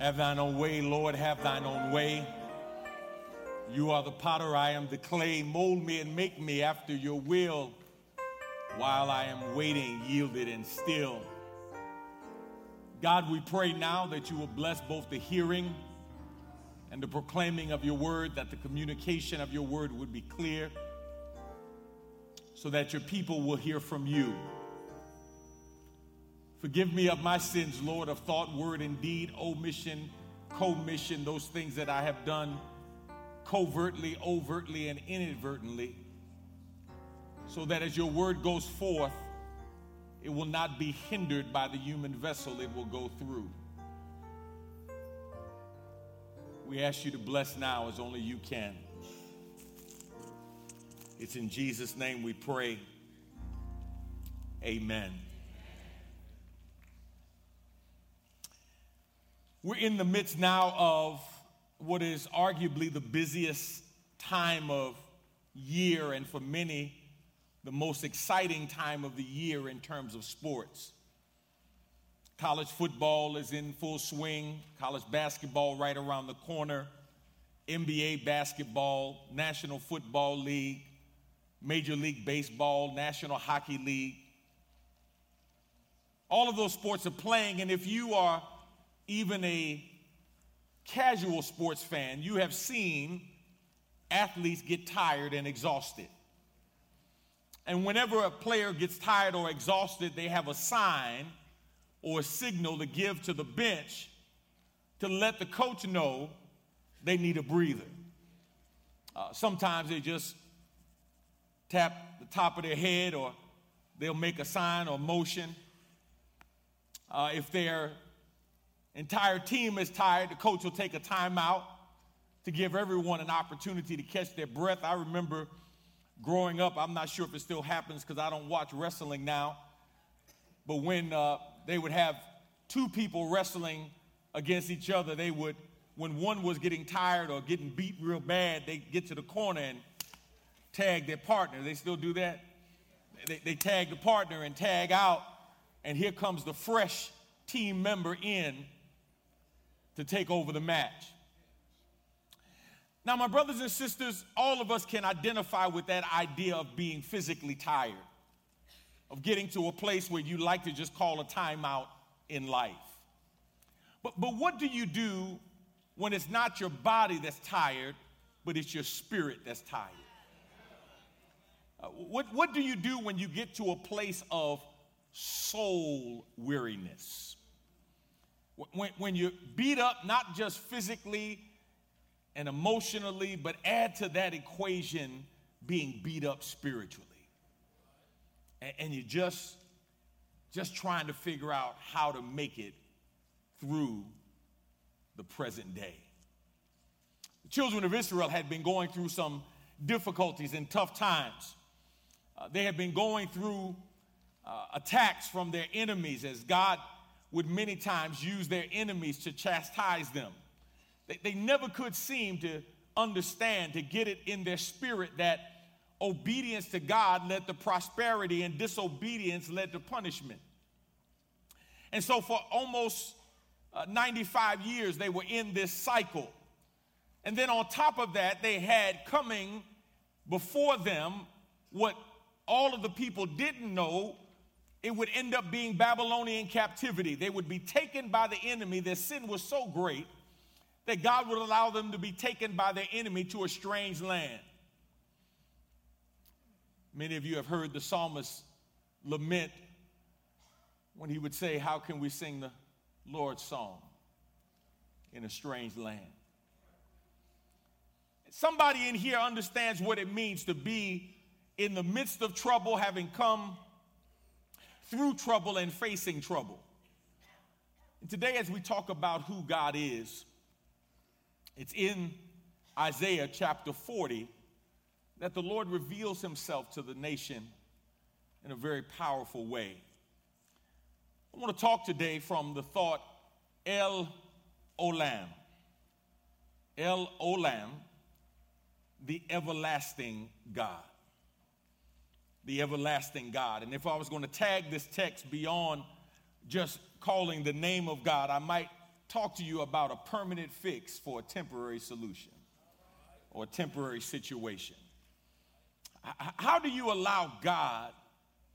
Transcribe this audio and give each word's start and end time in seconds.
Have 0.00 0.16
thine 0.16 0.38
own 0.38 0.56
way, 0.56 0.80
Lord, 0.80 1.14
have 1.14 1.42
thine 1.42 1.62
own 1.62 1.92
way. 1.92 2.26
You 3.70 3.90
are 3.90 4.02
the 4.02 4.10
potter, 4.10 4.56
I 4.56 4.70
am 4.70 4.88
the 4.88 4.96
clay. 4.96 5.42
Mold 5.42 5.84
me 5.84 6.00
and 6.00 6.16
make 6.16 6.40
me 6.40 6.62
after 6.62 6.94
your 6.94 7.20
will 7.20 7.70
while 8.78 9.10
I 9.10 9.24
am 9.24 9.54
waiting, 9.54 10.00
yielded 10.06 10.48
and 10.48 10.66
still. 10.66 11.20
God, 13.02 13.30
we 13.30 13.40
pray 13.40 13.74
now 13.74 14.06
that 14.06 14.30
you 14.30 14.38
will 14.38 14.46
bless 14.46 14.80
both 14.80 15.10
the 15.10 15.18
hearing 15.18 15.74
and 16.90 17.02
the 17.02 17.08
proclaiming 17.08 17.70
of 17.70 17.84
your 17.84 17.98
word, 17.98 18.34
that 18.36 18.48
the 18.48 18.56
communication 18.56 19.38
of 19.38 19.52
your 19.52 19.66
word 19.66 19.92
would 19.92 20.14
be 20.14 20.22
clear, 20.22 20.70
so 22.54 22.70
that 22.70 22.94
your 22.94 23.02
people 23.02 23.42
will 23.42 23.56
hear 23.56 23.80
from 23.80 24.06
you. 24.06 24.32
Forgive 26.60 26.92
me 26.92 27.08
of 27.08 27.22
my 27.22 27.38
sins, 27.38 27.80
Lord, 27.82 28.08
of 28.08 28.18
thought, 28.20 28.54
word, 28.54 28.82
and 28.82 29.00
deed, 29.00 29.32
omission, 29.40 30.10
commission, 30.58 31.24
those 31.24 31.46
things 31.46 31.74
that 31.76 31.88
I 31.88 32.02
have 32.02 32.24
done 32.26 32.58
covertly, 33.46 34.16
overtly, 34.24 34.88
and 34.88 35.00
inadvertently, 35.08 35.96
so 37.46 37.64
that 37.64 37.82
as 37.82 37.96
your 37.96 38.10
word 38.10 38.42
goes 38.42 38.66
forth, 38.66 39.12
it 40.22 40.28
will 40.28 40.44
not 40.44 40.78
be 40.78 40.92
hindered 40.92 41.52
by 41.52 41.66
the 41.66 41.78
human 41.78 42.12
vessel 42.12 42.60
it 42.60 42.74
will 42.76 42.84
go 42.84 43.10
through. 43.18 43.50
We 46.66 46.82
ask 46.82 47.04
you 47.04 47.10
to 47.12 47.18
bless 47.18 47.56
now 47.56 47.88
as 47.88 47.98
only 47.98 48.20
you 48.20 48.36
can. 48.36 48.76
It's 51.18 51.36
in 51.36 51.48
Jesus' 51.48 51.96
name 51.96 52.22
we 52.22 52.34
pray. 52.34 52.78
Amen. 54.62 55.10
We're 59.62 59.76
in 59.76 59.98
the 59.98 60.06
midst 60.06 60.38
now 60.38 60.74
of 60.78 61.22
what 61.76 62.02
is 62.02 62.26
arguably 62.28 62.90
the 62.90 63.00
busiest 63.00 63.84
time 64.18 64.70
of 64.70 64.96
year, 65.54 66.14
and 66.14 66.26
for 66.26 66.40
many, 66.40 66.94
the 67.64 67.70
most 67.70 68.02
exciting 68.02 68.68
time 68.68 69.04
of 69.04 69.16
the 69.16 69.22
year 69.22 69.68
in 69.68 69.80
terms 69.80 70.14
of 70.14 70.24
sports. 70.24 70.92
College 72.38 72.68
football 72.68 73.36
is 73.36 73.52
in 73.52 73.74
full 73.74 73.98
swing, 73.98 74.60
college 74.78 75.02
basketball 75.12 75.76
right 75.76 75.98
around 75.98 76.26
the 76.26 76.34
corner, 76.34 76.86
NBA 77.68 78.24
basketball, 78.24 79.26
National 79.30 79.78
Football 79.78 80.38
League, 80.38 80.80
Major 81.60 81.96
League 81.96 82.24
Baseball, 82.24 82.94
National 82.94 83.36
Hockey 83.36 83.78
League. 83.84 84.16
All 86.30 86.48
of 86.48 86.56
those 86.56 86.72
sports 86.72 87.06
are 87.06 87.10
playing, 87.10 87.60
and 87.60 87.70
if 87.70 87.86
you 87.86 88.14
are 88.14 88.42
even 89.10 89.42
a 89.42 89.84
casual 90.84 91.42
sports 91.42 91.82
fan, 91.82 92.22
you 92.22 92.36
have 92.36 92.54
seen 92.54 93.20
athletes 94.08 94.62
get 94.62 94.86
tired 94.86 95.34
and 95.34 95.48
exhausted. 95.48 96.06
And 97.66 97.84
whenever 97.84 98.22
a 98.22 98.30
player 98.30 98.72
gets 98.72 98.98
tired 98.98 99.34
or 99.34 99.50
exhausted, 99.50 100.12
they 100.14 100.28
have 100.28 100.46
a 100.46 100.54
sign 100.54 101.26
or 102.02 102.20
a 102.20 102.22
signal 102.22 102.78
to 102.78 102.86
give 102.86 103.20
to 103.22 103.32
the 103.32 103.42
bench 103.42 104.10
to 105.00 105.08
let 105.08 105.40
the 105.40 105.46
coach 105.46 105.84
know 105.84 106.30
they 107.02 107.16
need 107.16 107.36
a 107.36 107.42
breather. 107.42 107.82
Uh, 109.16 109.32
sometimes 109.32 109.88
they 109.88 109.98
just 109.98 110.36
tap 111.68 112.20
the 112.20 112.26
top 112.26 112.56
of 112.58 112.62
their 112.62 112.76
head 112.76 113.14
or 113.14 113.32
they'll 113.98 114.14
make 114.14 114.38
a 114.38 114.44
sign 114.44 114.86
or 114.86 115.00
motion. 115.00 115.56
Uh, 117.10 117.30
if 117.34 117.50
they're 117.50 117.90
entire 118.94 119.38
team 119.38 119.78
is 119.78 119.90
tired, 119.90 120.30
the 120.30 120.34
coach 120.34 120.64
will 120.64 120.70
take 120.70 120.94
a 120.94 121.00
timeout 121.00 121.62
to 122.44 122.50
give 122.50 122.74
everyone 122.74 123.20
an 123.20 123.30
opportunity 123.30 123.96
to 123.96 124.02
catch 124.02 124.34
their 124.34 124.46
breath. 124.46 124.78
I 124.82 124.94
remember 124.94 125.46
growing 126.22 126.60
up, 126.60 126.74
I'm 126.76 126.94
not 126.94 127.08
sure 127.08 127.26
if 127.26 127.34
it 127.34 127.40
still 127.40 127.62
happens 127.62 128.04
because 128.04 128.20
I 128.20 128.30
don't 128.30 128.48
watch 128.48 128.72
wrestling 128.72 129.24
now, 129.24 129.58
but 130.66 130.76
when 130.76 131.12
uh, 131.12 131.38
they 131.66 131.78
would 131.78 131.92
have 131.92 132.16
two 132.68 132.88
people 132.88 133.28
wrestling 133.30 133.90
against 134.34 134.70
each 134.70 134.90
other, 134.90 135.14
they 135.14 135.30
would, 135.30 135.56
when 135.96 136.16
one 136.16 136.42
was 136.42 136.58
getting 136.58 136.84
tired 136.84 137.30
or 137.30 137.40
getting 137.40 137.70
beat 137.70 137.96
real 138.00 138.20
bad, 138.20 138.62
they 138.66 138.78
get 138.78 139.06
to 139.08 139.14
the 139.14 139.22
corner 139.22 139.60
and 139.60 139.78
tag 140.72 141.06
their 141.06 141.16
partner. 141.16 141.62
They 141.62 141.74
still 141.74 141.96
do 141.96 142.12
that? 142.14 142.40
They, 143.26 143.40
they 143.44 143.54
tag 143.54 143.90
the 143.90 143.96
partner 143.96 144.42
and 144.42 144.56
tag 144.56 144.92
out, 144.92 145.22
and 145.84 145.96
here 145.96 146.12
comes 146.12 146.44
the 146.44 146.54
fresh 146.54 147.10
team 147.46 147.82
member 147.82 148.16
in 148.22 148.64
to 149.96 150.04
take 150.04 150.30
over 150.30 150.52
the 150.52 150.60
match. 150.60 151.12
Now, 153.04 153.16
my 153.16 153.28
brothers 153.28 153.60
and 153.60 153.70
sisters, 153.70 154.24
all 154.36 154.60
of 154.60 154.70
us 154.70 154.84
can 154.84 155.04
identify 155.04 155.66
with 155.66 155.86
that 155.86 156.04
idea 156.12 156.54
of 156.54 156.76
being 156.76 157.00
physically 157.00 157.54
tired, 157.54 157.94
of 159.10 159.22
getting 159.22 159.48
to 159.48 159.68
a 159.68 159.72
place 159.72 160.10
where 160.10 160.22
you 160.22 160.36
like 160.36 160.64
to 160.64 160.72
just 160.72 160.94
call 160.94 161.20
a 161.20 161.24
timeout 161.24 161.86
in 162.28 162.46
life. 162.46 162.72
But, 164.02 164.18
but 164.18 164.36
what 164.36 164.58
do 164.58 164.66
you 164.66 164.86
do 164.86 165.38
when 165.96 166.12
it's 166.12 166.28
not 166.28 166.60
your 166.60 166.70
body 166.70 167.18
that's 167.22 167.40
tired, 167.40 167.94
but 168.44 168.56
it's 168.56 168.74
your 168.74 168.84
spirit 168.84 169.38
that's 169.44 169.62
tired? 169.62 169.88
Uh, 171.82 171.86
what, 171.88 172.26
what 172.32 172.52
do 172.52 172.60
you 172.60 172.76
do 172.76 172.98
when 172.98 173.18
you 173.18 173.28
get 173.28 173.54
to 173.54 173.70
a 173.70 173.76
place 173.76 174.22
of 174.30 174.62
soul 175.12 176.26
weariness? 176.36 177.36
When, 178.72 178.90
when 178.98 179.16
you're 179.16 179.32
beat 179.56 179.78
up, 179.78 180.04
not 180.04 180.34
just 180.34 180.58
physically 180.58 181.40
and 182.36 182.48
emotionally, 182.48 183.36
but 183.36 183.56
add 183.64 183.96
to 183.96 184.08
that 184.10 184.34
equation 184.34 185.24
being 185.66 186.00
beat 186.02 186.24
up 186.24 186.42
spiritually. 186.42 187.06
And, 188.60 188.72
and 188.78 188.94
you're 188.94 189.04
just, 189.06 189.56
just 190.52 190.74
trying 190.74 191.06
to 191.06 191.12
figure 191.12 191.52
out 191.52 191.76
how 191.92 192.12
to 192.12 192.22
make 192.22 192.58
it 192.58 192.74
through 193.60 194.04
the 195.16 195.24
present 195.24 195.74
day. 195.74 195.96
The 197.42 197.48
children 197.48 197.84
of 197.84 197.94
Israel 197.94 198.28
had 198.28 198.48
been 198.48 198.62
going 198.62 198.88
through 198.88 199.08
some 199.08 199.42
difficulties 199.84 200.54
and 200.54 200.68
tough 200.68 200.98
times. 200.98 201.54
Uh, 202.36 202.48
they 202.52 202.64
had 202.64 202.76
been 202.76 202.92
going 202.92 203.28
through 203.28 203.74
uh, 204.46 204.66
attacks 204.74 205.28
from 205.28 205.50
their 205.50 205.66
enemies 205.74 206.24
as 206.24 206.42
God 206.44 206.78
would 207.32 207.48
many 207.48 207.76
times 207.76 208.24
use 208.24 208.48
their 208.48 208.64
enemies 208.72 209.18
to 209.18 209.32
chastise 209.32 210.08
them. 210.10 210.32
They, 211.06 211.20
they 211.22 211.34
never 211.34 211.68
could 211.68 211.94
seem 211.94 212.38
to 212.38 212.62
understand, 212.96 213.74
to 213.74 213.82
get 213.82 214.08
it 214.08 214.18
in 214.26 214.44
their 214.44 214.56
spirit 214.56 215.10
that 215.18 215.40
obedience 216.00 216.68
to 216.68 216.80
God 216.80 217.28
led 217.28 217.46
to 217.46 217.54
prosperity 217.54 218.42
and 218.42 218.58
disobedience 218.58 219.50
led 219.50 219.72
to 219.72 219.80
punishment. 219.80 220.40
And 221.92 222.02
so, 222.02 222.20
for 222.20 222.38
almost 222.50 223.14
uh, 223.72 223.84
95 223.88 224.60
years, 224.62 224.96
they 224.96 225.08
were 225.08 225.24
in 225.28 225.52
this 225.54 225.72
cycle. 225.72 226.30
And 227.24 227.36
then, 227.36 227.50
on 227.50 227.68
top 227.68 227.98
of 227.98 228.14
that, 228.14 228.42
they 228.42 228.58
had 228.58 229.04
coming 229.06 229.62
before 230.28 230.78
them 230.78 231.26
what 231.70 231.96
all 232.46 232.74
of 232.74 232.82
the 232.82 232.88
people 232.88 233.26
didn't 233.26 233.74
know 233.74 234.16
it 234.82 234.96
would 234.96 235.08
end 235.14 235.34
up 235.34 235.50
being 235.50 235.76
Babylonian 235.76 236.46
captivity. 236.46 237.14
They 237.14 237.30
would 237.30 237.48
be 237.48 237.58
taken 237.58 238.08
by 238.08 238.28
the 238.28 238.38
enemy. 238.42 238.80
Their 238.80 238.94
sin 238.94 239.26
was 239.26 239.42
so 239.42 239.66
great 239.66 240.06
that 240.86 241.02
God 241.02 241.28
would 241.28 241.38
allow 241.38 241.70
them 241.70 241.92
to 241.92 241.98
be 241.98 242.12
taken 242.12 242.52
by 242.52 242.72
their 242.72 242.86
enemy 242.92 243.24
to 243.24 243.44
a 243.44 243.48
strange 243.48 244.00
land. 244.00 244.40
Many 246.94 247.16
of 247.16 247.24
you 247.24 247.36
have 247.36 247.46
heard 247.46 247.72
the 247.72 247.80
psalmist 247.80 248.42
lament 249.04 249.52
when 250.96 251.10
he 251.10 251.18
would 251.18 251.34
say, 251.34 251.58
How 251.58 251.78
can 251.78 252.00
we 252.00 252.08
sing 252.08 252.40
the 252.40 252.50
Lord's 253.06 253.42
song 253.42 253.82
in 255.12 255.24
a 255.24 255.30
strange 255.30 255.76
land? 255.76 256.00
Somebody 258.30 258.88
in 258.88 258.94
here 258.94 259.18
understands 259.18 259.80
what 259.80 259.98
it 259.98 260.12
means 260.12 260.44
to 260.44 260.54
be 260.54 261.14
in 261.58 261.74
the 261.74 261.82
midst 261.82 262.22
of 262.22 262.34
trouble, 262.34 262.76
having 262.76 263.08
come 263.08 263.56
through 264.90 265.14
trouble 265.14 265.56
and 265.56 265.72
facing 265.72 266.20
trouble. 266.20 266.60
And 268.00 268.10
today, 268.10 268.36
as 268.36 268.50
we 268.50 268.60
talk 268.60 268.90
about 268.90 269.22
who 269.22 269.42
God 269.44 269.74
is, 269.76 270.24
it's 271.56 271.72
in 271.72 272.12
Isaiah 272.78 273.28
chapter 273.32 273.72
40 273.72 274.28
that 275.20 275.34
the 275.34 275.42
Lord 275.42 275.68
reveals 275.68 276.20
himself 276.20 276.70
to 276.72 276.82
the 276.82 276.94
nation 276.94 277.46
in 278.44 278.50
a 278.50 278.56
very 278.56 278.82
powerful 278.82 279.46
way. 279.46 279.76
I 281.34 281.38
want 281.38 281.54
to 281.54 281.60
talk 281.60 281.84
today 281.84 282.18
from 282.18 282.54
the 282.54 282.62
thought 282.62 283.02
El 283.66 284.08
Olam. 284.78 285.26
El 286.78 287.10
Olam, 287.20 287.68
the 289.04 289.22
everlasting 289.30 290.30
God 290.52 290.82
the 292.44 292.62
everlasting 292.62 293.30
God. 293.30 293.62
And 293.62 293.74
if 293.74 293.86
I 293.86 293.96
was 293.96 294.08
going 294.08 294.22
to 294.22 294.28
tag 294.28 294.70
this 294.70 294.88
text 294.92 295.30
beyond 295.30 295.82
just 296.48 296.78
calling 297.00 297.44
the 297.44 297.52
name 297.52 297.88
of 297.88 298.02
God, 298.02 298.30
I 298.30 298.38
might 298.38 298.68
talk 299.08 299.36
to 299.36 299.44
you 299.44 299.60
about 299.60 299.90
a 299.90 300.10
permanent 300.10 300.52
fix 300.52 300.98
for 300.98 301.20
a 301.20 301.22
temporary 301.22 301.78
solution 301.78 302.32
or 303.30 303.44
a 303.44 303.46
temporary 303.46 304.00
situation. 304.00 304.76
How 306.02 306.58
do 306.58 306.70
you 306.70 306.90
allow 306.92 307.32
God 307.42 307.92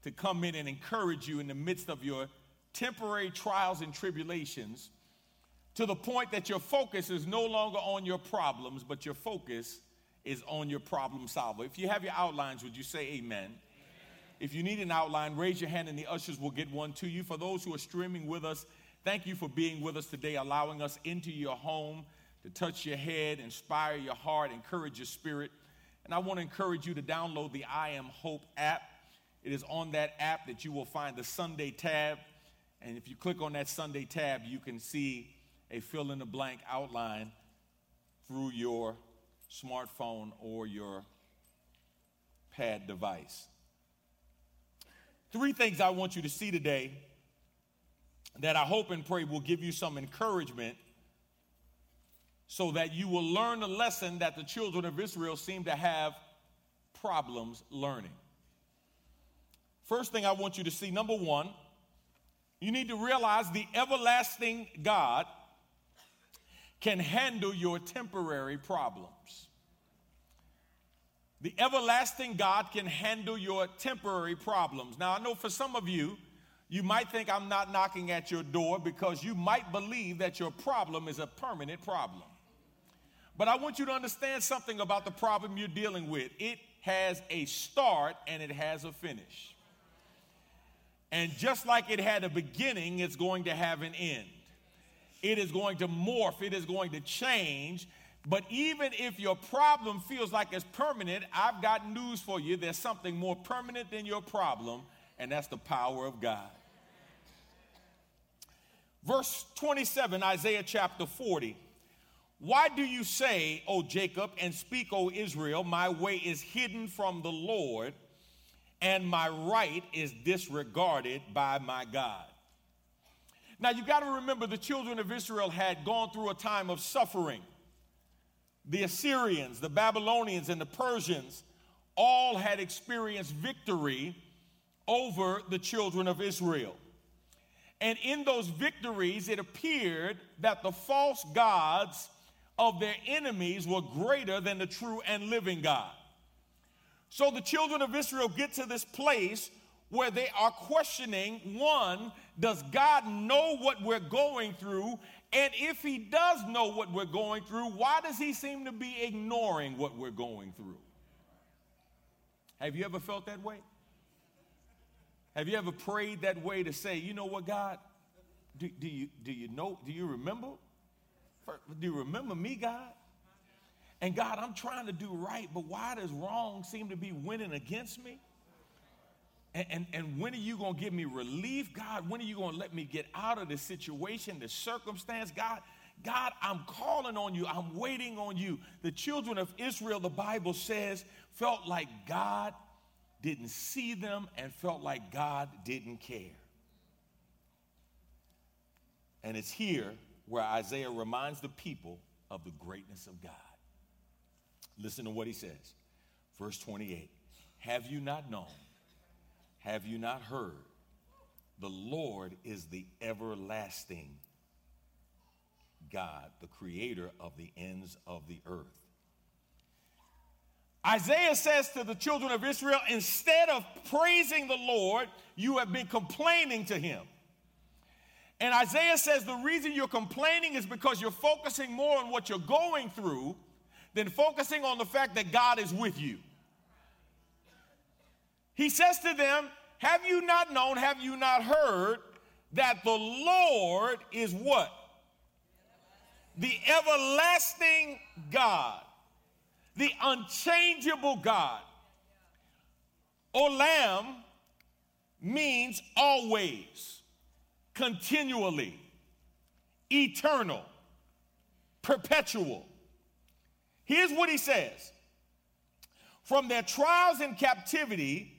to 0.04 0.12
come 0.12 0.44
in 0.44 0.56
and 0.56 0.68
encourage 0.68 1.28
you 1.28 1.40
in 1.40 1.48
the 1.48 1.56
midst 1.56 1.90
of 1.90 2.04
your 2.04 2.28
temporary 2.74 3.30
trials 3.30 3.82
and 3.82 3.94
tribulations 3.94 4.90
to 5.76 5.86
the 5.86 5.96
point 5.96 6.32
that 6.32 6.50
your 6.50 6.60
focus 6.60 7.10
is 7.10 7.28
no 7.28 7.46
longer 7.46 7.78
on 7.78 8.06
your 8.06 8.18
problems, 8.18 8.84
but 8.84 9.06
your 9.06 9.14
focus 9.14 9.80
is 10.24 10.42
on 10.48 10.70
your 10.70 10.80
problem 10.80 11.28
solver? 11.28 11.64
If 11.64 11.78
you 11.78 11.88
have 11.88 12.04
your 12.04 12.14
outlines, 12.18 12.64
would 12.64 12.76
you 12.76 12.84
say 12.84 13.14
amen? 13.14 13.54
If 14.40 14.54
you 14.54 14.64
need 14.64 14.80
an 14.80 14.92
outline, 14.92 15.36
raise 15.36 15.62
your 15.62 15.70
hand 15.70 15.88
and 15.88 15.98
the 15.98 16.08
ushers 16.08 16.40
will 16.40 16.52
get 16.52 16.72
one 16.72 16.94
to 16.94 17.08
you. 17.08 17.24
For 17.24 17.38
those 17.38 17.64
who 17.64 17.74
are 17.74 17.80
streaming 17.80 18.28
with 18.28 18.44
us, 18.44 18.66
thank 19.04 19.26
you 19.26 19.36
for 19.36 19.48
being 19.48 19.82
with 19.82 19.96
us 19.96 20.08
today, 20.08 20.36
allowing 20.36 20.82
us 20.82 21.00
into 21.04 21.32
your 21.32 21.56
home 21.56 22.06
to 22.44 22.50
touch 22.50 22.86
your 22.86 22.98
head, 22.98 23.40
inspire 23.40 23.96
your 23.96 24.16
heart, 24.16 24.52
encourage 24.52 25.00
your 25.00 25.06
spirit. 25.06 25.52
And 26.04 26.14
I 26.14 26.20
want 26.20 26.38
to 26.38 26.44
encourage 26.44 26.86
you 26.86 26.94
to 26.94 27.02
download 27.02 27.52
the 27.52 27.66
I 27.66 27.90
Am 27.90 28.06
Hope 28.06 28.46
app. 28.58 28.82
It 29.44 29.52
is 29.52 29.64
on 29.70 29.94
that 29.94 30.14
app 30.20 30.48
that 30.48 30.64
you 30.64 30.72
will 30.72 30.86
find 30.86 31.16
the 31.16 31.24
Sunday 31.24 31.72
tab. 31.72 32.20
And 32.82 32.98
if 32.98 33.08
you 33.08 33.16
click 33.16 33.42
on 33.42 33.54
that 33.54 33.68
Sunday 33.68 34.06
tab, 34.06 34.42
you 34.46 34.60
can 34.60 34.80
see 34.80 35.36
a 35.72 35.80
fill 35.80 36.12
in 36.12 36.20
the 36.20 36.26
blank 36.26 36.60
outline 36.70 37.32
through 38.28 38.52
your 38.52 38.96
smartphone 39.52 40.32
or 40.40 40.68
your 40.68 41.04
pad 42.56 42.88
device. 42.88 43.48
Three 45.32 45.54
things 45.54 45.82
I 45.82 45.90
want 45.90 46.16
you 46.16 46.22
to 46.22 46.30
see 46.30 46.52
today 46.52 46.92
that 48.40 48.56
I 48.56 48.64
hope 48.64 48.92
and 48.92 49.06
pray 49.06 49.24
will 49.24 49.40
give 49.40 49.64
you 49.64 49.72
some 49.72 49.98
encouragement 49.98 50.78
so 52.48 52.72
that 52.72 52.94
you 52.94 53.08
will 53.08 53.24
learn 53.24 53.60
the 53.60 53.68
lesson 53.68 54.20
that 54.20 54.36
the 54.36 54.44
children 54.44 54.86
of 54.86 55.00
Israel 55.00 55.36
seem 55.36 55.64
to 55.66 55.72
have 55.72 56.14
problems 57.02 57.64
learning. 57.70 58.12
First 59.86 60.12
thing 60.12 60.26
I 60.26 60.32
want 60.32 60.58
you 60.58 60.64
to 60.64 60.72
see 60.72 60.92
number 60.92 61.16
one, 61.16 61.50
you 62.60 62.72
need 62.72 62.90
to 62.90 63.06
realize 63.06 63.50
the 63.52 63.66
everlasting 63.74 64.68
God 64.82 65.26
can 66.82 67.00
handle 67.00 67.54
your 67.54 67.80
temporary 67.80 68.58
problems. 68.58 69.48
The 71.46 71.54
everlasting 71.60 72.38
God 72.38 72.72
can 72.74 72.88
handle 72.88 73.38
your 73.38 73.68
temporary 73.78 74.36
problems. 74.36 74.98
Now, 74.98 75.14
I 75.14 75.20
know 75.20 75.36
for 75.36 75.52
some 75.52 75.76
of 75.76 75.88
you, 75.88 76.18
you 76.70 76.82
might 76.82 77.12
think 77.12 77.32
I'm 77.32 77.48
not 77.48 77.72
knocking 77.72 78.10
at 78.10 78.32
your 78.32 78.42
door 78.42 78.80
because 78.80 79.24
you 79.24 79.36
might 79.36 79.72
believe 79.72 80.18
that 80.18 80.40
your 80.40 80.50
problem 80.50 81.08
is 81.08 81.20
a 81.20 81.28
permanent 81.28 81.86
problem. 81.86 82.24
But 83.38 83.48
I 83.48 83.58
want 83.58 83.78
you 83.78 83.86
to 83.86 83.92
understand 83.92 84.42
something 84.42 84.80
about 84.80 85.06
the 85.06 85.12
problem 85.12 85.56
you're 85.56 85.68
dealing 85.68 86.10
with. 86.10 86.32
It 86.40 86.58
has 86.82 87.22
a 87.30 87.46
start 87.46 88.16
and 88.28 88.42
it 88.42 88.52
has 88.52 88.84
a 88.84 88.92
finish. 88.92 89.56
And 91.12 91.32
just 91.38 91.68
like 91.68 91.92
it 91.92 92.00
had 92.00 92.24
a 92.24 92.30
beginning, 92.30 93.02
it's 93.02 93.16
going 93.16 93.44
to 93.44 93.54
have 93.54 93.84
an 93.84 93.94
end. 93.94 94.26
It 95.22 95.38
is 95.38 95.52
going 95.52 95.78
to 95.78 95.88
morph, 95.88 96.42
it 96.42 96.56
is 96.56 96.66
going 96.66 96.90
to 96.94 97.02
change. 97.02 97.88
But 98.28 98.44
even 98.50 98.92
if 98.94 99.20
your 99.20 99.36
problem 99.36 100.00
feels 100.00 100.32
like 100.32 100.48
it's 100.52 100.66
permanent, 100.74 101.26
I've 101.34 101.62
got 101.62 101.90
news 101.90 102.20
for 102.20 102.40
you. 102.40 102.58
There's 102.58 102.78
something 102.78 103.16
more 103.16 103.36
permanent 103.36 103.92
than 103.92 104.06
your 104.06 104.22
problem, 104.22 104.82
and 105.20 105.32
that's 105.32 105.48
the 105.48 105.58
power 105.58 106.06
of 106.08 106.20
God. 106.20 106.50
Verse 109.06 109.46
27, 109.56 110.24
Isaiah 110.24 110.64
chapter 110.64 111.06
40. 111.06 111.56
Why 112.40 112.70
do 112.70 112.82
you 112.84 113.04
say, 113.04 113.64
O 113.68 113.84
Jacob, 113.84 114.32
and 114.42 114.54
speak, 114.54 114.88
O 114.92 115.12
Israel, 115.12 115.64
my 115.64 115.90
way 115.90 116.18
is 116.18 116.42
hidden 116.42 116.88
from 116.88 117.22
the 117.22 117.32
Lord, 117.32 117.94
and 118.82 119.08
my 119.08 119.30
right 119.30 119.84
is 119.94 120.14
disregarded 120.24 121.22
by 121.34 121.60
my 121.60 121.86
God? 121.86 122.26
Now 123.60 123.70
you've 123.70 123.88
got 123.88 124.02
to 124.02 124.16
remember 124.16 124.48
the 124.48 124.58
children 124.58 125.00
of 125.00 125.12
Israel 125.12 125.50
had 125.50 125.86
gone 125.86 126.10
through 126.10 126.32
a 126.32 126.36
time 126.36 126.70
of 126.70 126.80
suffering. 126.80 127.42
The 128.70 128.84
Assyrians, 128.84 129.60
the 129.60 129.70
Babylonians, 129.70 130.50
and 130.50 130.60
the 130.60 130.66
Persians 130.66 131.44
all 131.96 132.38
had 132.38 132.60
experienced 132.60 133.32
victory 133.34 134.16
over 134.88 135.42
the 135.50 135.60
children 135.60 136.08
of 136.08 136.22
Israel. 136.22 136.76
And 137.82 137.98
in 138.04 138.24
those 138.24 138.48
victories, 138.48 139.30
it 139.30 139.40
appeared 139.40 140.18
that 140.40 140.64
the 140.64 140.72
false 140.72 141.26
gods 141.34 142.10
of 142.58 142.80
their 142.80 142.96
enemies 143.06 143.68
were 143.68 143.82
greater 143.82 144.40
than 144.40 144.58
the 144.58 144.66
true 144.66 145.02
and 145.08 145.30
living 145.30 145.62
God. 145.62 145.92
So 147.10 147.32
the 147.32 147.42
children 147.42 147.82
of 147.82 147.96
Israel 147.96 148.30
get 148.30 148.54
to 148.54 148.66
this 148.66 148.86
place 148.86 149.50
where 149.90 150.12
they 150.12 150.30
are 150.38 150.52
questioning 150.52 151.40
one, 151.58 152.12
does 152.40 152.62
God 152.72 153.08
know 153.08 153.58
what 153.58 153.82
we're 153.82 154.00
going 154.00 154.54
through? 154.54 155.00
And 155.36 155.52
if 155.54 155.82
he 155.82 155.98
does 155.98 156.48
know 156.48 156.72
what 156.72 156.94
we're 156.94 157.04
going 157.04 157.44
through, 157.44 157.72
why 157.72 158.00
does 158.02 158.18
he 158.18 158.32
seem 158.32 158.64
to 158.66 158.72
be 158.72 158.96
ignoring 159.02 159.78
what 159.78 159.98
we're 159.98 160.10
going 160.10 160.54
through? 160.56 160.78
Have 162.62 162.78
you 162.78 162.86
ever 162.86 163.02
felt 163.02 163.26
that 163.26 163.44
way? 163.44 163.58
Have 165.36 165.50
you 165.50 165.58
ever 165.58 165.74
prayed 165.74 166.22
that 166.22 166.42
way 166.42 166.64
to 166.64 166.72
say, 166.72 166.96
you 166.96 167.14
know 167.14 167.26
what, 167.26 167.46
God, 167.46 167.80
do, 168.58 168.70
do, 168.80 168.88
you, 168.88 169.10
do 169.26 169.34
you 169.34 169.50
know, 169.50 169.78
do 169.86 169.92
you 169.92 170.06
remember? 170.06 170.48
Do 171.46 171.86
you 171.86 171.98
remember 171.98 172.34
me, 172.34 172.56
God? 172.56 172.94
And 174.00 174.16
God, 174.16 174.40
I'm 174.40 174.54
trying 174.54 174.86
to 174.86 174.94
do 174.94 175.10
right, 175.12 175.50
but 175.54 175.66
why 175.66 175.96
does 175.96 176.12
wrong 176.12 176.64
seem 176.64 176.88
to 176.90 176.96
be 176.96 177.12
winning 177.12 177.52
against 177.52 178.02
me? 178.02 178.20
And, 179.56 179.66
and, 179.70 179.86
and 179.94 180.20
when 180.20 180.34
are 180.34 180.38
you 180.38 180.58
going 180.58 180.76
to 180.76 180.80
give 180.80 180.92
me 180.92 181.06
relief, 181.06 181.74
God? 181.74 182.10
When 182.10 182.20
are 182.20 182.26
you 182.26 182.36
going 182.36 182.52
to 182.52 182.58
let 182.58 182.74
me 182.74 182.84
get 182.84 183.06
out 183.16 183.42
of 183.42 183.48
this 183.48 183.62
situation, 183.62 184.38
this 184.38 184.52
circumstance? 184.52 185.32
God, 185.34 185.62
God, 186.04 186.34
I'm 186.42 186.60
calling 186.68 187.16
on 187.16 187.34
you. 187.34 187.48
I'm 187.48 187.74
waiting 187.74 188.18
on 188.18 188.36
you. 188.36 188.60
The 188.82 188.92
children 188.92 189.38
of 189.38 189.52
Israel, 189.58 190.02
the 190.02 190.10
Bible 190.10 190.52
says, 190.52 191.06
felt 191.32 191.68
like 191.68 191.88
God 192.06 192.54
didn't 193.22 193.48
see 193.48 193.94
them 193.94 194.28
and 194.38 194.54
felt 194.54 194.82
like 194.82 195.10
God 195.14 195.48
didn't 195.64 196.02
care. 196.02 196.36
And 199.24 199.38
it's 199.38 199.50
here 199.50 199.94
where 200.28 200.44
Isaiah 200.44 200.92
reminds 200.92 201.40
the 201.40 201.48
people 201.48 202.00
of 202.30 202.44
the 202.44 202.52
greatness 202.60 203.08
of 203.08 203.24
God. 203.24 203.32
Listen 204.78 205.06
to 205.06 205.12
what 205.12 205.28
he 205.28 205.34
says. 205.34 205.74
Verse 206.38 206.60
28 206.60 207.10
Have 207.60 207.86
you 207.86 208.02
not 208.02 208.30
known? 208.30 208.52
Have 209.66 209.88
you 209.88 209.98
not 209.98 210.22
heard? 210.22 210.54
The 211.60 211.70
Lord 211.70 212.36
is 212.44 212.66
the 212.66 212.86
everlasting 213.02 214.12
God, 215.92 216.30
the 216.40 216.48
creator 216.48 217.10
of 217.20 217.36
the 217.36 217.52
ends 217.58 217.98
of 218.06 218.28
the 218.28 218.42
earth. 218.46 218.68
Isaiah 220.86 221.36
says 221.36 221.70
to 221.72 221.84
the 221.84 221.96
children 221.96 222.32
of 222.32 222.44
Israel, 222.44 222.80
instead 222.92 223.50
of 223.50 223.66
praising 223.90 224.48
the 224.48 224.56
Lord, 224.56 225.08
you 225.36 225.58
have 225.58 225.74
been 225.74 225.88
complaining 225.88 226.66
to 226.66 226.78
him. 226.78 227.02
And 228.40 228.54
Isaiah 228.54 229.00
says 229.00 229.26
the 229.26 229.42
reason 229.44 229.74
you're 229.74 229.88
complaining 229.88 230.54
is 230.54 230.68
because 230.68 231.02
you're 231.02 231.10
focusing 231.10 231.72
more 231.72 231.98
on 231.98 232.12
what 232.12 232.30
you're 232.30 232.38
going 232.38 232.92
through 232.92 233.36
than 233.96 234.10
focusing 234.10 234.64
on 234.64 234.78
the 234.78 234.86
fact 234.86 235.16
that 235.16 235.32
God 235.32 235.58
is 235.58 235.74
with 235.74 236.00
you. 236.00 236.20
He 238.56 238.70
says 238.70 239.00
to 239.00 239.14
them, 239.14 239.48
Have 239.80 240.06
you 240.06 240.22
not 240.22 240.52
known, 240.52 240.78
have 240.78 241.00
you 241.02 241.18
not 241.18 241.44
heard 241.44 242.00
that 242.54 242.84
the 242.84 242.92
Lord 242.92 244.00
is 244.12 244.34
what? 244.34 244.72
The 246.38 246.54
everlasting 246.68 248.00
God, 248.32 248.82
the 249.76 249.92
unchangeable 250.02 251.18
God. 251.18 251.62
Olam 253.34 254.16
means 255.22 255.82
always, 255.98 257.02
continually, 257.74 258.80
eternal, 259.92 260.64
perpetual. 261.82 262.66
Here's 263.84 264.12
what 264.12 264.30
he 264.30 264.38
says 264.38 264.92
From 266.24 266.48
their 266.48 266.64
trials 266.64 267.20
in 267.20 267.36
captivity, 267.36 268.35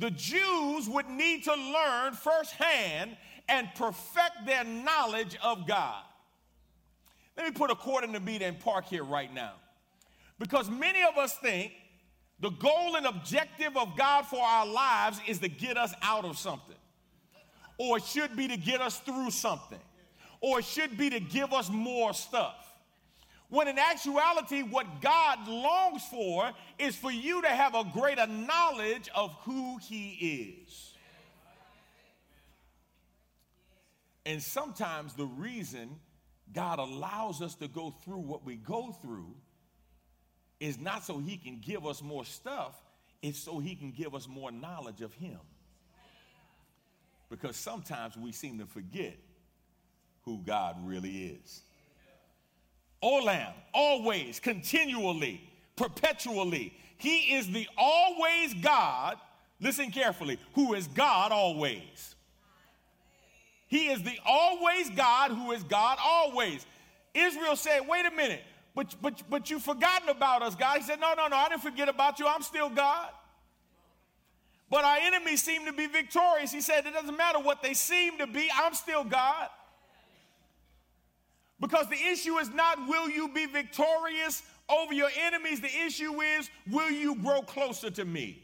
the 0.00 0.10
Jews 0.10 0.88
would 0.88 1.08
need 1.08 1.44
to 1.44 1.54
learn 1.54 2.14
firsthand 2.14 3.16
and 3.48 3.68
perfect 3.74 4.46
their 4.46 4.64
knowledge 4.64 5.36
of 5.42 5.68
God. 5.68 6.02
Let 7.36 7.46
me 7.46 7.52
put 7.52 7.70
a 7.70 7.74
quarter 7.74 8.06
in 8.06 8.12
the 8.12 8.20
beat 8.20 8.40
and 8.40 8.58
park 8.58 8.86
here 8.86 9.04
right 9.04 9.32
now. 9.32 9.52
Because 10.38 10.70
many 10.70 11.02
of 11.02 11.18
us 11.18 11.34
think 11.34 11.72
the 12.40 12.48
goal 12.48 12.96
and 12.96 13.04
objective 13.04 13.76
of 13.76 13.94
God 13.98 14.22
for 14.22 14.40
our 14.40 14.66
lives 14.66 15.20
is 15.28 15.38
to 15.40 15.48
get 15.50 15.76
us 15.76 15.92
out 16.00 16.24
of 16.24 16.38
something, 16.38 16.76
or 17.76 17.98
it 17.98 18.04
should 18.04 18.34
be 18.34 18.48
to 18.48 18.56
get 18.56 18.80
us 18.80 19.00
through 19.00 19.30
something, 19.30 19.78
or 20.40 20.60
it 20.60 20.64
should 20.64 20.96
be 20.96 21.10
to 21.10 21.20
give 21.20 21.52
us 21.52 21.68
more 21.68 22.14
stuff. 22.14 22.69
When 23.50 23.66
in 23.66 23.78
actuality, 23.78 24.62
what 24.62 25.00
God 25.00 25.48
longs 25.48 26.04
for 26.04 26.52
is 26.78 26.94
for 26.94 27.10
you 27.10 27.42
to 27.42 27.48
have 27.48 27.74
a 27.74 27.84
greater 27.92 28.26
knowledge 28.28 29.10
of 29.14 29.34
who 29.42 29.78
He 29.78 30.62
is. 30.64 30.94
And 34.24 34.40
sometimes 34.40 35.14
the 35.14 35.26
reason 35.26 35.98
God 36.52 36.78
allows 36.78 37.42
us 37.42 37.56
to 37.56 37.66
go 37.66 37.90
through 38.04 38.20
what 38.20 38.44
we 38.44 38.54
go 38.54 38.92
through 39.02 39.34
is 40.60 40.78
not 40.78 41.04
so 41.04 41.18
He 41.18 41.36
can 41.36 41.60
give 41.60 41.84
us 41.84 42.00
more 42.02 42.24
stuff, 42.24 42.80
it's 43.20 43.38
so 43.38 43.58
He 43.58 43.74
can 43.74 43.90
give 43.90 44.14
us 44.14 44.28
more 44.28 44.52
knowledge 44.52 45.00
of 45.00 45.12
Him. 45.14 45.40
Because 47.28 47.56
sometimes 47.56 48.16
we 48.16 48.30
seem 48.30 48.58
to 48.58 48.66
forget 48.66 49.16
who 50.22 50.38
God 50.38 50.76
really 50.84 51.24
is. 51.42 51.62
Olam, 53.02 53.52
always, 53.72 54.40
continually, 54.40 55.40
perpetually. 55.76 56.74
He 56.98 57.34
is 57.34 57.50
the 57.50 57.66
always 57.78 58.52
God, 58.54 59.16
listen 59.60 59.90
carefully, 59.90 60.38
who 60.54 60.74
is 60.74 60.86
God 60.86 61.32
always. 61.32 62.14
He 63.68 63.86
is 63.88 64.02
the 64.02 64.18
always 64.26 64.90
God 64.90 65.30
who 65.30 65.52
is 65.52 65.62
God 65.62 65.98
always. 66.04 66.66
Israel 67.14 67.56
said, 67.56 67.80
wait 67.88 68.04
a 68.04 68.10
minute, 68.10 68.42
but, 68.74 68.94
but, 69.00 69.22
but 69.30 69.48
you've 69.48 69.62
forgotten 69.62 70.08
about 70.08 70.42
us, 70.42 70.54
God. 70.54 70.78
He 70.78 70.82
said, 70.82 71.00
no, 71.00 71.14
no, 71.16 71.28
no, 71.28 71.36
I 71.36 71.48
didn't 71.48 71.62
forget 71.62 71.88
about 71.88 72.18
you. 72.18 72.26
I'm 72.26 72.42
still 72.42 72.68
God. 72.68 73.08
But 74.68 74.84
our 74.84 74.98
enemies 74.98 75.42
seem 75.42 75.66
to 75.66 75.72
be 75.72 75.86
victorious. 75.86 76.52
He 76.52 76.60
said, 76.60 76.86
it 76.86 76.92
doesn't 76.92 77.16
matter 77.16 77.40
what 77.40 77.62
they 77.62 77.74
seem 77.74 78.18
to 78.18 78.26
be, 78.26 78.48
I'm 78.54 78.74
still 78.74 79.04
God. 79.04 79.48
Because 81.60 81.88
the 81.88 82.02
issue 82.10 82.38
is 82.38 82.50
not 82.50 82.88
will 82.88 83.08
you 83.10 83.28
be 83.28 83.46
victorious 83.46 84.42
over 84.68 84.94
your 84.94 85.10
enemies, 85.18 85.60
the 85.60 85.74
issue 85.86 86.20
is 86.20 86.48
will 86.70 86.90
you 86.90 87.16
grow 87.16 87.42
closer 87.42 87.90
to 87.90 88.04
me? 88.04 88.42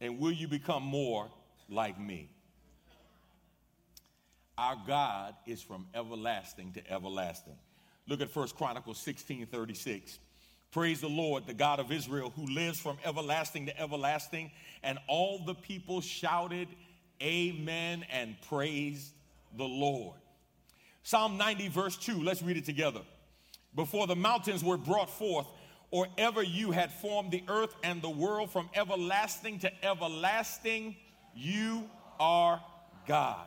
And 0.00 0.18
will 0.18 0.32
you 0.32 0.48
become 0.48 0.82
more 0.82 1.28
like 1.68 1.98
me? 2.00 2.30
Our 4.56 4.76
God 4.86 5.34
is 5.46 5.62
from 5.62 5.86
everlasting 5.94 6.72
to 6.72 6.90
everlasting. 6.90 7.56
Look 8.06 8.20
at 8.20 8.34
1 8.34 8.48
Chronicles 8.48 8.98
16 8.98 9.46
36. 9.46 10.18
Praise 10.70 11.00
the 11.00 11.08
Lord, 11.08 11.46
the 11.46 11.54
God 11.54 11.78
of 11.78 11.92
Israel, 11.92 12.32
who 12.34 12.46
lives 12.46 12.80
from 12.80 12.98
everlasting 13.04 13.66
to 13.66 13.80
everlasting. 13.80 14.50
And 14.82 14.98
all 15.08 15.38
the 15.44 15.54
people 15.54 16.00
shouted, 16.00 16.68
Amen, 17.22 18.04
and 18.10 18.36
praised 18.48 19.12
the 19.56 19.64
Lord. 19.64 20.16
Psalm 21.04 21.36
90, 21.36 21.68
verse 21.68 21.96
2, 21.98 22.22
let's 22.22 22.42
read 22.42 22.56
it 22.56 22.64
together. 22.64 23.02
Before 23.74 24.06
the 24.06 24.16
mountains 24.16 24.64
were 24.64 24.78
brought 24.78 25.10
forth, 25.10 25.46
or 25.90 26.08
ever 26.16 26.42
you 26.42 26.70
had 26.70 26.90
formed 26.90 27.30
the 27.30 27.44
earth 27.46 27.74
and 27.84 28.00
the 28.00 28.10
world 28.10 28.50
from 28.50 28.70
everlasting 28.74 29.58
to 29.60 29.84
everlasting, 29.84 30.96
you 31.36 31.88
are 32.18 32.60
God. 33.06 33.46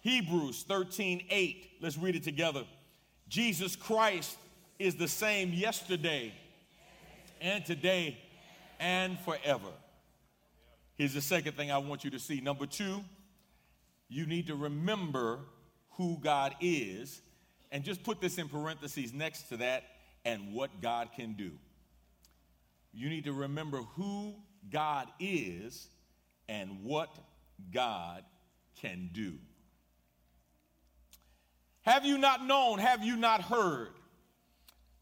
Hebrews 0.00 0.64
13, 0.66 1.24
8, 1.30 1.70
let's 1.80 1.96
read 1.96 2.16
it 2.16 2.24
together. 2.24 2.64
Jesus 3.28 3.76
Christ 3.76 4.36
is 4.78 4.96
the 4.96 5.08
same 5.08 5.52
yesterday 5.52 6.32
and 7.40 7.64
today 7.64 8.18
and 8.80 9.18
forever. 9.20 9.70
Here's 10.96 11.14
the 11.14 11.20
second 11.20 11.56
thing 11.56 11.70
I 11.70 11.78
want 11.78 12.02
you 12.02 12.10
to 12.10 12.18
see. 12.18 12.40
Number 12.40 12.66
two, 12.66 13.04
you 14.08 14.26
need 14.26 14.48
to 14.48 14.56
remember 14.56 15.38
who 16.00 16.16
God 16.18 16.54
is, 16.62 17.20
and 17.70 17.84
just 17.84 18.02
put 18.02 18.22
this 18.22 18.38
in 18.38 18.48
parentheses 18.48 19.12
next 19.12 19.50
to 19.50 19.58
that 19.58 19.84
and 20.24 20.54
what 20.54 20.80
God 20.80 21.10
can 21.14 21.34
do. 21.34 21.50
You 22.94 23.10
need 23.10 23.24
to 23.24 23.34
remember 23.34 23.82
who 23.96 24.34
God 24.72 25.08
is 25.20 25.88
and 26.48 26.84
what 26.84 27.14
God 27.70 28.24
can 28.80 29.10
do. 29.12 29.34
Have 31.82 32.06
you 32.06 32.16
not 32.16 32.46
known? 32.46 32.78
Have 32.78 33.04
you 33.04 33.16
not 33.16 33.42
heard? 33.42 33.90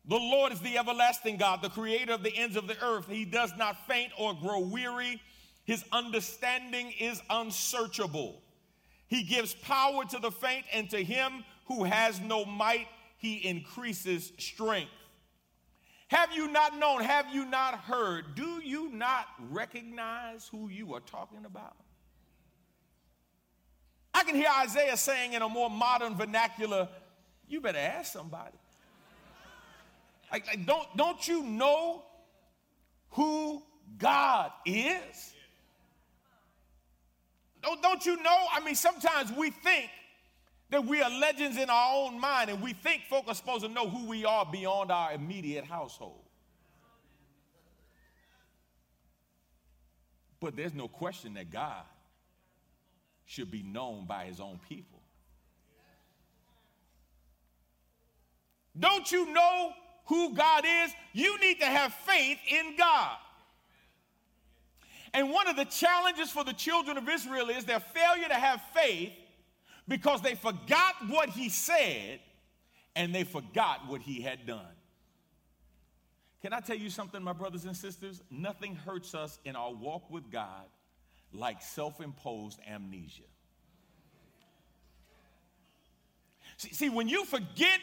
The 0.04 0.16
Lord 0.16 0.52
is 0.52 0.60
the 0.60 0.78
everlasting 0.78 1.36
God, 1.36 1.62
the 1.62 1.68
creator 1.68 2.14
of 2.14 2.24
the 2.24 2.36
ends 2.36 2.56
of 2.56 2.66
the 2.66 2.82
earth. 2.84 3.06
He 3.08 3.24
does 3.24 3.52
not 3.56 3.86
faint 3.86 4.10
or 4.18 4.34
grow 4.34 4.58
weary. 4.58 5.22
His 5.64 5.84
understanding 5.92 6.92
is 6.98 7.22
unsearchable. 7.30 8.42
He 9.08 9.22
gives 9.22 9.54
power 9.54 10.04
to 10.04 10.18
the 10.18 10.30
faint, 10.30 10.66
and 10.72 10.88
to 10.90 11.02
him 11.02 11.44
who 11.66 11.84
has 11.84 12.20
no 12.20 12.44
might, 12.44 12.86
he 13.16 13.36
increases 13.46 14.32
strength. 14.38 14.90
Have 16.08 16.32
you 16.32 16.48
not 16.48 16.78
known? 16.78 17.02
Have 17.02 17.26
you 17.34 17.44
not 17.44 17.74
heard? 17.74 18.34
Do 18.34 18.62
you 18.62 18.90
not 18.90 19.26
recognize 19.50 20.48
who 20.48 20.68
you 20.68 20.94
are 20.94 21.00
talking 21.00 21.44
about? 21.44 21.76
I 24.14 24.24
can 24.24 24.34
hear 24.34 24.48
Isaiah 24.62 24.96
saying 24.96 25.34
in 25.34 25.42
a 25.42 25.48
more 25.48 25.68
modern 25.68 26.16
vernacular, 26.16 26.88
you 27.46 27.60
better 27.60 27.78
ask 27.78 28.12
somebody. 28.12 28.56
Like, 30.32 30.46
like 30.46 30.66
don't, 30.66 30.96
don't 30.96 31.28
you 31.28 31.42
know 31.42 32.04
who 33.10 33.62
God 33.98 34.50
is? 34.64 35.34
Don't, 37.62 37.82
don't 37.82 38.04
you 38.06 38.22
know? 38.22 38.38
I 38.52 38.60
mean, 38.64 38.74
sometimes 38.74 39.32
we 39.32 39.50
think 39.50 39.90
that 40.70 40.84
we 40.84 41.00
are 41.02 41.10
legends 41.10 41.56
in 41.56 41.70
our 41.70 41.94
own 41.94 42.20
mind, 42.20 42.50
and 42.50 42.62
we 42.62 42.72
think 42.72 43.02
folk 43.08 43.24
are 43.26 43.34
supposed 43.34 43.64
to 43.64 43.68
know 43.68 43.88
who 43.88 44.06
we 44.06 44.24
are 44.24 44.46
beyond 44.50 44.90
our 44.92 45.12
immediate 45.12 45.64
household. 45.64 46.24
But 50.40 50.56
there's 50.56 50.74
no 50.74 50.86
question 50.86 51.34
that 51.34 51.50
God 51.50 51.82
should 53.24 53.50
be 53.50 53.62
known 53.62 54.06
by 54.06 54.24
his 54.24 54.40
own 54.40 54.60
people. 54.68 55.00
Don't 58.78 59.10
you 59.10 59.32
know 59.32 59.72
who 60.06 60.34
God 60.34 60.64
is? 60.64 60.92
You 61.12 61.38
need 61.40 61.58
to 61.60 61.66
have 61.66 61.92
faith 61.92 62.38
in 62.48 62.76
God. 62.76 63.16
And 65.18 65.30
one 65.32 65.48
of 65.48 65.56
the 65.56 65.64
challenges 65.64 66.30
for 66.30 66.44
the 66.44 66.52
children 66.52 66.96
of 66.96 67.08
Israel 67.08 67.48
is 67.48 67.64
their 67.64 67.80
failure 67.80 68.28
to 68.28 68.36
have 68.36 68.62
faith 68.72 69.10
because 69.88 70.22
they 70.22 70.36
forgot 70.36 70.94
what 71.08 71.28
he 71.28 71.48
said 71.48 72.20
and 72.94 73.12
they 73.12 73.24
forgot 73.24 73.88
what 73.88 74.00
he 74.00 74.20
had 74.20 74.46
done. 74.46 74.76
Can 76.40 76.52
I 76.52 76.60
tell 76.60 76.76
you 76.76 76.88
something, 76.88 77.20
my 77.20 77.32
brothers 77.32 77.64
and 77.64 77.76
sisters? 77.76 78.22
Nothing 78.30 78.76
hurts 78.76 79.12
us 79.12 79.40
in 79.44 79.56
our 79.56 79.72
walk 79.72 80.08
with 80.08 80.30
God 80.30 80.66
like 81.32 81.62
self 81.62 82.00
imposed 82.00 82.60
amnesia. 82.70 83.24
See, 86.58 86.72
see, 86.72 86.88
when 86.90 87.08
you 87.08 87.24
forget 87.24 87.80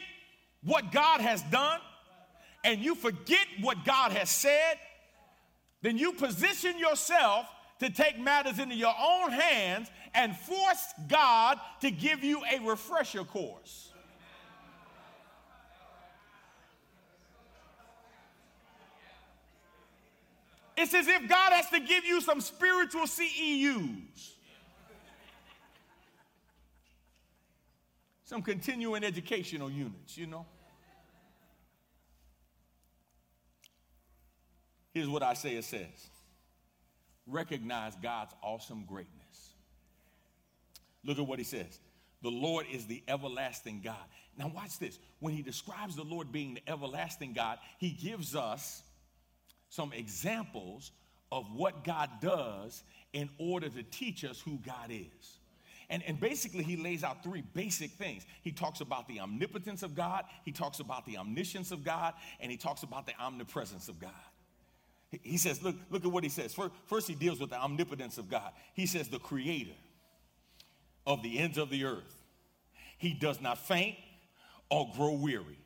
what 0.62 0.90
God 0.90 1.20
has 1.20 1.42
done 1.42 1.80
and 2.64 2.80
you 2.80 2.94
forget 2.94 3.46
what 3.60 3.84
God 3.84 4.12
has 4.12 4.30
said, 4.30 4.78
then 5.86 5.96
you 5.96 6.12
position 6.14 6.76
yourself 6.80 7.46
to 7.78 7.88
take 7.88 8.18
matters 8.18 8.58
into 8.58 8.74
your 8.74 8.92
own 9.00 9.30
hands 9.30 9.88
and 10.14 10.36
force 10.36 10.92
God 11.06 11.60
to 11.80 11.92
give 11.92 12.24
you 12.24 12.42
a 12.52 12.58
refresher 12.68 13.22
course. 13.22 13.92
It's 20.76 20.92
as 20.92 21.06
if 21.06 21.28
God 21.28 21.52
has 21.52 21.70
to 21.70 21.78
give 21.78 22.04
you 22.04 22.20
some 22.20 22.40
spiritual 22.40 23.02
CEUs. 23.02 24.32
Some 28.24 28.42
continuing 28.42 29.04
educational 29.04 29.70
units, 29.70 30.18
you 30.18 30.26
know. 30.26 30.46
Here's 34.96 35.10
what 35.10 35.22
Isaiah 35.22 35.60
says 35.60 36.08
Recognize 37.26 37.94
God's 37.96 38.32
awesome 38.42 38.86
greatness. 38.86 39.50
Look 41.04 41.18
at 41.18 41.26
what 41.26 41.38
he 41.38 41.44
says. 41.44 41.80
The 42.22 42.30
Lord 42.30 42.64
is 42.72 42.86
the 42.86 43.02
everlasting 43.06 43.82
God. 43.84 44.06
Now, 44.38 44.50
watch 44.54 44.78
this. 44.78 44.98
When 45.20 45.34
he 45.34 45.42
describes 45.42 45.96
the 45.96 46.02
Lord 46.02 46.32
being 46.32 46.54
the 46.54 46.62
everlasting 46.66 47.34
God, 47.34 47.58
he 47.76 47.90
gives 47.90 48.34
us 48.34 48.82
some 49.68 49.92
examples 49.92 50.92
of 51.30 51.44
what 51.54 51.84
God 51.84 52.08
does 52.22 52.82
in 53.12 53.28
order 53.36 53.68
to 53.68 53.82
teach 53.82 54.24
us 54.24 54.40
who 54.40 54.58
God 54.64 54.90
is. 54.90 55.36
And, 55.90 56.02
and 56.04 56.18
basically, 56.18 56.64
he 56.64 56.78
lays 56.78 57.04
out 57.04 57.22
three 57.22 57.42
basic 57.52 57.90
things. 57.90 58.24
He 58.40 58.50
talks 58.50 58.80
about 58.80 59.08
the 59.08 59.20
omnipotence 59.20 59.82
of 59.82 59.94
God, 59.94 60.24
he 60.46 60.52
talks 60.52 60.80
about 60.80 61.04
the 61.04 61.18
omniscience 61.18 61.70
of 61.70 61.84
God, 61.84 62.14
and 62.40 62.50
he 62.50 62.56
talks 62.56 62.82
about 62.82 63.04
the 63.04 63.12
omnipresence 63.20 63.88
of 63.88 64.00
God. 64.00 64.10
He 65.10 65.38
says, 65.38 65.62
look, 65.62 65.76
look 65.90 66.04
at 66.04 66.10
what 66.10 66.24
he 66.24 66.30
says. 66.30 66.54
First, 66.86 67.08
he 67.08 67.14
deals 67.14 67.40
with 67.40 67.50
the 67.50 67.56
omnipotence 67.56 68.18
of 68.18 68.28
God. 68.28 68.52
He 68.74 68.86
says, 68.86 69.08
the 69.08 69.18
creator. 69.18 69.72
of 71.06 71.22
the 71.22 71.38
ends 71.38 71.56
of 71.56 71.70
the 71.70 71.84
earth. 71.84 72.14
He 72.98 73.12
does 73.14 73.40
not 73.40 73.58
faint 73.58 73.96
or 74.70 74.90
grow 74.96 75.12
weary. 75.12 75.58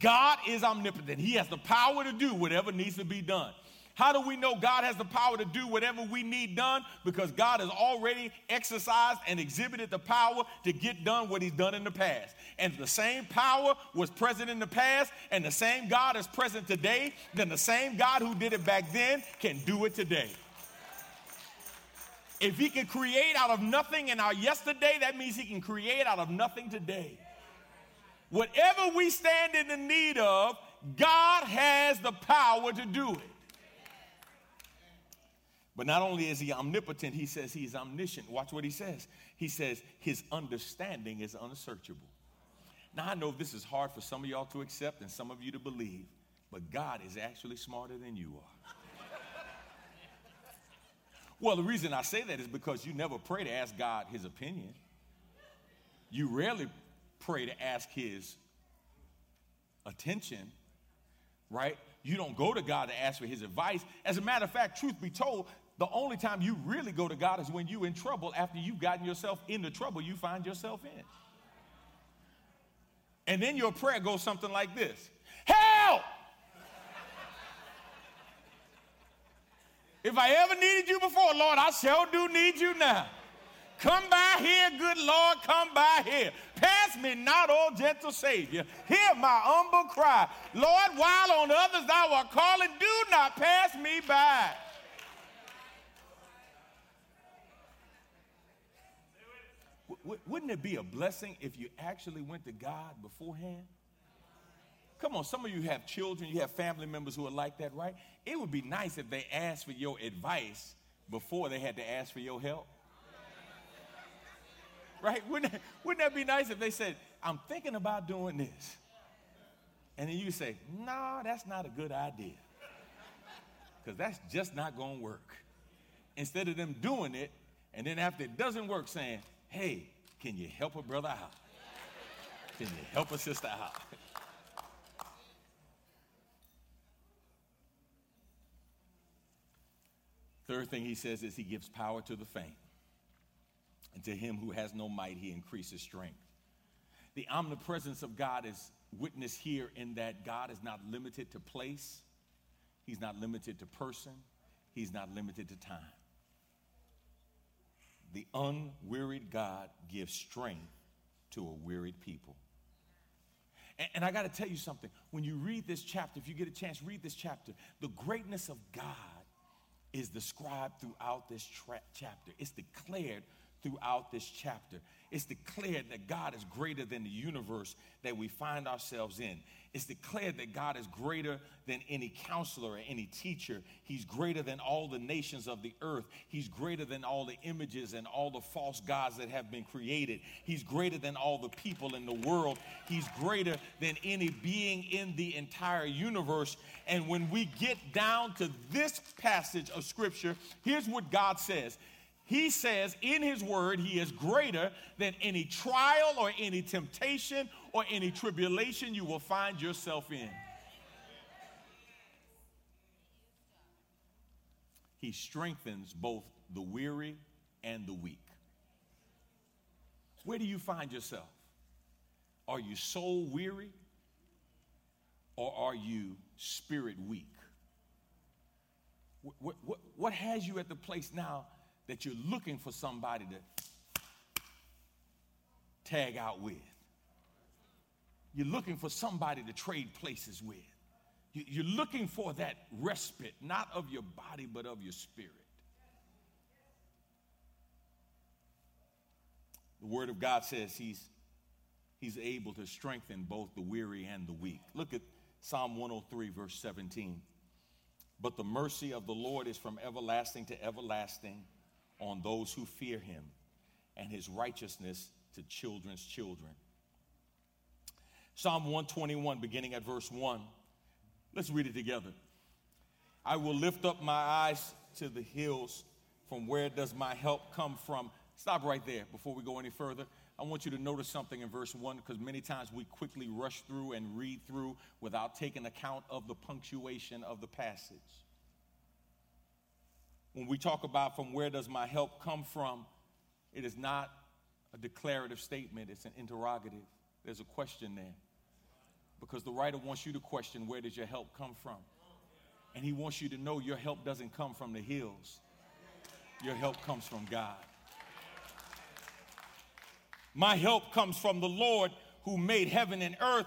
God 0.00 0.38
is 0.48 0.62
omnipotent. 0.62 1.18
He 1.18 1.32
has 1.34 1.48
the 1.48 1.58
power 1.58 2.04
to 2.04 2.12
do 2.12 2.34
whatever 2.34 2.72
needs 2.72 2.96
to 2.96 3.04
be 3.04 3.22
done. 3.22 3.52
How 3.96 4.12
do 4.12 4.20
we 4.20 4.36
know 4.36 4.54
God 4.54 4.84
has 4.84 4.94
the 4.96 5.06
power 5.06 5.38
to 5.38 5.46
do 5.46 5.66
whatever 5.66 6.02
we 6.02 6.22
need 6.22 6.54
done? 6.54 6.82
Because 7.02 7.32
God 7.32 7.60
has 7.60 7.70
already 7.70 8.30
exercised 8.50 9.20
and 9.26 9.40
exhibited 9.40 9.88
the 9.88 9.98
power 9.98 10.42
to 10.64 10.72
get 10.74 11.02
done 11.02 11.30
what 11.30 11.40
He's 11.40 11.52
done 11.52 11.74
in 11.74 11.82
the 11.82 11.90
past. 11.90 12.36
And 12.58 12.76
the 12.76 12.86
same 12.86 13.24
power 13.24 13.72
was 13.94 14.10
present 14.10 14.50
in 14.50 14.58
the 14.58 14.66
past, 14.66 15.12
and 15.30 15.42
the 15.42 15.50
same 15.50 15.88
God 15.88 16.14
is 16.16 16.26
present 16.26 16.66
today, 16.66 17.14
then 17.32 17.48
the 17.48 17.56
same 17.56 17.96
God 17.96 18.20
who 18.20 18.34
did 18.34 18.52
it 18.52 18.66
back 18.66 18.92
then 18.92 19.22
can 19.40 19.60
do 19.64 19.86
it 19.86 19.94
today. 19.94 20.28
If 22.38 22.58
He 22.58 22.68
can 22.68 22.84
create 22.84 23.34
out 23.38 23.48
of 23.48 23.62
nothing 23.62 24.08
in 24.08 24.20
our 24.20 24.34
yesterday, 24.34 24.98
that 25.00 25.16
means 25.16 25.36
He 25.36 25.46
can 25.46 25.62
create 25.62 26.06
out 26.06 26.18
of 26.18 26.28
nothing 26.28 26.68
today. 26.68 27.18
Whatever 28.28 28.94
we 28.94 29.08
stand 29.08 29.54
in 29.54 29.68
the 29.68 29.76
need 29.78 30.18
of, 30.18 30.58
God 30.98 31.44
has 31.44 31.98
the 32.00 32.12
power 32.12 32.74
to 32.74 32.84
do 32.84 33.12
it. 33.12 33.30
But 35.76 35.86
not 35.86 36.00
only 36.00 36.30
is 36.30 36.40
he 36.40 36.52
omnipotent, 36.52 37.14
he 37.14 37.26
says 37.26 37.52
he's 37.52 37.74
omniscient. 37.74 38.30
Watch 38.30 38.52
what 38.52 38.64
he 38.64 38.70
says. 38.70 39.06
He 39.36 39.48
says 39.48 39.82
his 39.98 40.22
understanding 40.32 41.20
is 41.20 41.36
unsearchable. 41.40 42.08
Now, 42.96 43.10
I 43.10 43.14
know 43.14 43.30
this 43.30 43.52
is 43.52 43.62
hard 43.62 43.92
for 43.92 44.00
some 44.00 44.24
of 44.24 44.30
y'all 44.30 44.46
to 44.46 44.62
accept 44.62 45.02
and 45.02 45.10
some 45.10 45.30
of 45.30 45.42
you 45.42 45.52
to 45.52 45.58
believe, 45.58 46.06
but 46.50 46.70
God 46.70 47.00
is 47.06 47.18
actually 47.18 47.56
smarter 47.56 47.98
than 47.98 48.16
you 48.16 48.32
are. 48.36 48.72
well, 51.40 51.56
the 51.56 51.62
reason 51.62 51.92
I 51.92 52.00
say 52.00 52.22
that 52.22 52.40
is 52.40 52.46
because 52.46 52.86
you 52.86 52.94
never 52.94 53.18
pray 53.18 53.44
to 53.44 53.52
ask 53.52 53.76
God 53.76 54.06
his 54.10 54.24
opinion. 54.24 54.72
You 56.08 56.28
rarely 56.28 56.68
pray 57.18 57.44
to 57.44 57.62
ask 57.62 57.90
his 57.90 58.34
attention, 59.84 60.50
right? 61.50 61.76
You 62.02 62.16
don't 62.16 62.36
go 62.36 62.54
to 62.54 62.62
God 62.62 62.88
to 62.88 62.98
ask 62.98 63.20
for 63.20 63.26
his 63.26 63.42
advice. 63.42 63.84
As 64.06 64.16
a 64.16 64.22
matter 64.22 64.44
of 64.44 64.50
fact, 64.52 64.80
truth 64.80 64.98
be 65.02 65.10
told, 65.10 65.48
the 65.78 65.86
only 65.92 66.16
time 66.16 66.40
you 66.40 66.56
really 66.64 66.92
go 66.92 67.06
to 67.06 67.16
God 67.16 67.40
is 67.40 67.50
when 67.50 67.68
you're 67.68 67.86
in 67.86 67.92
trouble 67.92 68.32
after 68.36 68.58
you've 68.58 68.80
gotten 68.80 69.04
yourself 69.04 69.38
into 69.48 69.70
trouble 69.70 70.00
you 70.00 70.16
find 70.16 70.46
yourself 70.46 70.80
in. 70.84 71.02
And 73.26 73.42
then 73.42 73.56
your 73.56 73.72
prayer 73.72 74.00
goes 74.00 74.22
something 74.22 74.50
like 74.50 74.74
this 74.74 75.10
Help! 75.44 76.02
if 80.02 80.16
I 80.16 80.30
ever 80.30 80.54
needed 80.54 80.88
you 80.88 81.00
before, 81.00 81.34
Lord, 81.34 81.58
I 81.58 81.70
shall 81.70 82.06
do 82.10 82.28
need 82.28 82.58
you 82.58 82.74
now. 82.78 83.06
Come 83.78 84.04
by 84.08 84.36
here, 84.38 84.70
good 84.78 84.98
Lord, 85.04 85.38
come 85.42 85.68
by 85.74 86.02
here. 86.06 86.30
Pass 86.54 86.96
me 87.02 87.14
not, 87.14 87.50
O 87.50 87.70
gentle 87.76 88.10
Savior. 88.10 88.64
Hear 88.88 89.14
my 89.18 89.40
humble 89.42 89.90
cry. 89.90 90.26
Lord, 90.54 90.92
while 90.96 91.32
on 91.32 91.50
others 91.50 91.86
thou 91.86 92.08
art 92.14 92.30
calling, 92.30 92.70
do 92.80 93.10
not 93.10 93.36
pass 93.36 93.74
me 93.74 94.00
by. 94.06 94.50
Wouldn't 100.26 100.50
it 100.50 100.62
be 100.62 100.76
a 100.76 100.82
blessing 100.82 101.36
if 101.40 101.58
you 101.58 101.68
actually 101.78 102.22
went 102.22 102.44
to 102.44 102.52
God 102.52 103.02
beforehand? 103.02 103.64
Come 105.00 105.14
on, 105.14 105.24
some 105.24 105.44
of 105.44 105.50
you 105.50 105.62
have 105.62 105.86
children, 105.86 106.30
you 106.30 106.40
have 106.40 106.50
family 106.52 106.86
members 106.86 107.16
who 107.16 107.26
are 107.26 107.30
like 107.30 107.58
that, 107.58 107.74
right? 107.74 107.94
It 108.24 108.38
would 108.38 108.50
be 108.50 108.62
nice 108.62 108.96
if 108.98 109.10
they 109.10 109.26
asked 109.32 109.66
for 109.66 109.72
your 109.72 109.96
advice 110.02 110.74
before 111.10 111.48
they 111.48 111.58
had 111.58 111.76
to 111.76 111.88
ask 111.88 112.12
for 112.12 112.20
your 112.20 112.40
help. 112.40 112.66
Right? 115.02 115.22
Wouldn't 115.28 115.52
that, 115.52 115.60
wouldn't 115.84 116.00
that 116.00 116.14
be 116.14 116.24
nice 116.24 116.50
if 116.50 116.58
they 116.58 116.70
said, 116.70 116.96
I'm 117.22 117.38
thinking 117.48 117.74
about 117.74 118.08
doing 118.08 118.38
this? 118.38 118.76
And 119.98 120.08
then 120.08 120.16
you 120.16 120.30
say, 120.30 120.56
No, 120.78 121.20
that's 121.22 121.46
not 121.46 121.66
a 121.66 121.68
good 121.68 121.92
idea. 121.92 122.34
Because 123.84 123.98
that's 123.98 124.18
just 124.32 124.54
not 124.54 124.76
going 124.76 124.98
to 124.98 125.04
work. 125.04 125.36
Instead 126.16 126.48
of 126.48 126.56
them 126.56 126.74
doing 126.80 127.14
it, 127.14 127.30
and 127.74 127.86
then 127.86 127.98
after 127.98 128.24
it 128.24 128.36
doesn't 128.36 128.68
work, 128.68 128.88
saying, 128.88 129.20
Hey, 129.48 129.90
can 130.20 130.36
you 130.36 130.48
help 130.48 130.76
a 130.76 130.82
brother 130.82 131.08
out? 131.08 131.32
Can 132.58 132.66
you 132.68 132.84
help 132.92 133.12
a 133.12 133.18
sister 133.18 133.48
out? 133.48 133.74
Third 140.46 140.70
thing 140.70 140.84
he 140.84 140.94
says 140.94 141.22
is 141.22 141.36
he 141.36 141.42
gives 141.42 141.68
power 141.68 142.00
to 142.02 142.16
the 142.16 142.24
faint. 142.24 142.56
And 143.94 144.04
to 144.04 144.12
him 144.12 144.36
who 144.36 144.52
has 144.52 144.74
no 144.74 144.88
might, 144.88 145.16
he 145.16 145.32
increases 145.32 145.80
strength. 145.80 146.18
The 147.14 147.26
omnipresence 147.30 148.02
of 148.02 148.16
God 148.16 148.46
is 148.46 148.70
witnessed 148.96 149.38
here 149.38 149.70
in 149.74 149.94
that 149.94 150.24
God 150.24 150.50
is 150.50 150.62
not 150.62 150.80
limited 150.90 151.30
to 151.32 151.40
place, 151.40 152.02
he's 152.84 153.00
not 153.00 153.18
limited 153.20 153.58
to 153.58 153.66
person, 153.66 154.12
he's 154.72 154.92
not 154.92 155.14
limited 155.14 155.48
to 155.48 155.56
time 155.56 155.95
the 158.12 158.26
unwearied 158.34 159.30
God 159.30 159.68
gives 159.88 160.12
strength 160.12 160.72
to 161.32 161.40
a 161.46 161.52
wearied 161.52 162.00
people. 162.00 162.36
And, 163.78 163.88
and 163.96 164.04
I 164.04 164.10
got 164.10 164.22
to 164.22 164.28
tell 164.28 164.48
you 164.48 164.56
something. 164.56 164.90
When 165.10 165.24
you 165.24 165.36
read 165.36 165.66
this 165.66 165.82
chapter, 165.82 166.18
if 166.18 166.28
you 166.28 166.34
get 166.34 166.48
a 166.48 166.52
chance, 166.52 166.82
read 166.82 167.02
this 167.02 167.14
chapter. 167.14 167.52
The 167.80 167.88
greatness 167.88 168.48
of 168.48 168.56
God 168.72 168.84
is 169.92 170.08
described 170.08 170.80
throughout 170.80 171.28
this 171.28 171.44
tra- 171.44 171.80
chapter. 171.94 172.32
It's 172.38 172.50
declared 172.50 173.22
throughout 173.62 174.12
this 174.12 174.24
chapter. 174.24 174.80
It's 175.10 175.24
declared 175.24 175.86
that 175.90 176.08
God 176.08 176.34
is 176.34 176.44
greater 176.44 176.84
than 176.84 177.04
the 177.04 177.10
universe 177.10 177.76
that 178.02 178.16
we 178.16 178.28
find 178.28 178.66
ourselves 178.66 179.20
in. 179.20 179.38
It's 179.72 179.84
declared 179.84 180.38
that 180.38 180.54
God 180.54 180.76
is 180.76 180.86
greater 180.86 181.38
than 181.66 181.80
any 181.88 182.12
counselor 182.26 182.72
or 182.72 182.80
any 182.88 183.04
teacher. 183.04 183.60
He's 183.84 184.06
greater 184.06 184.42
than 184.42 184.58
all 184.58 184.88
the 184.88 184.98
nations 184.98 185.46
of 185.46 185.62
the 185.62 185.74
earth. 185.82 186.06
He's 186.28 186.48
greater 186.48 186.84
than 186.84 187.04
all 187.04 187.26
the 187.26 187.36
images 187.42 187.92
and 187.92 188.06
all 188.06 188.30
the 188.30 188.40
false 188.40 188.80
gods 188.80 189.18
that 189.18 189.28
have 189.28 189.50
been 189.50 189.64
created. 189.64 190.20
He's 190.44 190.62
greater 190.62 190.96
than 190.96 191.14
all 191.14 191.38
the 191.38 191.50
people 191.50 191.94
in 191.94 192.06
the 192.06 192.14
world. 192.14 192.58
He's 192.88 193.06
greater 193.20 193.56
than 193.80 193.96
any 194.02 194.30
being 194.30 194.84
in 194.84 195.14
the 195.14 195.36
entire 195.36 195.84
universe. 195.84 196.56
And 196.86 197.06
when 197.06 197.30
we 197.30 197.44
get 197.60 197.76
down 197.92 198.34
to 198.36 198.50
this 198.72 199.00
passage 199.20 199.68
of 199.70 199.84
scripture, 199.84 200.36
here's 200.64 200.88
what 200.88 201.12
God 201.12 201.38
says 201.38 201.76
he 202.26 202.50
says 202.50 202.96
in 203.02 203.22
his 203.22 203.42
word, 203.42 203.78
he 203.78 204.00
is 204.00 204.10
greater 204.10 204.72
than 204.98 205.14
any 205.22 205.44
trial 205.44 206.14
or 206.18 206.32
any 206.38 206.60
temptation 206.60 207.48
or 207.72 207.84
any 207.88 208.10
tribulation 208.10 208.94
you 208.94 209.04
will 209.04 209.20
find 209.20 209.62
yourself 209.62 210.10
in. 210.10 210.28
He 214.98 215.12
strengthens 215.12 215.92
both 215.92 216.24
the 216.52 216.62
weary 216.62 217.16
and 217.62 217.86
the 217.86 217.94
weak. 217.94 218.26
Where 220.24 220.38
do 220.38 220.44
you 220.44 220.58
find 220.58 220.90
yourself? 220.90 221.28
Are 222.48 222.58
you 222.58 222.74
soul 222.74 223.26
weary 223.30 223.70
or 225.36 225.54
are 225.56 225.76
you 225.76 226.16
spirit 226.36 226.96
weak? 227.06 227.30
What, 229.22 229.56
what, 229.64 229.78
what 229.94 230.12
has 230.12 230.44
you 230.44 230.58
at 230.58 230.68
the 230.68 230.74
place 230.74 231.12
now 231.14 231.46
that 231.86 232.04
you're 232.04 232.14
looking 232.28 232.58
for 232.58 232.72
somebody 232.72 233.26
to 233.26 234.00
tag 235.84 236.16
out 236.16 236.40
with. 236.40 236.54
You're 238.34 238.46
looking 238.46 238.76
for 238.76 238.90
somebody 238.90 239.42
to 239.44 239.52
trade 239.52 239.94
places 240.00 240.42
with. 240.42 240.58
You're 241.32 241.64
looking 241.64 242.08
for 242.08 242.32
that 242.34 242.56
respite, 242.70 243.34
not 243.40 243.68
of 243.74 243.88
your 243.90 244.02
body, 244.02 244.46
but 244.46 244.66
of 244.66 244.82
your 244.82 244.92
spirit. 244.92 245.30
The 249.80 249.86
Word 249.86 250.08
of 250.08 250.18
God 250.18 250.44
says 250.44 250.74
He's, 250.74 251.00
he's 252.00 252.18
able 252.18 252.54
to 252.54 252.66
strengthen 252.66 253.24
both 253.24 253.54
the 253.54 253.60
weary 253.60 254.08
and 254.10 254.26
the 254.26 254.32
weak. 254.32 254.60
Look 254.74 254.94
at 254.94 255.02
Psalm 255.40 255.76
103, 255.76 256.30
verse 256.30 256.58
17. 256.60 257.20
But 258.20 258.36
the 258.36 258.44
mercy 258.44 258.94
of 258.94 259.06
the 259.06 259.12
Lord 259.12 259.46
is 259.46 259.58
from 259.58 259.78
everlasting 259.86 260.46
to 260.46 260.64
everlasting 260.64 261.42
on 261.98 262.20
those 262.22 262.52
who 262.52 262.64
fear 262.64 262.98
him 262.98 263.24
and 263.96 264.10
his 264.10 264.28
righteousness 264.28 265.08
to 265.34 265.42
children's 265.42 266.04
children. 266.04 266.50
Psalm 268.34 268.64
121, 268.64 269.40
beginning 269.40 269.74
at 269.74 269.82
verse 269.82 270.10
1. 270.10 270.40
Let's 271.34 271.50
read 271.50 271.66
it 271.66 271.74
together. 271.74 272.10
I 273.24 273.36
will 273.36 273.54
lift 273.54 273.84
up 273.84 274.02
my 274.02 274.12
eyes 274.12 274.74
to 274.98 275.08
the 275.08 275.22
hills. 275.22 275.84
From 276.28 276.46
where 276.46 276.68
does 276.68 276.94
my 276.94 277.14
help 277.14 277.54
come 277.54 277.78
from? 277.86 278.10
Stop 278.36 278.64
right 278.64 278.84
there 278.84 279.04
before 279.10 279.34
we 279.34 279.42
go 279.42 279.58
any 279.58 279.70
further. 279.70 280.04
I 280.38 280.42
want 280.42 280.66
you 280.66 280.70
to 280.72 280.78
notice 280.78 281.08
something 281.08 281.40
in 281.40 281.48
verse 281.48 281.74
1 281.74 281.96
because 281.96 282.20
many 282.20 282.42
times 282.42 282.70
we 282.72 282.84
quickly 282.84 283.28
rush 283.30 283.62
through 283.62 283.92
and 283.92 284.18
read 284.18 284.40
through 284.46 284.76
without 285.00 285.36
taking 285.36 285.64
account 285.64 286.04
of 286.10 286.28
the 286.28 286.34
punctuation 286.34 287.22
of 287.24 287.40
the 287.40 287.46
passage 287.46 288.25
when 290.36 290.46
we 290.46 290.58
talk 290.58 290.84
about 290.84 291.16
from 291.16 291.32
where 291.32 291.48
does 291.48 291.66
my 291.66 291.86
help 291.86 292.22
come 292.22 292.44
from, 292.44 292.84
It 293.54 293.64
is 293.64 293.74
not 293.74 294.10
a 294.74 294.76
declarative 294.76 295.40
statement, 295.40 295.88
it's 295.90 296.04
an 296.04 296.12
interrogative. 296.18 296.84
There's 297.24 297.40
a 297.40 297.44
question 297.44 297.94
there. 297.94 298.14
Because 299.18 299.42
the 299.44 299.50
writer 299.50 299.78
wants 299.78 300.04
you 300.04 300.12
to 300.12 300.20
question 300.20 300.66
where 300.66 300.82
does 300.82 300.94
your 300.94 301.06
help 301.06 301.34
come 301.38 301.54
from? 301.62 301.78
And 302.74 302.84
he 302.84 302.92
wants 302.92 303.22
you 303.22 303.30
to 303.30 303.38
know 303.38 303.60
your 303.60 303.78
help 303.78 304.04
doesn't 304.04 304.36
come 304.36 304.54
from 304.54 304.74
the 304.74 304.80
hills, 304.80 305.40
your 306.44 306.54
help 306.54 306.82
comes 306.84 307.06
from 307.06 307.26
God. 307.30 307.56
My 310.34 310.56
help 310.56 310.92
comes 310.92 311.16
from 311.16 311.40
the 311.40 311.48
Lord 311.48 311.92
who 312.24 312.36
made 312.36 312.68
heaven 312.68 313.00
and 313.00 313.16
earth. 313.22 313.46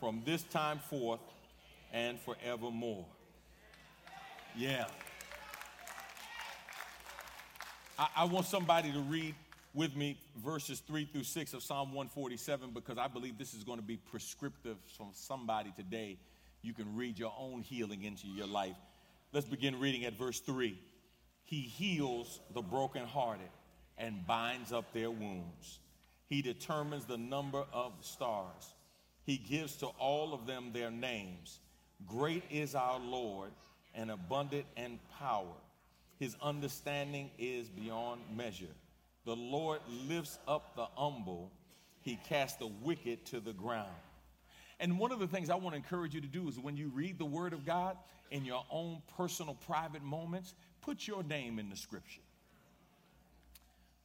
from 0.00 0.22
this 0.24 0.42
time 0.44 0.78
forth 0.78 1.20
and 1.92 2.18
forevermore. 2.20 3.04
Yeah. 4.56 4.86
I, 7.98 8.08
I, 8.16 8.24
want 8.24 8.46
somebody 8.46 8.90
to 8.92 9.00
read 9.00 9.34
with 9.74 9.94
me 9.94 10.18
verses 10.42 10.80
3 10.80 11.04
through 11.04 11.24
6 11.24 11.54
of 11.54 11.62
Psalm 11.62 11.88
147 11.88 12.70
because 12.72 12.98
I 12.98 13.06
believe 13.08 13.38
this 13.38 13.54
is 13.54 13.62
going 13.62 13.78
to 13.78 13.84
be 13.84 13.96
prescriptive 13.96 14.78
from 14.96 15.10
somebody 15.12 15.72
today. 15.76 16.18
You 16.62 16.72
can 16.72 16.96
read 16.96 17.18
your 17.18 17.32
own 17.38 17.60
healing 17.60 18.02
into 18.02 18.26
your 18.26 18.46
life. 18.46 18.76
Let's 19.32 19.46
begin 19.46 19.78
reading 19.78 20.04
at 20.06 20.14
verse 20.14 20.40
3. 20.40 20.76
He 21.44 21.60
heals 21.60 22.40
the 22.54 22.62
brokenhearted 22.62 23.48
and 23.98 24.26
binds 24.26 24.72
up 24.72 24.92
their 24.92 25.10
wounds. 25.10 25.78
He 26.26 26.42
determines 26.42 27.04
the 27.04 27.18
number 27.18 27.64
of 27.72 27.92
the 27.98 28.04
stars. 28.04 28.74
He 29.30 29.36
gives 29.36 29.76
to 29.76 29.86
all 29.86 30.34
of 30.34 30.44
them 30.44 30.72
their 30.72 30.90
names. 30.90 31.60
Great 32.04 32.42
is 32.50 32.74
our 32.74 32.98
Lord 32.98 33.52
and 33.94 34.10
abundant 34.10 34.64
in 34.76 34.98
power. 35.20 35.54
His 36.18 36.34
understanding 36.42 37.30
is 37.38 37.68
beyond 37.68 38.22
measure. 38.36 38.74
The 39.24 39.36
Lord 39.36 39.82
lifts 40.08 40.40
up 40.48 40.74
the 40.74 40.86
humble, 40.96 41.52
he 42.00 42.18
casts 42.28 42.56
the 42.56 42.66
wicked 42.66 43.24
to 43.26 43.38
the 43.38 43.52
ground. 43.52 43.94
And 44.80 44.98
one 44.98 45.12
of 45.12 45.20
the 45.20 45.28
things 45.28 45.48
I 45.48 45.54
want 45.54 45.74
to 45.74 45.76
encourage 45.76 46.12
you 46.12 46.20
to 46.22 46.26
do 46.26 46.48
is 46.48 46.58
when 46.58 46.76
you 46.76 46.90
read 46.92 47.16
the 47.16 47.24
Word 47.24 47.52
of 47.52 47.64
God 47.64 47.96
in 48.32 48.44
your 48.44 48.64
own 48.68 49.00
personal, 49.16 49.54
private 49.54 50.02
moments, 50.02 50.56
put 50.80 51.06
your 51.06 51.22
name 51.22 51.60
in 51.60 51.70
the 51.70 51.76
scripture. 51.76 52.22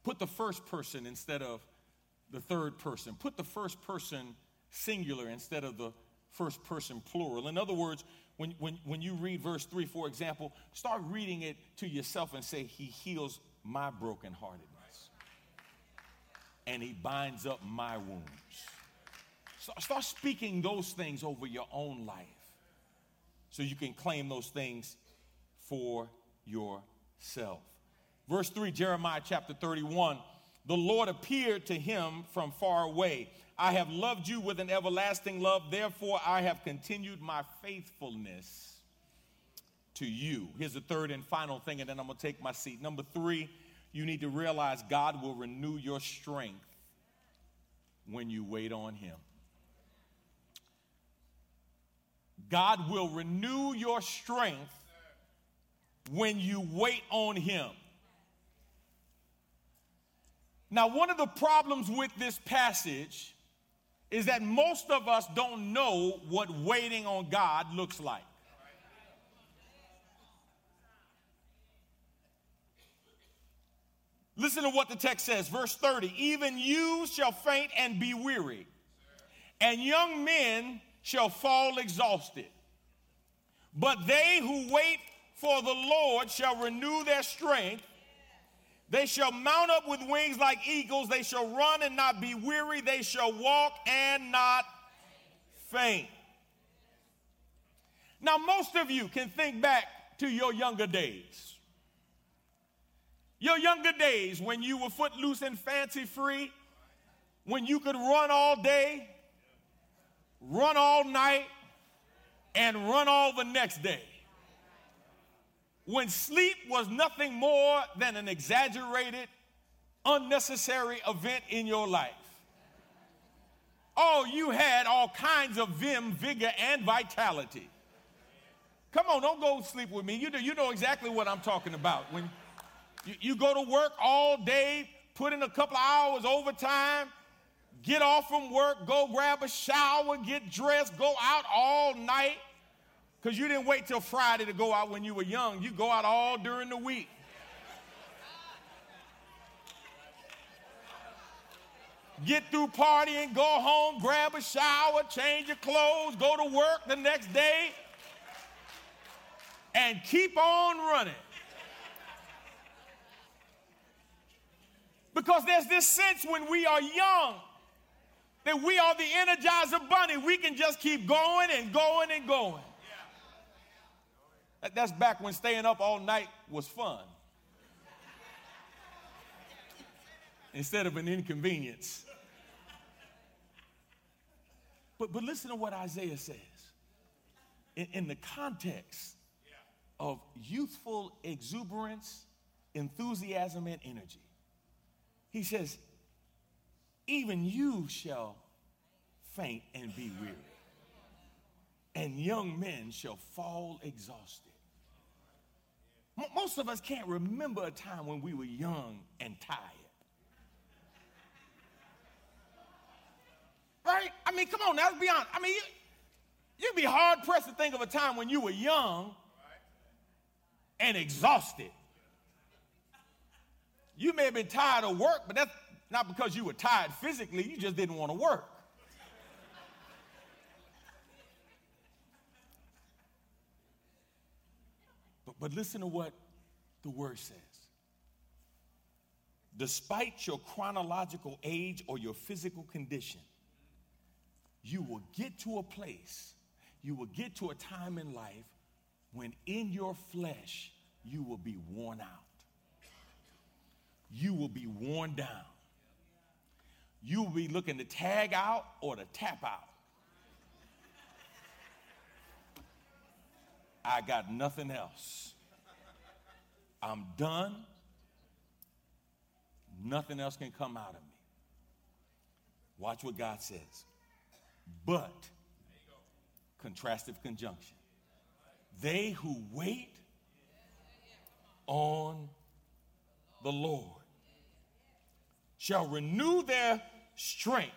Put 0.04 0.20
the 0.20 0.28
first 0.28 0.64
person 0.66 1.04
instead 1.04 1.42
of 1.42 1.66
the 2.30 2.40
third 2.40 2.78
person. 2.78 3.16
Put 3.18 3.36
the 3.36 3.42
first 3.42 3.82
person 3.82 4.36
singular 4.76 5.28
instead 5.28 5.64
of 5.64 5.78
the 5.78 5.92
first 6.32 6.62
person 6.64 7.00
plural. 7.00 7.48
In 7.48 7.56
other 7.56 7.72
words, 7.72 8.04
when, 8.36 8.54
when, 8.58 8.78
when 8.84 9.00
you 9.00 9.14
read 9.14 9.40
verse 9.40 9.64
3, 9.64 9.86
for 9.86 10.06
example, 10.06 10.52
start 10.72 11.00
reading 11.06 11.42
it 11.42 11.56
to 11.78 11.88
yourself 11.88 12.34
and 12.34 12.44
say, 12.44 12.64
He 12.64 12.84
heals 12.84 13.40
my 13.64 13.90
brokenheartedness 13.90 15.08
and 16.66 16.82
He 16.82 16.92
binds 16.92 17.46
up 17.46 17.60
my 17.64 17.96
wounds. 17.96 18.64
So 19.58 19.72
start 19.80 20.04
speaking 20.04 20.62
those 20.62 20.92
things 20.92 21.24
over 21.24 21.46
your 21.46 21.66
own 21.72 22.06
life 22.06 22.26
so 23.50 23.62
you 23.62 23.74
can 23.74 23.94
claim 23.94 24.28
those 24.28 24.48
things 24.48 24.96
for 25.60 26.08
yourself. 26.44 27.60
Verse 28.28 28.50
3, 28.50 28.70
Jeremiah 28.70 29.20
chapter 29.24 29.54
31 29.54 30.18
the 30.66 30.76
Lord 30.76 31.08
appeared 31.08 31.66
to 31.66 31.74
him 31.74 32.24
from 32.32 32.50
far 32.50 32.84
away. 32.84 33.30
I 33.58 33.72
have 33.72 33.88
loved 33.90 34.28
you 34.28 34.40
with 34.40 34.60
an 34.60 34.70
everlasting 34.70 35.40
love, 35.40 35.70
therefore 35.70 36.20
I 36.24 36.42
have 36.42 36.62
continued 36.62 37.22
my 37.22 37.42
faithfulness 37.62 38.74
to 39.94 40.04
you. 40.04 40.48
Here's 40.58 40.74
the 40.74 40.80
third 40.80 41.10
and 41.10 41.24
final 41.24 41.58
thing, 41.60 41.80
and 41.80 41.88
then 41.88 41.98
I'm 41.98 42.06
gonna 42.06 42.18
take 42.18 42.42
my 42.42 42.52
seat. 42.52 42.82
Number 42.82 43.02
three, 43.14 43.48
you 43.92 44.04
need 44.04 44.20
to 44.20 44.28
realize 44.28 44.82
God 44.90 45.22
will 45.22 45.34
renew 45.34 45.76
your 45.76 46.00
strength 46.00 46.66
when 48.10 48.28
you 48.28 48.44
wait 48.44 48.72
on 48.72 48.94
Him. 48.94 49.16
God 52.50 52.90
will 52.90 53.08
renew 53.08 53.72
your 53.74 54.02
strength 54.02 54.74
when 56.10 56.38
you 56.38 56.68
wait 56.72 57.02
on 57.10 57.36
Him. 57.36 57.70
Now, 60.70 60.88
one 60.88 61.08
of 61.08 61.16
the 61.16 61.26
problems 61.26 61.90
with 61.90 62.10
this 62.18 62.38
passage 62.44 63.34
is 64.10 64.26
that 64.26 64.42
most 64.42 64.90
of 64.90 65.08
us 65.08 65.26
don't 65.34 65.72
know 65.72 66.20
what 66.28 66.50
waiting 66.50 67.06
on 67.06 67.28
God 67.30 67.74
looks 67.74 68.00
like. 68.00 68.22
Listen 74.36 74.64
to 74.64 74.70
what 74.70 74.88
the 74.88 74.96
text 74.96 75.24
says, 75.24 75.48
verse 75.48 75.74
30. 75.76 76.12
Even 76.16 76.58
you 76.58 77.06
shall 77.06 77.32
faint 77.32 77.70
and 77.76 77.98
be 77.98 78.12
weary, 78.12 78.66
and 79.60 79.80
young 79.80 80.24
men 80.24 80.80
shall 81.02 81.30
fall 81.30 81.78
exhausted. 81.78 82.46
But 83.74 84.06
they 84.06 84.40
who 84.40 84.72
wait 84.72 84.98
for 85.34 85.62
the 85.62 85.72
Lord 85.72 86.30
shall 86.30 86.56
renew 86.56 87.04
their 87.04 87.22
strength. 87.22 87.82
They 88.88 89.06
shall 89.06 89.32
mount 89.32 89.70
up 89.70 89.88
with 89.88 90.00
wings 90.08 90.38
like 90.38 90.58
eagles. 90.66 91.08
They 91.08 91.22
shall 91.22 91.48
run 91.48 91.82
and 91.82 91.96
not 91.96 92.20
be 92.20 92.34
weary. 92.34 92.80
They 92.80 93.02
shall 93.02 93.32
walk 93.32 93.72
and 93.86 94.30
not 94.30 94.64
faint. 95.70 96.08
Now, 98.20 98.38
most 98.38 98.76
of 98.76 98.90
you 98.90 99.08
can 99.08 99.28
think 99.28 99.60
back 99.60 99.84
to 100.18 100.28
your 100.28 100.52
younger 100.52 100.86
days. 100.86 101.54
Your 103.38 103.58
younger 103.58 103.92
days 103.92 104.40
when 104.40 104.62
you 104.62 104.78
were 104.78 104.88
footloose 104.88 105.42
and 105.42 105.58
fancy 105.58 106.04
free, 106.04 106.52
when 107.44 107.66
you 107.66 107.80
could 107.80 107.96
run 107.96 108.30
all 108.30 108.60
day, 108.62 109.08
run 110.40 110.76
all 110.76 111.04
night, 111.04 111.44
and 112.54 112.88
run 112.88 113.08
all 113.08 113.34
the 113.34 113.44
next 113.44 113.82
day 113.82 114.02
when 115.86 116.08
sleep 116.08 116.56
was 116.68 116.88
nothing 116.88 117.32
more 117.32 117.80
than 117.96 118.16
an 118.16 118.28
exaggerated, 118.28 119.28
unnecessary 120.04 121.00
event 121.08 121.42
in 121.48 121.66
your 121.66 121.86
life. 121.86 122.10
Oh, 123.96 124.26
you 124.30 124.50
had 124.50 124.86
all 124.86 125.08
kinds 125.08 125.58
of 125.58 125.70
vim, 125.70 126.12
vigor, 126.12 126.52
and 126.58 126.82
vitality. 126.82 127.70
Come 128.92 129.06
on, 129.08 129.22
don't 129.22 129.40
go 129.40 129.60
sleep 129.62 129.90
with 129.90 130.04
me. 130.04 130.16
You 130.16 130.30
know, 130.30 130.38
you 130.38 130.54
know 130.54 130.70
exactly 130.70 131.08
what 131.08 131.28
I'm 131.28 131.40
talking 131.40 131.74
about. 131.74 132.12
When 132.12 132.28
you, 133.04 133.14
you 133.20 133.36
go 133.36 133.54
to 133.54 133.70
work 133.70 133.92
all 134.00 134.36
day, 134.36 134.90
put 135.14 135.32
in 135.32 135.42
a 135.42 135.48
couple 135.48 135.76
of 135.76 135.82
hours 135.82 136.24
overtime, 136.24 137.08
get 137.82 138.02
off 138.02 138.28
from 138.28 138.52
work, 138.52 138.86
go 138.86 139.08
grab 139.12 139.42
a 139.42 139.48
shower, 139.48 140.16
get 140.18 140.50
dressed, 140.50 140.98
go 140.98 141.14
out 141.22 141.44
all 141.54 141.94
night, 141.94 142.36
because 143.26 143.40
you 143.40 143.48
didn't 143.48 143.66
wait 143.66 143.88
till 143.88 143.98
Friday 143.98 144.44
to 144.44 144.52
go 144.52 144.72
out 144.72 144.88
when 144.88 145.02
you 145.02 145.12
were 145.12 145.24
young. 145.24 145.60
You 145.60 145.72
go 145.72 145.90
out 145.90 146.04
all 146.04 146.38
during 146.38 146.68
the 146.68 146.76
week. 146.76 147.08
Get 152.24 152.44
through 152.52 152.68
partying, 152.68 153.34
go 153.34 153.42
home, 153.42 154.00
grab 154.00 154.36
a 154.36 154.40
shower, 154.40 155.02
change 155.10 155.48
your 155.48 155.56
clothes, 155.56 156.14
go 156.14 156.36
to 156.36 156.56
work 156.56 156.86
the 156.86 156.94
next 156.94 157.32
day, 157.32 157.72
and 159.74 160.00
keep 160.06 160.38
on 160.38 160.78
running. 160.78 161.12
Because 165.14 165.44
there's 165.44 165.66
this 165.66 165.88
sense 165.88 166.24
when 166.24 166.48
we 166.48 166.64
are 166.64 166.80
young 166.80 167.34
that 168.44 168.62
we 168.62 168.78
are 168.78 168.94
the 168.94 169.02
energizer 169.02 169.88
bunny. 169.90 170.16
We 170.16 170.36
can 170.36 170.54
just 170.54 170.78
keep 170.78 171.08
going 171.08 171.48
and 171.52 171.72
going 171.72 172.10
and 172.12 172.24
going. 172.28 172.62
That's 174.74 174.92
back 174.92 175.20
when 175.20 175.32
staying 175.32 175.64
up 175.64 175.80
all 175.80 176.00
night 176.00 176.28
was 176.50 176.66
fun. 176.66 177.00
Instead 180.54 180.86
of 180.86 180.96
an 180.96 181.06
inconvenience. 181.06 182.04
But, 184.98 185.12
but 185.12 185.22
listen 185.22 185.50
to 185.50 185.56
what 185.56 185.72
Isaiah 185.72 186.16
says. 186.16 186.36
In, 187.76 187.86
in 187.92 188.08
the 188.08 188.14
context 188.14 189.16
of 190.00 190.18
youthful 190.42 191.18
exuberance, 191.22 192.24
enthusiasm, 192.74 193.66
and 193.66 193.78
energy, 193.84 194.20
He 195.30 195.42
says, 195.42 195.76
even 197.06 197.44
you 197.44 197.86
shall 197.88 198.36
faint 199.34 199.62
and 199.74 199.94
be 199.94 200.10
weary, 200.18 200.34
and 201.96 202.20
young 202.20 202.60
men 202.60 202.90
shall 202.90 203.16
fall 203.34 203.80
exhausted. 203.82 204.52
Most 206.34 206.58
of 206.58 206.68
us 206.68 206.78
can't 206.80 207.06
remember 207.08 207.64
a 207.64 207.70
time 207.70 208.06
when 208.06 208.20
we 208.20 208.34
were 208.34 208.44
young 208.44 209.00
and 209.18 209.34
tired. 209.40 209.60
Right? 213.84 214.10
I 214.26 214.32
mean, 214.32 214.46
come 214.48 214.60
on 214.68 214.76
now, 214.76 214.88
let's 214.88 215.00
be 215.00 215.08
honest. 215.08 215.28
I 215.32 215.40
mean, 215.40 215.54
you, 215.54 215.60
you'd 216.58 216.76
be 216.76 216.82
hard 216.82 217.20
pressed 217.24 217.48
to 217.48 217.54
think 217.54 217.74
of 217.74 217.80
a 217.80 217.86
time 217.86 218.16
when 218.16 218.28
you 218.28 218.42
were 218.42 218.50
young 218.50 219.14
and 220.78 220.96
exhausted. 220.96 221.70
You 223.96 224.12
may 224.12 224.24
have 224.24 224.34
been 224.34 224.48
tired 224.48 224.84
of 224.84 224.98
work, 224.98 225.22
but 225.26 225.36
that's 225.36 225.52
not 225.90 226.08
because 226.08 226.36
you 226.36 226.44
were 226.44 226.52
tired 226.52 226.92
physically, 227.00 227.42
you 227.42 227.56
just 227.56 227.76
didn't 227.76 227.96
want 227.96 228.12
to 228.12 228.18
work. 228.18 228.50
But, 235.40 235.54
listen 235.54 235.80
to 235.82 235.86
what 235.86 236.12
the 236.82 236.90
word 236.90 237.18
says. 237.18 237.36
Despite 239.56 240.26
your 240.26 240.38
chronological 240.38 241.38
age 241.42 241.82
or 241.86 241.98
your 241.98 242.14
physical 242.14 242.64
condition, 242.64 243.20
you 244.62 244.82
will 244.82 245.02
get 245.16 245.38
to 245.40 245.58
a 245.58 245.62
place, 245.62 246.34
you 246.82 246.94
will 246.94 247.06
get 247.06 247.36
to 247.36 247.50
a 247.50 247.54
time 247.54 247.98
in 247.98 248.12
life 248.14 248.44
when 249.12 249.32
in 249.46 249.70
your 249.70 249.94
flesh 250.12 250.72
you 251.04 251.22
will 251.22 251.38
be 251.38 251.58
worn 251.72 252.00
out. 252.00 252.08
You 254.10 254.34
will 254.34 254.48
be 254.48 254.66
worn 254.66 255.14
down. 255.14 255.28
You 257.02 257.22
will 257.22 257.30
be 257.30 257.48
looking 257.48 257.78
to 257.78 257.84
tag 257.84 258.32
out 258.34 258.64
or 258.80 258.96
to 258.96 259.04
tap 259.12 259.42
out. 259.44 259.68
I 263.86 264.00
got 264.00 264.30
nothing 264.30 264.70
else. 264.70 265.34
I'm 266.82 267.04
done. 267.16 267.54
Nothing 269.84 270.18
else 270.18 270.36
can 270.36 270.50
come 270.50 270.76
out 270.76 270.90
of 270.90 271.02
me. 271.02 271.12
Watch 272.78 273.04
what 273.04 273.16
God 273.16 273.40
says. 273.40 273.84
But, 274.84 275.28
contrastive 276.64 277.22
conjunction, 277.22 277.76
they 278.82 279.10
who 279.10 279.42
wait 279.52 279.94
on 281.66 282.28
the 283.42 283.52
Lord 283.52 284.02
shall 285.58 285.86
renew 285.86 286.42
their 286.42 286.82
strength. 287.14 287.72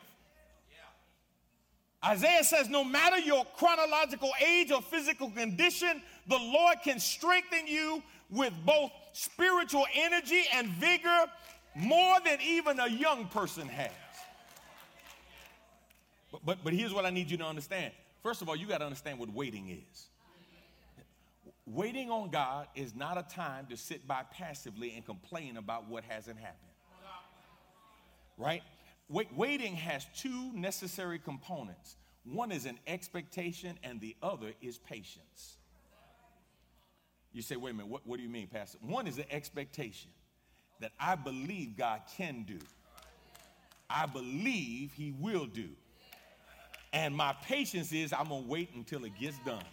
Isaiah 2.05 2.43
says, 2.43 2.69
no 2.69 2.83
matter 2.83 3.19
your 3.19 3.45
chronological 3.57 4.31
age 4.45 4.71
or 4.71 4.81
physical 4.81 5.29
condition, 5.31 6.01
the 6.27 6.37
Lord 6.37 6.77
can 6.83 6.99
strengthen 6.99 7.67
you 7.67 8.01
with 8.29 8.53
both 8.65 8.91
spiritual 9.11 9.85
energy 9.93 10.43
and 10.53 10.69
vigor 10.69 11.25
more 11.75 12.17
than 12.23 12.39
even 12.41 12.79
a 12.79 12.87
young 12.87 13.27
person 13.27 13.67
has. 13.67 13.91
But, 16.31 16.45
but, 16.45 16.57
but 16.63 16.73
here's 16.73 16.93
what 16.93 17.05
I 17.05 17.09
need 17.09 17.29
you 17.29 17.37
to 17.37 17.45
understand. 17.45 17.91
First 18.23 18.41
of 18.41 18.49
all, 18.49 18.55
you 18.55 18.67
got 18.67 18.79
to 18.79 18.85
understand 18.85 19.19
what 19.19 19.29
waiting 19.33 19.69
is. 19.69 20.07
Waiting 21.65 22.09
on 22.09 22.29
God 22.29 22.67
is 22.75 22.95
not 22.95 23.17
a 23.17 23.35
time 23.35 23.67
to 23.69 23.77
sit 23.77 24.07
by 24.07 24.23
passively 24.31 24.93
and 24.95 25.05
complain 25.05 25.57
about 25.57 25.87
what 25.87 26.03
hasn't 26.05 26.37
happened. 26.37 26.57
Right? 28.37 28.63
Wait, 29.09 29.27
waiting 29.35 29.75
has 29.75 30.05
two 30.15 30.51
necessary 30.53 31.19
components 31.19 31.95
one 32.33 32.51
is 32.51 32.65
an 32.65 32.77
expectation, 32.85 33.77
and 33.83 33.99
the 33.99 34.15
other 34.21 34.53
is 34.61 34.77
patience. 34.77 35.57
You 37.31 37.41
say, 37.41 37.55
wait 37.55 37.71
a 37.71 37.73
minute, 37.73 37.91
what, 37.91 38.05
what 38.05 38.17
do 38.17 38.23
you 38.23 38.29
mean, 38.29 38.47
Pastor? 38.47 38.77
One 38.81 39.07
is 39.07 39.15
the 39.15 39.31
expectation 39.31 40.11
that 40.79 40.91
I 40.99 41.15
believe 41.15 41.77
God 41.77 42.01
can 42.17 42.43
do, 42.47 42.59
I 43.89 44.05
believe 44.05 44.93
He 44.93 45.11
will 45.11 45.45
do. 45.45 45.69
And 46.91 47.15
my 47.15 47.35
patience 47.43 47.91
is 47.91 48.13
I'm 48.13 48.27
to 48.27 48.47
wait 48.47 48.69
until 48.75 49.05
it 49.05 49.11
gets 49.19 49.37
done. 49.39 49.63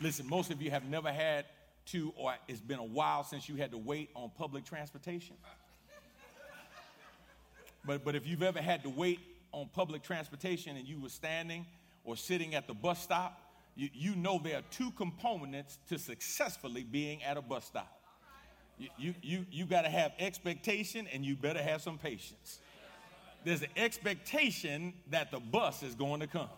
Listen, 0.00 0.26
most 0.28 0.50
of 0.50 0.60
you 0.62 0.70
have 0.70 0.84
never 0.84 1.12
had 1.12 1.44
to, 1.86 2.12
or 2.16 2.34
it's 2.48 2.60
been 2.60 2.78
a 2.78 2.84
while 2.84 3.24
since 3.24 3.48
you 3.48 3.56
had 3.56 3.70
to 3.72 3.78
wait 3.78 4.10
on 4.14 4.30
public 4.36 4.64
transportation. 4.64 5.36
But, 7.86 8.04
but 8.04 8.14
if 8.14 8.26
you've 8.26 8.42
ever 8.42 8.60
had 8.60 8.82
to 8.84 8.90
wait 8.90 9.20
on 9.52 9.68
public 9.72 10.02
transportation 10.02 10.76
and 10.76 10.86
you 10.86 11.00
were 11.00 11.08
standing 11.08 11.66
or 12.04 12.16
sitting 12.16 12.54
at 12.54 12.66
the 12.66 12.74
bus 12.74 13.02
stop, 13.02 13.40
you, 13.76 13.88
you 13.92 14.14
know 14.14 14.40
there 14.42 14.58
are 14.58 14.64
two 14.70 14.90
components 14.92 15.78
to 15.88 15.98
successfully 15.98 16.84
being 16.84 17.22
at 17.22 17.36
a 17.36 17.42
bus 17.42 17.64
stop. 17.64 18.00
You, 18.78 18.88
you, 18.98 19.14
you, 19.22 19.46
you 19.50 19.64
got 19.66 19.82
to 19.82 19.90
have 19.90 20.12
expectation 20.18 21.06
and 21.12 21.24
you 21.24 21.36
better 21.36 21.62
have 21.62 21.82
some 21.82 21.98
patience. 21.98 22.58
There's 23.44 23.62
an 23.62 23.68
expectation 23.76 24.94
that 25.10 25.30
the 25.30 25.38
bus 25.38 25.82
is 25.82 25.94
going 25.94 26.20
to 26.20 26.26
come. 26.26 26.48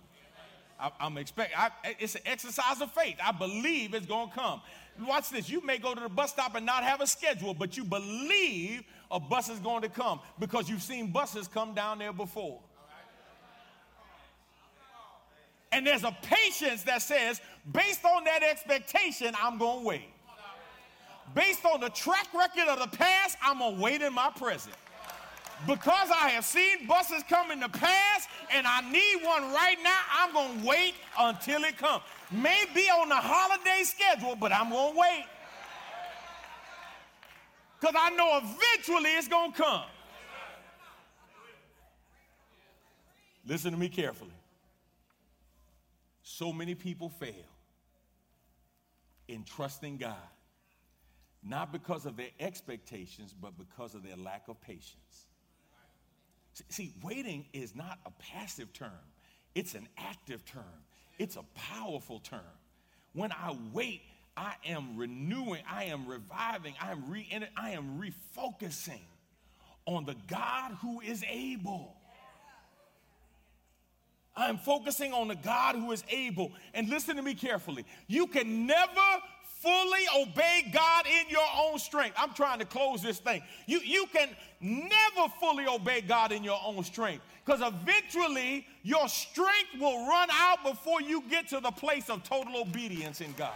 I, 0.78 0.90
am 1.00 1.16
expect. 1.18 1.54
It's 1.98 2.14
an 2.14 2.22
exercise 2.26 2.80
of 2.80 2.92
faith. 2.92 3.16
I 3.22 3.32
believe 3.32 3.94
it's 3.94 4.06
going 4.06 4.28
to 4.28 4.34
come. 4.34 4.60
Watch 5.06 5.30
this. 5.30 5.48
You 5.48 5.64
may 5.64 5.78
go 5.78 5.94
to 5.94 6.00
the 6.00 6.08
bus 6.08 6.30
stop 6.30 6.54
and 6.54 6.64
not 6.64 6.84
have 6.84 7.00
a 7.00 7.06
schedule, 7.06 7.54
but 7.54 7.76
you 7.76 7.84
believe 7.84 8.82
a 9.10 9.20
bus 9.20 9.48
is 9.48 9.58
going 9.60 9.82
to 9.82 9.88
come 9.88 10.20
because 10.38 10.68
you've 10.68 10.82
seen 10.82 11.12
buses 11.12 11.48
come 11.48 11.74
down 11.74 11.98
there 11.98 12.12
before. 12.12 12.60
And 15.72 15.86
there's 15.86 16.04
a 16.04 16.16
patience 16.22 16.84
that 16.84 17.02
says, 17.02 17.40
based 17.72 18.04
on 18.04 18.24
that 18.24 18.42
expectation, 18.42 19.34
I'm 19.40 19.58
going 19.58 19.80
to 19.80 19.86
wait. 19.86 20.08
Based 21.34 21.64
on 21.64 21.80
the 21.80 21.90
track 21.90 22.28
record 22.32 22.68
of 22.68 22.78
the 22.78 22.96
past, 22.96 23.36
I'm 23.42 23.58
going 23.58 23.76
to 23.76 23.82
wait 23.82 24.00
in 24.00 24.14
my 24.14 24.30
present. 24.36 24.74
Because 25.66 26.10
I 26.10 26.30
have 26.30 26.44
seen 26.44 26.86
buses 26.86 27.22
come 27.28 27.50
in 27.50 27.60
the 27.60 27.68
past 27.68 28.28
and 28.52 28.66
I 28.66 28.80
need 28.90 29.24
one 29.24 29.42
right 29.52 29.76
now, 29.82 29.98
I'm 30.14 30.32
going 30.32 30.60
to 30.60 30.66
wait 30.66 30.94
until 31.18 31.64
it 31.64 31.78
comes. 31.78 32.02
May 32.30 32.64
be 32.74 32.88
on 32.88 33.08
the 33.08 33.16
holiday 33.16 33.82
schedule, 33.84 34.36
but 34.36 34.52
I'm 34.52 34.70
going 34.70 34.92
to 34.92 34.98
wait. 34.98 35.24
Because 37.80 37.94
I 37.98 38.10
know 38.10 38.38
eventually 38.42 39.10
it's 39.10 39.28
going 39.28 39.52
to 39.52 39.62
come. 39.62 39.84
Listen 43.46 43.72
to 43.72 43.78
me 43.78 43.88
carefully. 43.88 44.30
So 46.22 46.52
many 46.52 46.74
people 46.74 47.08
fail 47.08 47.34
in 49.28 49.44
trusting 49.44 49.98
God, 49.98 50.16
not 51.42 51.72
because 51.72 52.06
of 52.06 52.16
their 52.16 52.30
expectations, 52.40 53.34
but 53.40 53.56
because 53.56 53.94
of 53.94 54.02
their 54.02 54.16
lack 54.16 54.48
of 54.48 54.60
patience. 54.60 55.26
See, 56.68 56.92
waiting 57.02 57.46
is 57.52 57.76
not 57.76 57.98
a 58.06 58.10
passive 58.18 58.72
term, 58.72 58.90
it's 59.54 59.74
an 59.74 59.88
active 59.96 60.44
term, 60.44 60.64
it's 61.18 61.36
a 61.36 61.44
powerful 61.54 62.18
term. 62.18 62.40
When 63.12 63.30
I 63.30 63.56
wait, 63.72 64.02
I 64.36 64.54
am 64.66 64.96
renewing, 64.96 65.62
I 65.70 65.84
am 65.84 66.06
reviving, 66.06 66.74
I 66.80 66.90
am 66.90 67.10
re 67.10 67.26
I 67.56 67.70
am 67.70 68.00
refocusing 68.00 69.00
on 69.86 70.04
the 70.04 70.16
God 70.26 70.72
who 70.82 71.00
is 71.00 71.24
able. 71.28 71.94
I'm 74.36 74.58
focusing 74.58 75.14
on 75.14 75.28
the 75.28 75.34
God 75.34 75.76
who 75.76 75.92
is 75.92 76.04
able. 76.10 76.52
And 76.74 76.90
listen 76.90 77.16
to 77.16 77.22
me 77.22 77.32
carefully. 77.32 77.86
You 78.06 78.26
can 78.26 78.66
never 78.66 79.00
fully 79.62 80.04
obey 80.14 80.70
God 80.72 81.06
in 81.06 81.30
your 81.30 81.46
own 81.58 81.78
strength. 81.78 82.16
I'm 82.18 82.34
trying 82.34 82.58
to 82.58 82.66
close 82.66 83.02
this 83.02 83.18
thing. 83.18 83.42
You, 83.66 83.80
you 83.80 84.06
can 84.12 84.28
never 84.60 85.32
fully 85.40 85.66
obey 85.66 86.02
God 86.02 86.32
in 86.32 86.44
your 86.44 86.60
own 86.64 86.84
strength 86.84 87.24
because 87.44 87.60
eventually 87.62 88.66
your 88.82 89.08
strength 89.08 89.80
will 89.80 90.06
run 90.06 90.28
out 90.30 90.62
before 90.62 91.00
you 91.00 91.22
get 91.30 91.48
to 91.48 91.60
the 91.60 91.70
place 91.70 92.10
of 92.10 92.22
total 92.22 92.60
obedience 92.60 93.22
in 93.22 93.32
God. 93.32 93.54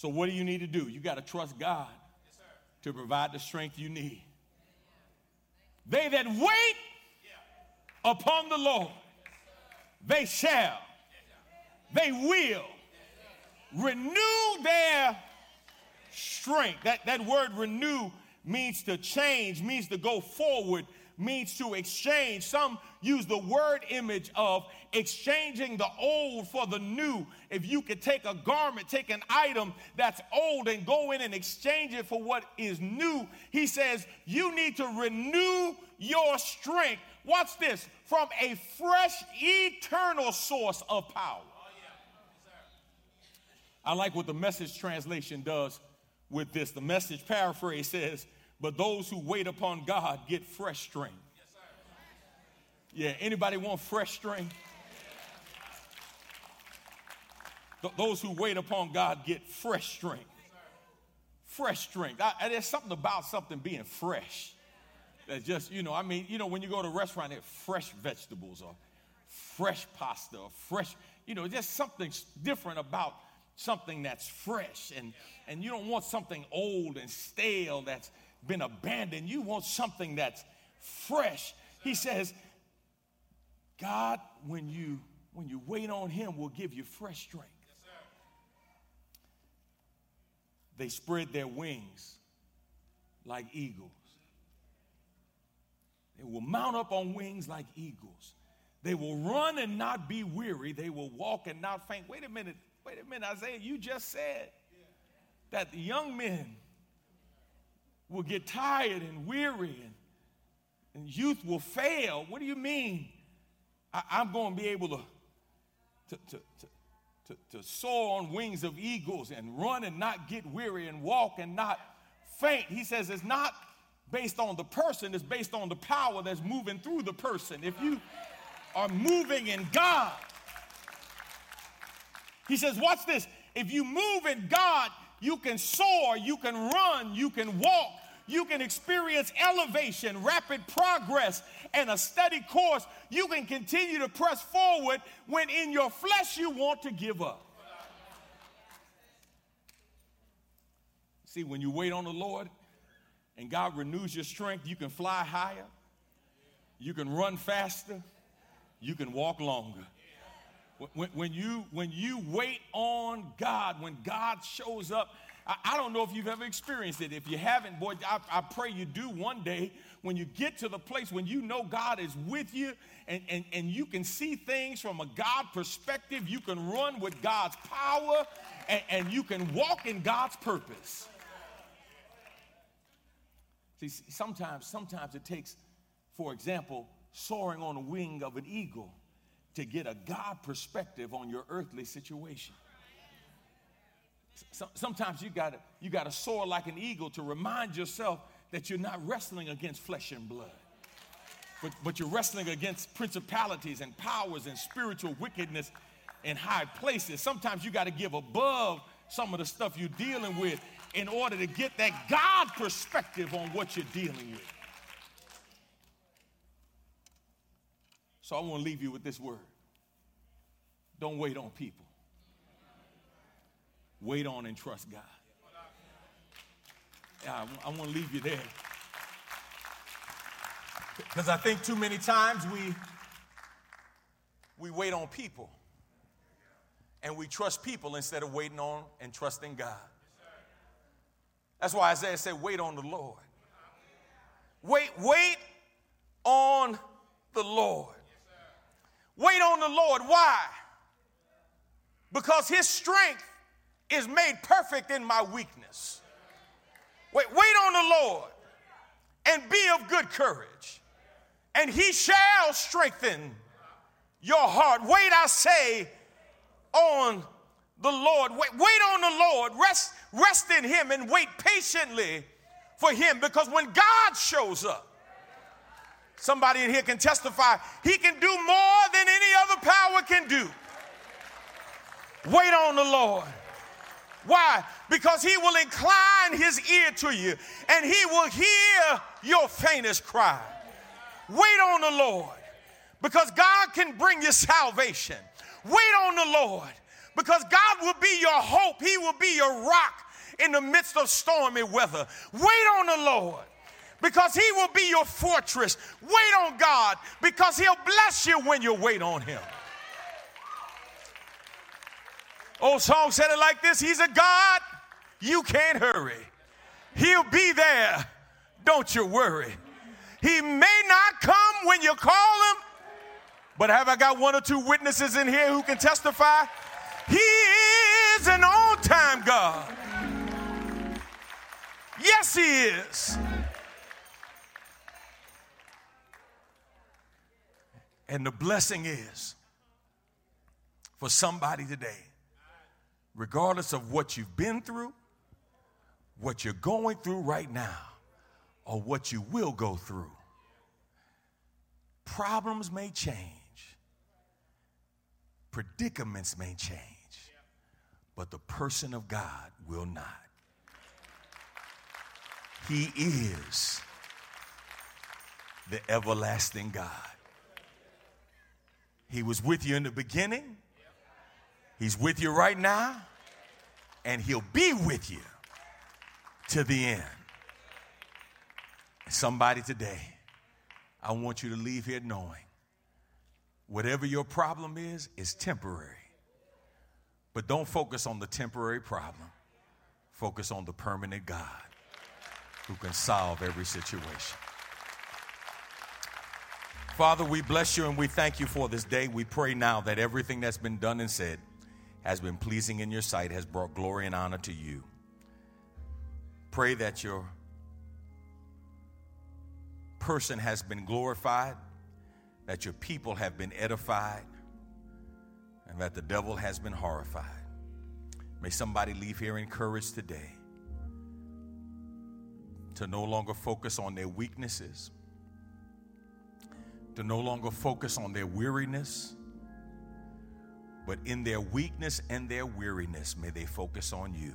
So, 0.00 0.08
what 0.08 0.30
do 0.30 0.32
you 0.32 0.44
need 0.44 0.60
to 0.60 0.66
do? 0.66 0.88
You 0.88 0.98
got 0.98 1.16
to 1.16 1.20
trust 1.20 1.58
God 1.58 1.88
to 2.84 2.94
provide 2.94 3.34
the 3.34 3.38
strength 3.38 3.78
you 3.78 3.90
need. 3.90 4.24
They 5.84 6.08
that 6.08 6.26
wait 6.26 6.76
upon 8.02 8.48
the 8.48 8.56
Lord, 8.56 8.88
they 10.06 10.24
shall 10.24 10.78
they 11.92 12.12
will 12.12 12.64
renew 13.76 14.62
their 14.64 15.18
strength. 16.12 16.78
That, 16.84 17.04
that 17.04 17.26
word 17.26 17.50
renew 17.54 18.10
means 18.42 18.82
to 18.84 18.96
change, 18.96 19.62
means 19.62 19.86
to 19.88 19.98
go 19.98 20.22
forward, 20.22 20.86
means 21.18 21.58
to 21.58 21.74
exchange. 21.74 22.46
Some 22.46 22.78
use 23.02 23.26
the 23.26 23.36
word 23.36 23.80
image 23.90 24.30
of 24.34 24.64
exchanging 24.92 25.76
the 25.76 25.86
old 25.98 26.48
for 26.48 26.66
the 26.66 26.78
new. 26.78 27.26
If 27.50 27.66
you 27.66 27.82
could 27.82 28.02
take 28.02 28.24
a 28.24 28.34
garment, 28.34 28.88
take 28.88 29.10
an 29.10 29.22
item 29.28 29.72
that's 29.96 30.20
old 30.32 30.68
and 30.68 30.84
go 30.84 31.12
in 31.12 31.20
and 31.20 31.34
exchange 31.34 31.94
it 31.94 32.06
for 32.06 32.22
what 32.22 32.44
is 32.58 32.80
new, 32.80 33.26
he 33.50 33.66
says 33.66 34.06
you 34.26 34.54
need 34.54 34.76
to 34.78 34.86
renew 34.86 35.74
your 35.98 36.38
strength. 36.38 37.02
Watch 37.24 37.58
this 37.58 37.86
from 38.06 38.28
a 38.40 38.54
fresh, 38.78 39.22
eternal 39.40 40.32
source 40.32 40.82
of 40.88 41.08
power. 41.08 41.42
Oh, 41.42 41.56
I 43.84 43.94
like 43.94 44.14
what 44.14 44.26
the 44.26 44.34
message 44.34 44.78
translation 44.78 45.42
does 45.42 45.80
with 46.30 46.52
this. 46.52 46.70
The 46.70 46.80
message 46.80 47.26
paraphrase 47.26 47.88
says, 47.88 48.26
But 48.60 48.76
those 48.76 49.08
who 49.08 49.20
wait 49.20 49.46
upon 49.46 49.84
God 49.86 50.20
get 50.28 50.44
fresh 50.44 50.80
strength. 50.80 51.14
Yeah, 52.92 53.14
anybody 53.20 53.56
want 53.56 53.80
fresh 53.80 54.12
strength? 54.12 54.52
Th- 57.82 57.94
those 57.96 58.20
who 58.20 58.32
wait 58.32 58.56
upon 58.56 58.92
God 58.92 59.24
get 59.24 59.46
fresh 59.46 59.92
strength. 59.94 60.24
Fresh 61.46 61.88
strength. 61.88 62.20
I, 62.20 62.48
there's 62.48 62.66
something 62.66 62.92
about 62.92 63.24
something 63.24 63.58
being 63.58 63.84
fresh. 63.84 64.54
That 65.26 65.44
just, 65.44 65.72
you 65.72 65.82
know, 65.82 65.92
I 65.92 66.02
mean, 66.02 66.26
you 66.28 66.38
know, 66.38 66.46
when 66.46 66.62
you 66.62 66.68
go 66.68 66.82
to 66.82 66.88
a 66.88 66.92
restaurant, 66.92 67.30
there's 67.30 67.44
fresh 67.44 67.90
vegetables 68.02 68.62
or 68.62 68.74
fresh 69.56 69.86
pasta 69.94 70.38
or 70.38 70.50
fresh, 70.68 70.96
you 71.26 71.34
know, 71.34 71.46
just 71.46 71.70
something 71.70 72.12
different 72.42 72.78
about 72.78 73.14
something 73.56 74.02
that's 74.02 74.28
fresh. 74.28 74.92
And, 74.96 75.12
and 75.46 75.62
you 75.62 75.70
don't 75.70 75.86
want 75.86 76.04
something 76.04 76.44
old 76.50 76.96
and 76.96 77.08
stale 77.08 77.82
that's 77.82 78.10
been 78.46 78.62
abandoned. 78.62 79.28
You 79.28 79.42
want 79.42 79.64
something 79.64 80.16
that's 80.16 80.44
fresh. 80.80 81.54
He 81.82 81.94
says, 81.94 82.32
God, 83.80 84.18
when 84.46 84.68
you 84.68 84.98
when 85.32 85.48
you 85.48 85.60
wait 85.66 85.90
on 85.90 86.10
him, 86.10 86.36
will 86.36 86.48
give 86.48 86.74
you 86.74 86.82
fresh 86.82 87.22
strength. 87.22 87.48
Yes, 90.69 90.69
they 90.80 90.88
spread 90.88 91.30
their 91.30 91.46
wings 91.46 92.16
like 93.26 93.44
eagles. 93.52 93.90
They 96.16 96.24
will 96.24 96.40
mount 96.40 96.74
up 96.74 96.90
on 96.90 97.12
wings 97.12 97.46
like 97.46 97.66
eagles. 97.76 98.32
They 98.82 98.94
will 98.94 99.18
run 99.18 99.58
and 99.58 99.76
not 99.76 100.08
be 100.08 100.24
weary. 100.24 100.72
They 100.72 100.88
will 100.88 101.10
walk 101.10 101.46
and 101.46 101.60
not 101.60 101.86
faint. 101.86 102.08
Wait 102.08 102.24
a 102.24 102.30
minute. 102.30 102.56
Wait 102.86 102.96
a 102.98 103.04
minute, 103.04 103.28
Isaiah. 103.28 103.58
You 103.60 103.76
just 103.76 104.10
said 104.10 104.48
that 105.50 105.70
the 105.70 105.78
young 105.78 106.16
men 106.16 106.56
will 108.08 108.22
get 108.22 108.46
tired 108.46 109.02
and 109.02 109.26
weary 109.26 109.76
and, 109.84 109.94
and 110.94 111.14
youth 111.14 111.44
will 111.44 111.58
fail. 111.58 112.24
What 112.30 112.40
do 112.40 112.46
you 112.46 112.56
mean? 112.56 113.06
I, 113.92 114.02
am 114.22 114.32
going 114.32 114.56
to 114.56 114.62
be 114.62 114.68
able 114.68 114.88
to, 114.88 115.00
to, 116.08 116.16
to, 116.28 116.36
to, 116.38 116.66
to 117.50 117.62
soar 117.62 118.18
on 118.18 118.32
wings 118.32 118.64
of 118.64 118.78
eagles 118.78 119.30
and 119.30 119.58
run 119.58 119.84
and 119.84 119.98
not 119.98 120.28
get 120.28 120.46
weary 120.46 120.88
and 120.88 121.02
walk 121.02 121.34
and 121.38 121.54
not 121.56 121.78
faint. 122.38 122.66
He 122.66 122.84
says 122.84 123.10
it's 123.10 123.24
not 123.24 123.52
based 124.12 124.38
on 124.38 124.56
the 124.56 124.64
person, 124.64 125.14
it's 125.14 125.22
based 125.22 125.54
on 125.54 125.68
the 125.68 125.76
power 125.76 126.22
that's 126.22 126.42
moving 126.42 126.78
through 126.78 127.02
the 127.02 127.12
person. 127.12 127.62
If 127.62 127.80
you 127.80 128.00
are 128.74 128.88
moving 128.88 129.46
in 129.46 129.66
God, 129.72 130.12
he 132.48 132.56
says, 132.56 132.76
watch 132.78 133.06
this. 133.06 133.26
If 133.54 133.72
you 133.72 133.84
move 133.84 134.26
in 134.28 134.48
God, 134.48 134.90
you 135.20 135.36
can 135.36 135.58
soar, 135.58 136.16
you 136.16 136.36
can 136.36 136.70
run, 136.70 137.14
you 137.14 137.30
can 137.30 137.58
walk, 137.60 137.92
you 138.30 138.44
can 138.44 138.60
experience 138.60 139.32
elevation, 139.48 140.22
rapid 140.22 140.66
progress, 140.68 141.42
and 141.74 141.90
a 141.90 141.98
steady 141.98 142.40
course. 142.50 142.86
You 143.10 143.26
can 143.28 143.46
continue 143.46 143.98
to 143.98 144.08
press 144.08 144.42
forward 144.42 145.00
when 145.26 145.50
in 145.50 145.72
your 145.72 145.90
flesh 145.90 146.38
you 146.38 146.50
want 146.50 146.82
to 146.82 146.92
give 146.92 147.20
up. 147.20 147.46
See, 151.26 151.44
when 151.44 151.60
you 151.60 151.70
wait 151.70 151.92
on 151.92 152.04
the 152.04 152.12
Lord 152.12 152.48
and 153.36 153.48
God 153.48 153.76
renews 153.76 154.14
your 154.14 154.24
strength, 154.24 154.66
you 154.66 154.74
can 154.74 154.90
fly 154.90 155.22
higher, 155.22 155.66
you 156.78 156.92
can 156.92 157.08
run 157.08 157.36
faster, 157.36 158.02
you 158.80 158.94
can 158.94 159.12
walk 159.12 159.40
longer. 159.40 159.86
When, 160.94 161.10
when, 161.12 161.32
you, 161.32 161.66
when 161.70 161.90
you 161.92 162.24
wait 162.26 162.60
on 162.72 163.32
God, 163.38 163.82
when 163.82 163.98
God 164.02 164.38
shows 164.42 164.90
up, 164.90 165.14
I, 165.50 165.56
I, 165.64 165.76
don't 165.76 165.92
know 165.92 166.04
if 166.04 166.14
you've 166.14 166.28
ever 166.28 166.44
experienced 166.44 167.00
it. 167.00 167.12
If 167.12 167.28
you 167.28 167.36
haven't, 167.36 167.80
boy, 167.80 167.94
I, 168.08 168.20
I 168.30 168.40
pray 168.40 168.70
you 168.70 168.84
do 168.84 169.10
one 169.10 169.42
day 169.42 169.72
when 170.02 170.16
you 170.16 170.24
get 170.24 170.58
to 170.58 170.68
the 170.68 170.78
place 170.78 171.10
when 171.10 171.26
you 171.26 171.42
know 171.42 171.64
God 171.64 171.98
is 171.98 172.16
with 172.28 172.54
you 172.54 172.72
and, 173.08 173.20
and, 173.28 173.44
and 173.52 173.68
you 173.68 173.84
can 173.84 174.04
see 174.04 174.36
things 174.36 174.80
from 174.80 175.00
a 175.00 175.06
God 175.16 175.46
perspective, 175.52 176.28
you 176.28 176.38
can 176.40 176.70
run 176.70 177.00
with 177.00 177.20
God's 177.20 177.56
power 177.64 178.24
and, 178.68 178.80
and 178.90 179.12
you 179.12 179.24
can 179.24 179.52
walk 179.52 179.86
in 179.86 180.02
God's 180.02 180.36
purpose. 180.36 181.08
See, 183.80 183.88
sometimes, 183.88 184.66
sometimes 184.66 185.16
it 185.16 185.24
takes, 185.24 185.56
for 186.16 186.32
example, 186.32 186.86
soaring 187.12 187.60
on 187.60 187.74
the 187.74 187.80
wing 187.80 188.22
of 188.22 188.36
an 188.36 188.44
eagle 188.46 188.94
to 189.56 189.64
get 189.64 189.88
a 189.88 189.96
God 190.06 190.44
perspective 190.44 191.12
on 191.12 191.28
your 191.28 191.42
earthly 191.48 191.84
situation. 191.84 192.54
Sometimes 194.74 195.22
you 195.22 195.30
gotta, 195.30 195.58
you 195.80 195.90
gotta 195.90 196.12
soar 196.12 196.46
like 196.46 196.66
an 196.66 196.78
eagle 196.78 197.10
to 197.10 197.22
remind 197.22 197.76
yourself 197.76 198.20
that 198.50 198.68
you're 198.68 198.78
not 198.78 199.00
wrestling 199.06 199.48
against 199.48 199.80
flesh 199.80 200.12
and 200.12 200.28
blood, 200.28 200.50
but, 201.62 201.72
but 201.84 201.98
you're 201.98 202.08
wrestling 202.08 202.48
against 202.48 202.92
principalities 202.94 203.80
and 203.80 203.96
powers 203.96 204.46
and 204.46 204.58
spiritual 204.58 205.14
wickedness 205.20 205.70
in 206.24 206.36
high 206.36 206.64
places. 206.64 207.20
Sometimes 207.20 207.64
you 207.64 207.70
gotta 207.70 207.90
give 207.90 208.14
above 208.14 208.80
some 209.08 209.32
of 209.34 209.40
the 209.40 209.46
stuff 209.46 209.78
you're 209.78 209.88
dealing 209.90 210.38
with 210.38 210.60
in 210.94 211.08
order 211.08 211.36
to 211.36 211.46
get 211.46 211.76
that 211.78 211.92
God 212.08 212.48
perspective 212.56 213.34
on 213.34 213.48
what 213.48 213.76
you're 213.76 213.86
dealing 213.92 214.30
with. 214.32 214.52
So 218.22 218.36
I 218.36 218.40
want 218.40 218.62
to 218.62 218.64
leave 218.64 218.82
you 218.82 218.92
with 218.92 219.02
this 219.02 219.18
word. 219.18 219.38
Don't 221.00 221.18
wait 221.18 221.36
on 221.36 221.50
people. 221.50 221.84
Wait 224.00 224.26
on 224.26 224.46
and 224.46 224.56
trust 224.56 224.90
God. 224.90 225.00
I, 227.28 227.46
I 227.64 227.68
want 227.68 227.84
to 227.84 227.88
leave 227.90 228.12
you 228.14 228.20
there. 228.20 228.40
Because 230.96 231.28
I 231.28 231.36
think 231.36 231.62
too 231.62 231.76
many 231.76 231.98
times 231.98 232.46
we 232.52 232.74
we 234.58 234.70
wait 234.70 234.92
on 234.92 235.08
people 235.08 235.50
and 237.02 237.16
we 237.16 237.26
trust 237.26 237.62
people 237.62 237.96
instead 237.96 238.22
of 238.22 238.34
waiting 238.34 238.60
on 238.60 238.84
and 239.00 239.12
trusting 239.12 239.54
God. 239.54 239.76
That's 241.60 241.74
why 241.74 241.90
Isaiah 241.90 242.16
said, 242.16 242.40
wait 242.40 242.60
on 242.60 242.74
the 242.74 242.82
Lord. 242.82 243.18
Wait, 244.62 244.90
wait 244.98 245.36
on 246.24 246.78
the 247.34 247.42
Lord. 247.42 247.94
Wait 249.16 249.40
on 249.40 249.60
the 249.60 249.68
Lord. 249.68 250.02
Why? 250.06 250.38
Because 252.12 252.48
his 252.48 252.68
strength 252.68 253.24
is 253.90 254.08
made 254.08 254.38
perfect 254.42 254.90
in 254.90 255.04
my 255.04 255.22
weakness. 255.22 256.00
Wait, 257.12 257.26
wait 257.32 257.54
on 257.66 257.72
the 257.72 257.96
Lord 258.02 258.30
and 259.26 259.42
be 259.50 259.62
of 259.74 259.88
good 259.88 260.08
courage, 260.10 260.80
and 261.54 261.70
he 261.70 261.92
shall 261.92 262.52
strengthen 262.52 263.34
your 264.22 264.48
heart. 264.48 264.82
Wait, 264.82 265.10
I 265.12 265.26
say, 265.26 265.88
on 266.72 267.22
the 267.82 267.90
Lord. 267.90 268.32
Wait, 268.32 268.50
wait 268.52 268.80
on 268.92 269.00
the 269.00 269.18
Lord. 269.18 269.52
Rest, 269.60 269.92
rest 270.12 270.50
in 270.50 270.64
him 270.64 270.90
and 270.90 271.10
wait 271.10 271.28
patiently 271.38 272.24
for 272.78 272.92
him 272.92 273.18
because 273.20 273.48
when 273.48 273.66
God 273.66 274.16
shows 274.16 274.64
up, 274.64 274.90
Somebody 276.20 276.60
in 276.60 276.70
here 276.70 276.82
can 276.82 276.98
testify. 276.98 277.56
He 277.82 277.96
can 277.96 278.20
do 278.20 278.28
more 278.28 278.82
than 278.92 279.06
any 279.08 279.34
other 279.42 279.60
power 279.62 280.02
can 280.02 280.28
do. 280.28 280.48
Wait 282.26 282.52
on 282.52 282.76
the 282.76 282.84
Lord. 282.84 283.24
Why? 284.26 284.64
Because 284.88 285.22
he 285.22 285.36
will 285.38 285.56
incline 285.56 286.32
his 286.32 286.60
ear 286.70 286.90
to 286.96 287.14
you 287.14 287.34
and 287.68 287.84
he 287.84 288.06
will 288.06 288.28
hear 288.28 289.00
your 289.22 289.48
faintest 289.48 290.04
cry. 290.04 290.40
Wait 291.28 291.38
on 291.38 291.80
the 291.80 291.90
Lord 291.98 292.36
because 293.02 293.30
God 293.30 293.72
can 293.72 293.96
bring 293.96 294.22
you 294.22 294.32
salvation. 294.32 295.16
Wait 295.64 295.94
on 296.06 296.16
the 296.16 296.32
Lord 296.32 296.68
because 297.16 297.42
God 297.50 297.76
will 297.82 297.94
be 298.00 298.18
your 298.20 298.40
hope. 298.40 298.76
He 298.80 298.96
will 298.98 299.14
be 299.18 299.36
your 299.36 299.62
rock 299.64 300.10
in 300.38 300.52
the 300.52 300.60
midst 300.60 300.96
of 300.96 301.08
stormy 301.08 301.62
weather. 301.62 302.06
Wait 302.32 302.66
on 302.78 302.86
the 302.86 303.04
Lord 303.04 303.44
because 304.02 304.34
He 304.34 304.52
will 304.52 304.70
be 304.74 304.88
your 304.88 305.04
fortress. 305.04 305.76
Wait 306.02 306.34
on 306.40 306.56
God 306.56 306.96
because 307.22 307.58
He'll 307.58 307.76
bless 307.84 308.26
you 308.26 308.40
when 308.40 308.62
you 308.62 308.74
wait 308.74 309.02
on 309.02 309.20
Him. 309.22 309.40
Old 312.60 312.82
song 312.82 313.10
said 313.10 313.30
it 313.30 313.38
like 313.38 313.62
this 313.62 313.80
He's 313.80 314.00
a 314.00 314.08
God 314.08 314.60
you 315.20 315.42
can't 315.42 315.78
hurry. 315.78 316.26
He'll 316.94 317.24
be 317.24 317.52
there, 317.52 318.06
don't 318.64 318.92
you 318.94 319.06
worry. 319.06 319.52
He 320.22 320.40
may 320.40 320.82
not 320.88 321.20
come 321.20 321.66
when 321.66 321.82
you 321.82 321.94
call 321.94 322.12
Him, 322.50 322.62
But 323.58 323.70
have 323.70 323.88
I 323.88 323.96
got 323.96 324.18
one 324.18 324.34
or 324.34 324.40
two 324.40 324.58
witnesses 324.58 325.16
in 325.16 325.28
here 325.28 325.52
who 325.52 325.62
can 325.62 325.78
testify? 325.78 326.44
He 327.08 327.16
is 327.16 328.28
an 328.28 328.44
on 328.44 328.76
time 328.82 329.22
God. 329.24 329.76
Yes, 332.02 332.34
He 332.34 332.42
is. 332.42 333.18
And 338.08 338.26
the 338.26 338.32
blessing 338.32 338.86
is 338.86 339.36
for 340.98 341.08
somebody 341.08 341.64
today, 341.64 341.96
regardless 343.20 343.74
of 343.74 343.92
what 343.92 344.16
you've 344.16 344.34
been 344.34 344.62
through, 344.62 344.94
what 346.18 346.42
you're 346.42 346.54
going 346.54 346.96
through 347.04 347.20
right 347.20 347.52
now, 347.52 347.76
or 348.64 348.80
what 348.80 349.12
you 349.12 349.20
will 349.30 349.52
go 349.52 349.76
through. 349.76 350.10
Problems 352.06 352.72
may 352.72 352.88
change, 352.88 353.76
predicaments 355.50 356.38
may 356.38 356.54
change, 356.54 356.80
but 358.16 358.30
the 358.30 358.38
person 358.38 358.94
of 358.94 359.06
God 359.06 359.50
will 359.68 359.86
not. 359.86 360.06
He 362.70 362.90
is 362.96 363.82
the 365.70 365.80
everlasting 365.90 366.70
God. 366.70 366.88
He 369.10 369.22
was 369.22 369.44
with 369.44 369.66
you 369.66 369.76
in 369.76 369.82
the 369.82 369.90
beginning, 369.90 370.56
He's 371.78 371.98
with 371.98 372.20
you 372.20 372.30
right 372.30 372.58
now, 372.58 373.00
and 374.04 374.20
He'll 374.20 374.44
be 374.52 374.72
with 374.72 375.10
you 375.10 375.20
to 376.48 376.64
the 376.64 376.86
end. 376.86 377.02
Somebody 379.08 379.62
today, 379.62 380.00
I 381.02 381.12
want 381.12 381.42
you 381.42 381.50
to 381.50 381.56
leave 381.56 381.86
here 381.86 382.00
knowing 382.00 382.44
whatever 383.66 384.04
your 384.04 384.24
problem 384.24 384.76
is, 384.76 385.08
is 385.16 385.34
temporary. 385.34 385.96
But 387.32 387.46
don't 387.46 387.66
focus 387.66 388.06
on 388.06 388.18
the 388.18 388.26
temporary 388.26 388.80
problem, 388.80 389.30
focus 390.10 390.50
on 390.50 390.64
the 390.64 390.72
permanent 390.72 391.24
God 391.24 391.46
who 392.66 392.74
can 392.74 392.92
solve 392.92 393.42
every 393.42 393.64
situation. 393.64 394.36
Father, 396.96 397.24
we 397.24 397.40
bless 397.40 397.76
you 397.76 397.86
and 397.86 397.96
we 397.96 398.06
thank 398.08 398.40
you 398.40 398.46
for 398.46 398.68
this 398.68 398.84
day. 398.84 399.08
We 399.08 399.24
pray 399.24 399.54
now 399.54 399.80
that 399.82 399.98
everything 399.98 400.40
that's 400.40 400.58
been 400.58 400.76
done 400.76 401.00
and 401.00 401.10
said 401.10 401.38
has 402.02 402.20
been 402.20 402.36
pleasing 402.36 402.80
in 402.80 402.90
your 402.90 403.02
sight, 403.02 403.30
has 403.30 403.44
brought 403.44 403.74
glory 403.74 404.06
and 404.06 404.14
honor 404.14 404.38
to 404.38 404.52
you. 404.52 404.82
Pray 406.50 406.74
that 406.74 407.04
your 407.04 407.24
person 409.98 410.38
has 410.38 410.62
been 410.62 410.84
glorified, 410.84 411.56
that 412.46 412.64
your 412.64 412.74
people 412.74 413.14
have 413.14 413.36
been 413.36 413.52
edified, 413.52 414.24
and 415.68 415.80
that 415.80 415.94
the 415.94 416.02
devil 416.02 416.34
has 416.34 416.58
been 416.58 416.72
horrified. 416.72 417.24
May 418.42 418.50
somebody 418.50 418.94
leave 418.94 419.18
here 419.18 419.38
encouraged 419.38 419.94
today 419.94 420.32
to 422.74 422.86
no 422.86 423.04
longer 423.04 423.34
focus 423.34 423.78
on 423.78 423.94
their 423.94 424.08
weaknesses, 424.08 424.90
to 426.96 427.02
no 427.02 427.20
longer 427.20 427.50
focus 427.50 427.98
on 427.98 428.14
their 428.14 428.26
weariness, 428.26 429.14
but 430.86 430.98
in 431.04 431.22
their 431.24 431.40
weakness 431.40 432.00
and 432.08 432.28
their 432.28 432.46
weariness, 432.46 433.16
may 433.16 433.30
they 433.30 433.46
focus 433.46 433.92
on 433.92 434.14
you 434.14 434.32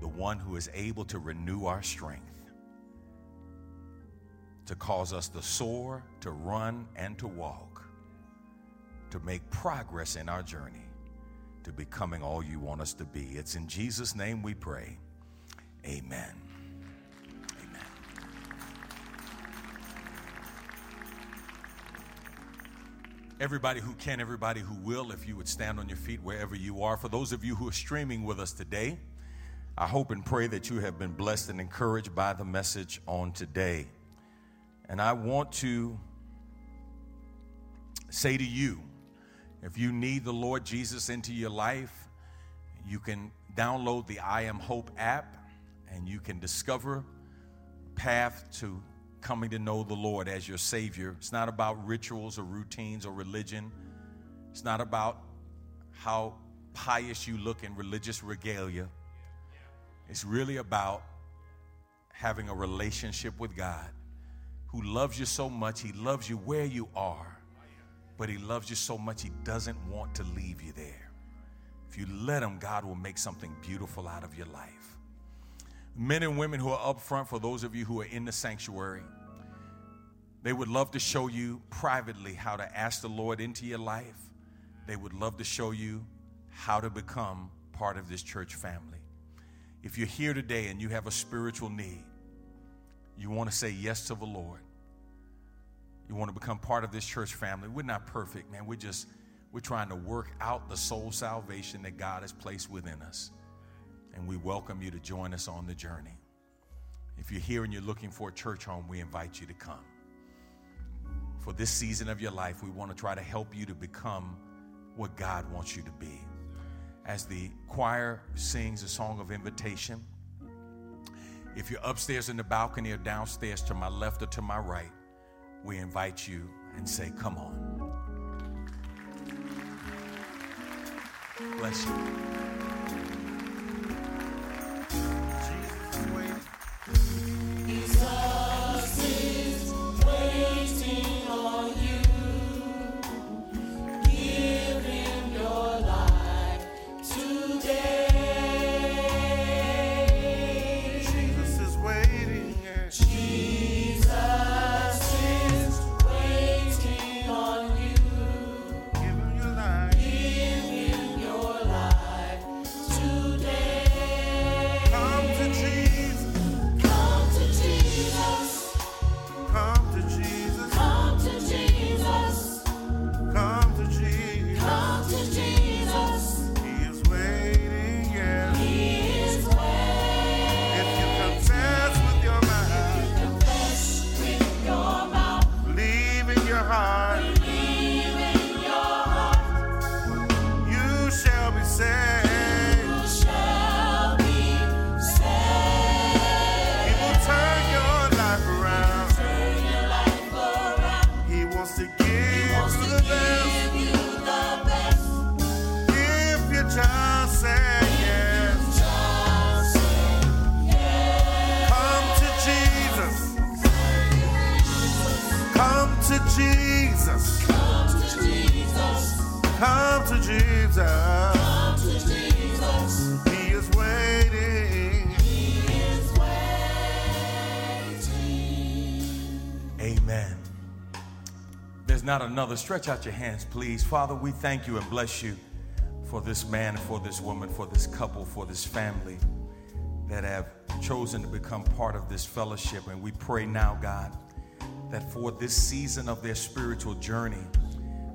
the 0.00 0.08
one 0.08 0.38
who 0.38 0.54
is 0.54 0.70
able 0.74 1.04
to 1.04 1.18
renew 1.18 1.64
our 1.64 1.82
strength, 1.82 2.22
to 4.64 4.76
cause 4.76 5.12
us 5.12 5.28
to 5.28 5.42
soar, 5.42 6.04
to 6.20 6.30
run, 6.30 6.86
and 6.94 7.18
to 7.18 7.26
walk, 7.26 7.82
to 9.10 9.18
make 9.20 9.48
progress 9.50 10.14
in 10.14 10.28
our 10.28 10.42
journey 10.42 10.88
to 11.68 11.72
becoming 11.74 12.22
all 12.22 12.42
you 12.42 12.58
want 12.58 12.80
us 12.80 12.94
to 12.94 13.04
be. 13.04 13.32
It's 13.32 13.54
in 13.54 13.68
Jesus' 13.68 14.16
name 14.16 14.42
we 14.42 14.54
pray. 14.54 14.96
Amen. 15.84 16.47
Everybody 23.40 23.78
who 23.78 23.94
can, 23.94 24.20
everybody 24.20 24.60
who 24.60 24.74
will, 24.82 25.12
if 25.12 25.28
you 25.28 25.36
would 25.36 25.46
stand 25.46 25.78
on 25.78 25.88
your 25.88 25.96
feet 25.96 26.20
wherever 26.24 26.56
you 26.56 26.82
are. 26.82 26.96
For 26.96 27.08
those 27.08 27.30
of 27.30 27.44
you 27.44 27.54
who 27.54 27.68
are 27.68 27.72
streaming 27.72 28.24
with 28.24 28.40
us 28.40 28.50
today, 28.50 28.98
I 29.76 29.86
hope 29.86 30.10
and 30.10 30.26
pray 30.26 30.48
that 30.48 30.68
you 30.68 30.80
have 30.80 30.98
been 30.98 31.12
blessed 31.12 31.48
and 31.48 31.60
encouraged 31.60 32.16
by 32.16 32.32
the 32.32 32.44
message 32.44 33.00
on 33.06 33.30
today. 33.30 33.86
And 34.88 35.00
I 35.00 35.12
want 35.12 35.52
to 35.52 35.96
say 38.10 38.36
to 38.36 38.44
you 38.44 38.80
if 39.62 39.78
you 39.78 39.92
need 39.92 40.24
the 40.24 40.32
Lord 40.32 40.64
Jesus 40.64 41.08
into 41.08 41.32
your 41.32 41.50
life, 41.50 42.08
you 42.88 42.98
can 42.98 43.30
download 43.56 44.08
the 44.08 44.18
I 44.18 44.42
Am 44.42 44.58
Hope 44.58 44.90
app 44.98 45.36
and 45.92 46.08
you 46.08 46.18
can 46.18 46.40
discover 46.40 47.04
path 47.94 48.48
to 48.54 48.82
coming 49.20 49.50
to 49.50 49.58
know 49.58 49.82
the 49.82 49.94
Lord 49.94 50.28
as 50.28 50.48
your 50.48 50.58
Savior. 50.58 51.14
It's 51.18 51.32
not 51.32 51.48
about 51.48 51.86
rituals 51.86 52.38
or 52.38 52.44
routines 52.44 53.04
or 53.04 53.12
religion. 53.12 53.72
It's 54.50 54.64
not 54.64 54.80
about 54.80 55.22
how 55.90 56.34
pious 56.74 57.26
you 57.26 57.36
look 57.38 57.64
in 57.64 57.74
religious 57.74 58.22
regalia. 58.22 58.88
It's 60.08 60.24
really 60.24 60.56
about 60.56 61.02
having 62.12 62.48
a 62.48 62.54
relationship 62.54 63.38
with 63.38 63.56
God 63.56 63.90
who 64.68 64.82
loves 64.82 65.18
you 65.18 65.26
so 65.26 65.48
much. 65.48 65.80
He 65.80 65.92
loves 65.92 66.28
you 66.28 66.36
where 66.36 66.64
you 66.64 66.88
are, 66.94 67.38
but 68.16 68.28
He 68.28 68.38
loves 68.38 68.70
you 68.70 68.76
so 68.76 68.98
much, 68.98 69.22
He 69.22 69.30
doesn't 69.44 69.78
want 69.88 70.14
to 70.16 70.24
leave 70.36 70.62
you 70.62 70.72
there. 70.72 71.10
If 71.88 71.98
you 71.98 72.06
let 72.10 72.42
Him, 72.42 72.58
God 72.58 72.84
will 72.84 72.94
make 72.94 73.18
something 73.18 73.54
beautiful 73.62 74.06
out 74.08 74.24
of 74.24 74.36
your 74.36 74.46
life. 74.46 74.97
Men 76.00 76.22
and 76.22 76.38
women 76.38 76.60
who 76.60 76.68
are 76.68 76.90
up 76.90 77.00
front, 77.00 77.26
for 77.26 77.40
those 77.40 77.64
of 77.64 77.74
you 77.74 77.84
who 77.84 78.00
are 78.00 78.04
in 78.04 78.24
the 78.24 78.30
sanctuary, 78.30 79.02
they 80.44 80.52
would 80.52 80.68
love 80.68 80.92
to 80.92 81.00
show 81.00 81.26
you 81.26 81.60
privately 81.70 82.34
how 82.34 82.56
to 82.56 82.78
ask 82.78 83.02
the 83.02 83.08
Lord 83.08 83.40
into 83.40 83.66
your 83.66 83.80
life. 83.80 84.16
They 84.86 84.94
would 84.94 85.12
love 85.12 85.38
to 85.38 85.44
show 85.44 85.72
you 85.72 86.06
how 86.50 86.78
to 86.78 86.88
become 86.88 87.50
part 87.72 87.96
of 87.96 88.08
this 88.08 88.22
church 88.22 88.54
family. 88.54 88.98
If 89.82 89.98
you're 89.98 90.06
here 90.06 90.34
today 90.34 90.68
and 90.68 90.80
you 90.80 90.88
have 90.90 91.08
a 91.08 91.10
spiritual 91.10 91.68
need, 91.68 92.04
you 93.18 93.30
want 93.30 93.50
to 93.50 93.56
say 93.56 93.70
yes 93.70 94.06
to 94.06 94.14
the 94.14 94.24
Lord. 94.24 94.60
You 96.08 96.14
want 96.14 96.32
to 96.32 96.40
become 96.40 96.60
part 96.60 96.84
of 96.84 96.92
this 96.92 97.04
church 97.04 97.34
family. 97.34 97.66
We're 97.66 97.82
not 97.82 98.06
perfect, 98.06 98.52
man. 98.52 98.66
We're 98.66 98.76
just 98.76 99.08
we're 99.50 99.60
trying 99.60 99.88
to 99.88 99.96
work 99.96 100.30
out 100.40 100.68
the 100.70 100.76
soul 100.76 101.10
salvation 101.10 101.82
that 101.82 101.96
God 101.96 102.22
has 102.22 102.32
placed 102.32 102.70
within 102.70 103.02
us. 103.02 103.32
And 104.14 104.26
we 104.26 104.36
welcome 104.36 104.82
you 104.82 104.90
to 104.90 104.98
join 104.98 105.32
us 105.32 105.48
on 105.48 105.66
the 105.66 105.74
journey. 105.74 106.18
If 107.18 107.30
you're 107.30 107.40
here 107.40 107.64
and 107.64 107.72
you're 107.72 107.82
looking 107.82 108.10
for 108.10 108.28
a 108.28 108.32
church 108.32 108.64
home, 108.64 108.86
we 108.88 109.00
invite 109.00 109.40
you 109.40 109.46
to 109.46 109.54
come. 109.54 109.84
For 111.38 111.52
this 111.52 111.70
season 111.70 112.08
of 112.08 112.20
your 112.20 112.30
life, 112.30 112.62
we 112.62 112.70
want 112.70 112.90
to 112.90 112.96
try 112.96 113.14
to 113.14 113.20
help 113.20 113.54
you 113.54 113.66
to 113.66 113.74
become 113.74 114.36
what 114.96 115.16
God 115.16 115.50
wants 115.52 115.76
you 115.76 115.82
to 115.82 115.92
be 115.92 116.20
as 117.06 117.24
the 117.24 117.50
choir 117.66 118.20
sings 118.34 118.82
a 118.82 118.88
song 118.88 119.18
of 119.18 119.30
invitation. 119.32 120.04
If 121.56 121.70
you're 121.70 121.80
upstairs 121.82 122.28
in 122.28 122.36
the 122.36 122.44
balcony 122.44 122.92
or 122.92 122.98
downstairs 122.98 123.62
to 123.62 123.74
my 123.74 123.88
left 123.88 124.22
or 124.22 124.26
to 124.26 124.42
my 124.42 124.58
right, 124.58 124.92
we 125.64 125.78
invite 125.78 126.28
you 126.28 126.48
and 126.76 126.88
say, 126.88 127.10
Come 127.18 127.38
on. 127.38 127.78
Bless 131.58 131.86
you. 131.86 132.37
Another, 232.38 232.56
stretch 232.56 232.88
out 232.88 233.04
your 233.04 233.14
hands, 233.14 233.44
please. 233.44 233.82
Father, 233.82 234.14
we 234.14 234.30
thank 234.30 234.68
you 234.68 234.76
and 234.76 234.88
bless 234.90 235.24
you 235.24 235.36
for 236.04 236.20
this 236.20 236.48
man, 236.48 236.76
for 236.76 237.00
this 237.00 237.20
woman, 237.20 237.48
for 237.48 237.66
this 237.66 237.88
couple, 237.88 238.24
for 238.24 238.46
this 238.46 238.64
family 238.64 239.16
that 240.08 240.22
have 240.22 240.46
chosen 240.80 241.20
to 241.20 241.26
become 241.26 241.64
part 241.64 241.96
of 241.96 242.08
this 242.08 242.24
fellowship. 242.24 242.86
And 242.86 243.02
we 243.02 243.10
pray 243.10 243.44
now, 243.44 243.76
God, 243.82 244.16
that 244.88 245.12
for 245.12 245.32
this 245.32 245.52
season 245.52 246.08
of 246.08 246.22
their 246.22 246.36
spiritual 246.36 246.94
journey, 246.94 247.44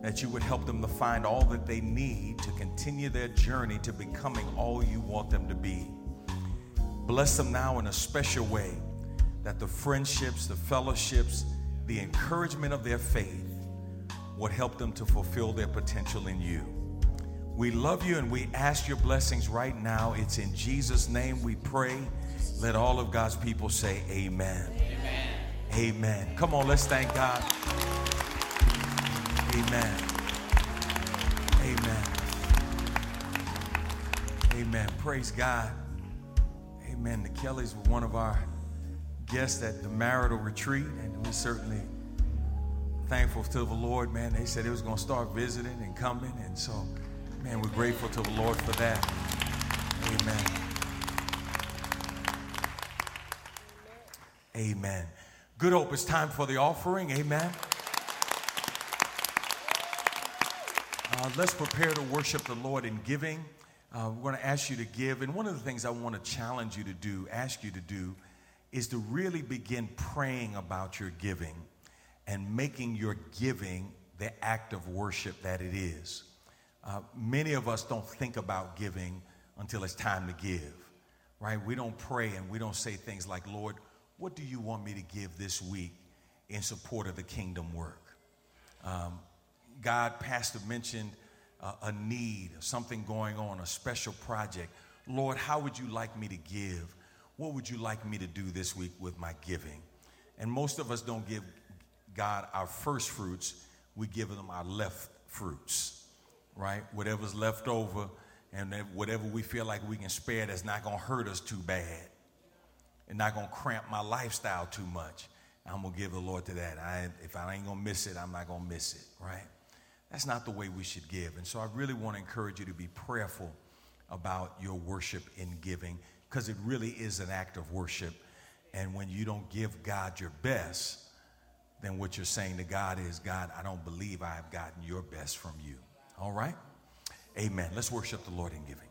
that 0.02 0.22
you 0.22 0.30
would 0.30 0.44
help 0.44 0.66
them 0.66 0.82
to 0.82 0.88
find 0.88 1.26
all 1.26 1.44
that 1.44 1.68
they 1.68 1.82
need 1.82 2.38
to 2.44 2.52
continue 2.52 3.10
their 3.10 3.28
journey 3.28 3.78
to 3.80 3.92
becoming 3.92 4.48
all 4.56 4.82
you 4.82 5.02
want 5.02 5.30
them 5.30 5.50
to 5.50 5.56
be. 5.56 5.86
Bless 7.08 7.36
them 7.36 7.52
now 7.52 7.78
in 7.78 7.88
a 7.88 7.94
special 7.94 8.46
way 8.46 8.72
that 9.44 9.60
the 9.60 9.68
friendships, 9.68 10.48
the 10.48 10.56
fellowships, 10.56 11.44
the 11.88 12.00
encouragement 12.00 12.74
of 12.74 12.86
their 12.86 12.98
faith 12.98 13.43
would 14.38 14.52
help 14.52 14.78
them 14.78 14.92
to 14.94 15.06
fulfill 15.06 15.54
their 15.54 15.68
potential 15.68 16.28
in 16.28 16.42
you. 16.42 16.66
We 17.56 17.70
love 17.70 18.04
you 18.06 18.18
and 18.18 18.32
we 18.32 18.50
ask 18.54 18.88
your 18.88 18.98
blessings 18.98 19.48
right 19.48 19.80
now. 19.82 20.16
It's 20.18 20.40
in 20.40 20.54
Jesus' 20.56 21.08
name 21.08 21.42
we 21.44 21.56
pray. 21.56 21.98
Let 22.60 22.76
all 22.76 23.00
of 23.00 23.12
God's 23.12 23.36
people 23.36 23.70
say, 23.70 24.02
Amen. 24.10 24.72
Amen. 24.76 25.28
Amen. 25.76 26.36
Come 26.36 26.54
on, 26.54 26.68
let's 26.68 26.86
thank 26.86 27.14
God. 27.14 27.44
Amen. 29.56 30.04
Amen. 31.62 32.04
Amen. 34.56 34.90
Praise 34.98 35.32
God. 35.32 35.72
Amen. 36.90 37.22
The 37.22 37.30
Kellys 37.30 37.76
were 37.76 37.92
one 37.92 38.04
of 38.04 38.16
our 38.16 38.40
guests 39.28 39.64
at 39.64 39.84
the 39.84 39.90
marital 39.90 40.38
retreat, 40.38 40.86
and 40.86 41.26
we 41.26 41.32
certainly 41.32 41.82
thankful 43.08 43.44
to 43.44 43.60
the 43.60 43.74
Lord, 43.74 44.14
man. 44.14 44.34
They 44.34 44.46
said 44.46 44.66
it 44.66 44.70
was 44.70 44.82
going 44.82 44.96
to 44.96 45.02
start 45.02 45.34
visiting 45.34 45.78
and 45.82 45.96
coming, 45.96 46.34
and 46.46 46.58
so, 46.58 46.72
man, 47.44 47.62
we're 47.62 47.70
grateful 47.70 48.10
to 48.10 48.22
the 48.22 48.30
Lord 48.32 48.56
for 48.58 48.72
that. 48.74 49.04
Amen. 50.22 50.46
Amen. 54.56 55.06
Good 55.58 55.74
hope. 55.74 55.92
It's 55.94 56.06
time 56.06 56.30
for 56.30 56.46
the 56.46 56.58
offering. 56.58 57.12
Amen. 57.12 57.52
Uh, 61.12 61.30
let's 61.38 61.54
prepare 61.54 61.92
to 61.92 62.02
worship 62.04 62.42
the 62.44 62.56
Lord 62.56 62.86
in 62.86 63.00
giving. 63.04 63.44
Uh, 63.94 64.12
we're 64.16 64.24
going 64.24 64.36
to 64.36 64.46
ask 64.46 64.70
you 64.70 64.76
to 64.78 64.86
give. 64.86 65.22
And 65.22 65.34
one 65.36 65.48
of 65.48 65.54
the 65.54 65.60
things 65.60 65.86
I 65.86 65.90
want 65.90 66.16
to 66.16 66.32
challenge 66.32 66.78
you 66.78 66.84
to 66.86 66.94
do, 66.94 67.28
ask 67.32 67.64
you 67.64 67.72
to 67.72 67.82
do, 67.82 68.16
is 68.72 68.88
to 68.90 68.98
really 68.98 69.42
begin 69.42 69.88
praying 69.96 70.56
about 70.56 71.00
your 71.00 71.12
giving 71.12 71.56
and 72.28 72.56
making 72.56 72.96
your 72.96 73.18
giving 73.40 73.92
the 74.18 74.32
act 74.44 74.74
of 74.74 74.88
worship 74.88 75.42
that 75.42 75.62
it 75.62 75.74
is. 75.74 76.24
Uh, 76.84 77.00
many 77.16 77.54
of 77.54 77.68
us 77.68 77.84
don't 77.84 78.06
think 78.06 78.38
about 78.38 78.76
giving 78.76 79.22
until 79.58 79.84
it's 79.84 79.96
time 79.96 80.28
to 80.28 80.34
give, 80.34 80.74
right? 81.40 81.64
We 81.66 81.76
don't 81.76 81.98
pray 81.98 82.30
and 82.36 82.50
we 82.50 82.60
don't 82.60 82.76
say 82.76 82.94
things 82.94 83.28
like, 83.28 83.48
Lord, 83.52 83.76
what 84.18 84.36
do 84.36 84.44
you 84.44 84.60
want 84.60 84.84
me 84.84 84.94
to 84.94 85.02
give 85.02 85.38
this 85.38 85.62
week 85.62 85.94
in 86.50 86.62
support 86.62 87.08
of 87.08 87.16
the 87.16 87.24
kingdom 87.24 87.74
work? 87.74 88.16
Um, 88.84 89.20
God, 89.82 90.20
Pastor 90.20 90.60
mentioned 90.68 91.12
uh, 91.62 91.74
a 91.84 91.92
need, 91.92 92.52
something 92.60 93.04
going 93.08 93.38
on, 93.38 93.60
a 93.60 93.66
special 93.66 94.14
project. 94.26 94.70
Lord, 95.08 95.38
how 95.38 95.60
would 95.60 95.78
you 95.78 95.88
like 95.88 96.18
me 96.18 96.28
to 96.28 96.38
give? 96.38 96.96
What 97.38 97.54
would 97.54 97.70
you 97.70 97.78
like 97.78 98.06
me 98.06 98.18
to 98.18 98.28
do 98.28 98.44
this 98.52 98.76
week 98.76 98.92
with 99.00 99.18
my 99.18 99.34
giving? 99.46 99.82
And 100.38 100.52
most 100.52 100.80
of 100.80 100.92
us 100.92 101.02
don't 101.02 101.28
give 101.28 101.44
God 102.16 102.48
our 102.54 102.68
first 102.68 103.10
fruits, 103.10 103.66
we 103.96 104.08
give 104.08 104.30
them 104.30 104.50
our 104.50 104.64
left 104.64 105.10
fruits, 105.28 106.06
right? 106.56 106.84
Whatever's 106.94 107.36
left 107.36 107.68
over 107.68 108.10
and 108.52 108.74
whatever 108.94 109.24
we 109.28 109.42
feel 109.42 109.66
like 109.66 109.88
we 109.90 109.98
can 109.98 110.10
spare 110.10 110.46
that's 110.46 110.66
not 110.66 110.84
going 110.84 110.98
to 110.98 111.04
hurt 111.04 111.28
us 111.28 111.40
too 111.40 111.58
bad 111.58 112.08
and 113.08 113.18
not 113.18 113.34
going 113.34 113.48
to 113.48 113.54
cramp 113.54 113.86
my 113.90 114.00
lifestyle 114.00 114.66
too 114.68 114.86
much. 114.86 115.28
I'm 115.66 115.82
going 115.82 115.94
to 115.94 116.00
give 116.00 116.12
the 116.12 116.20
Lord 116.20 116.46
to 116.46 116.54
that. 116.56 116.78
I, 116.78 117.08
if 117.24 117.36
I 117.36 117.56
ain't 117.56 117.66
going 117.66 117.78
to 117.78 117.84
miss 117.84 118.06
it, 118.06 118.18
I'm 118.18 118.32
not 118.32 118.48
going 118.48 118.64
to 118.64 118.70
miss 118.70 118.96
it, 118.96 119.24
right? 119.24 119.48
That's 120.12 120.26
not 120.26 120.46
the 120.46 120.52
way 120.52 120.70
we 120.70 120.84
should 120.84 121.08
give. 121.08 121.38
And 121.38 121.48
so 121.48 121.60
I 121.60 121.68
really 121.74 121.94
want 121.94 122.16
to 122.18 122.22
encourage 122.22 122.60
you 122.60 122.66
to 122.66 122.74
be 122.74 122.88
prayerful 122.94 123.52
about 124.10 124.56
your 124.62 124.76
worship 124.76 125.24
in 125.38 125.58
giving 125.62 125.98
because 126.30 126.50
it 126.50 126.58
really 126.64 126.90
is 126.90 127.20
an 127.20 127.30
act 127.32 127.58
of 127.58 127.72
worship. 127.72 128.14
And 128.74 128.94
when 128.94 129.10
you 129.10 129.26
don't 129.26 129.50
give 129.50 129.82
God 129.84 130.20
your 130.20 130.32
best, 130.42 131.03
then 131.84 131.98
what 131.98 132.18
you're 132.18 132.26
saying 132.26 132.58
to 132.58 132.64
God 132.64 132.98
is, 132.98 133.20
God, 133.20 133.52
I 133.58 133.62
don't 133.62 133.84
believe 133.84 134.24
I 134.24 134.34
have 134.34 134.50
gotten 134.52 134.82
your 134.84 135.02
best 135.02 135.38
from 135.38 135.52
you. 135.64 135.76
All 136.18 136.32
right? 136.32 136.56
Amen. 137.38 137.70
Let's 137.76 137.92
worship 137.92 138.24
the 138.24 138.32
Lord 138.32 138.54
in 138.54 138.64
giving. 138.66 138.88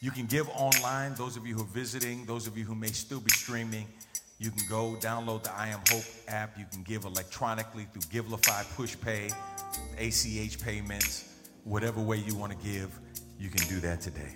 You 0.00 0.10
can 0.10 0.24
give 0.24 0.48
online. 0.48 1.14
Those 1.14 1.36
of 1.36 1.46
you 1.46 1.54
who 1.54 1.60
are 1.60 1.74
visiting, 1.74 2.24
those 2.24 2.46
of 2.46 2.56
you 2.56 2.64
who 2.64 2.74
may 2.74 2.88
still 2.88 3.20
be 3.20 3.30
streaming, 3.30 3.86
you 4.38 4.50
can 4.50 4.66
go 4.66 4.96
download 5.00 5.42
the 5.42 5.52
I 5.52 5.68
Am 5.68 5.80
Hope 5.90 6.04
app. 6.26 6.58
You 6.58 6.64
can 6.72 6.82
give 6.82 7.04
electronically 7.04 7.86
through 7.92 8.02
Givelify, 8.02 8.64
PushPay, 8.74 9.30
ACH 9.98 10.64
payments, 10.64 11.28
whatever 11.64 12.00
way 12.00 12.16
you 12.16 12.34
want 12.34 12.50
to 12.50 12.58
give, 12.66 12.98
you 13.38 13.50
can 13.50 13.68
do 13.68 13.78
that 13.80 14.00
today. 14.00 14.34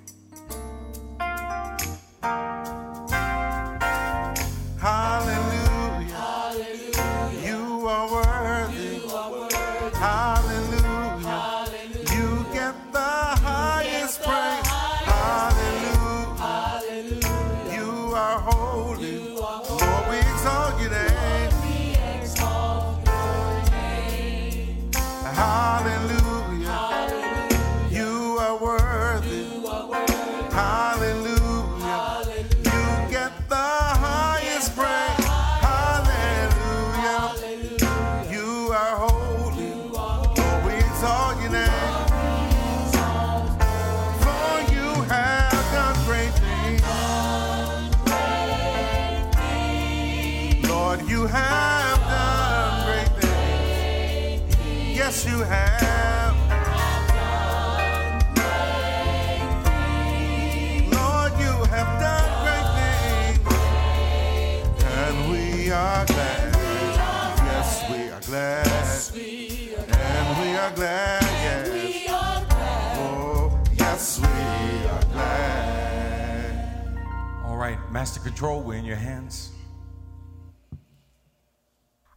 Master 78.05 78.21
Control, 78.21 78.61
we're 78.61 78.75
in 78.75 78.85
your 78.85 78.97
hands. 78.97 79.51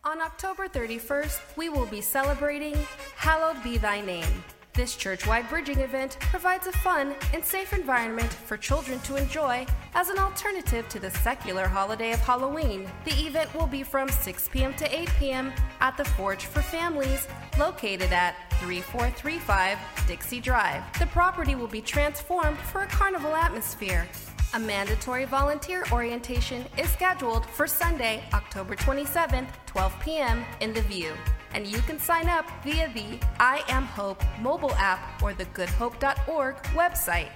On 0.03 0.19
October 0.19 0.67
31st, 0.67 1.39
we 1.55 1.69
will 1.69 1.85
be 1.85 2.01
celebrating 2.01 2.75
Hallowed 3.15 3.63
Be 3.63 3.77
Thy 3.77 4.01
Name. 4.01 4.43
This 4.73 4.97
church-wide 4.97 5.47
bridging 5.47 5.79
event 5.79 6.17
provides 6.19 6.67
a 6.67 6.73
fun 6.73 7.15
and 7.33 7.41
safe 7.41 7.71
environment 7.71 8.33
for 8.33 8.57
children 8.57 8.99
to 8.99 9.15
enjoy 9.15 9.65
as 9.93 10.09
an 10.09 10.17
alternative 10.17 10.89
to 10.89 10.99
the 10.99 11.09
secular 11.09 11.69
holiday 11.69 12.11
of 12.11 12.19
Halloween. 12.19 12.85
The 13.05 13.25
event 13.25 13.55
will 13.55 13.65
be 13.65 13.83
from 13.83 14.09
6 14.09 14.49
p.m. 14.49 14.73
to 14.73 14.93
8 14.93 15.09
p.m. 15.17 15.53
at 15.79 15.95
the 15.95 16.03
Forge 16.03 16.47
for 16.47 16.61
Families, 16.61 17.29
located 17.57 18.11
at 18.11 18.35
3435 18.59 19.77
Dixie 20.05 20.41
Drive. 20.41 20.83
The 20.99 21.07
property 21.07 21.55
will 21.55 21.67
be 21.67 21.79
transformed 21.79 22.57
for 22.57 22.81
a 22.81 22.87
carnival 22.87 23.33
atmosphere. 23.33 24.05
A 24.53 24.59
mandatory 24.59 25.25
volunteer 25.25 25.83
orientation 25.91 26.65
is 26.77 26.89
scheduled 26.89 27.45
for 27.45 27.67
Sunday, 27.67 28.23
October 28.33 28.77
27th, 28.77 29.49
12 29.65 29.99
p.m. 29.99 30.45
in 30.61 30.73
The 30.73 30.81
View. 30.83 31.13
And 31.53 31.67
you 31.67 31.79
can 31.79 31.99
sign 31.99 32.29
up 32.29 32.45
via 32.63 32.89
the 32.93 33.19
I 33.41 33.61
Am 33.67 33.83
Hope 33.83 34.23
mobile 34.39 34.73
app 34.75 35.21
or 35.21 35.33
the 35.33 35.45
goodhope.org 35.47 36.55
website. 36.73 37.29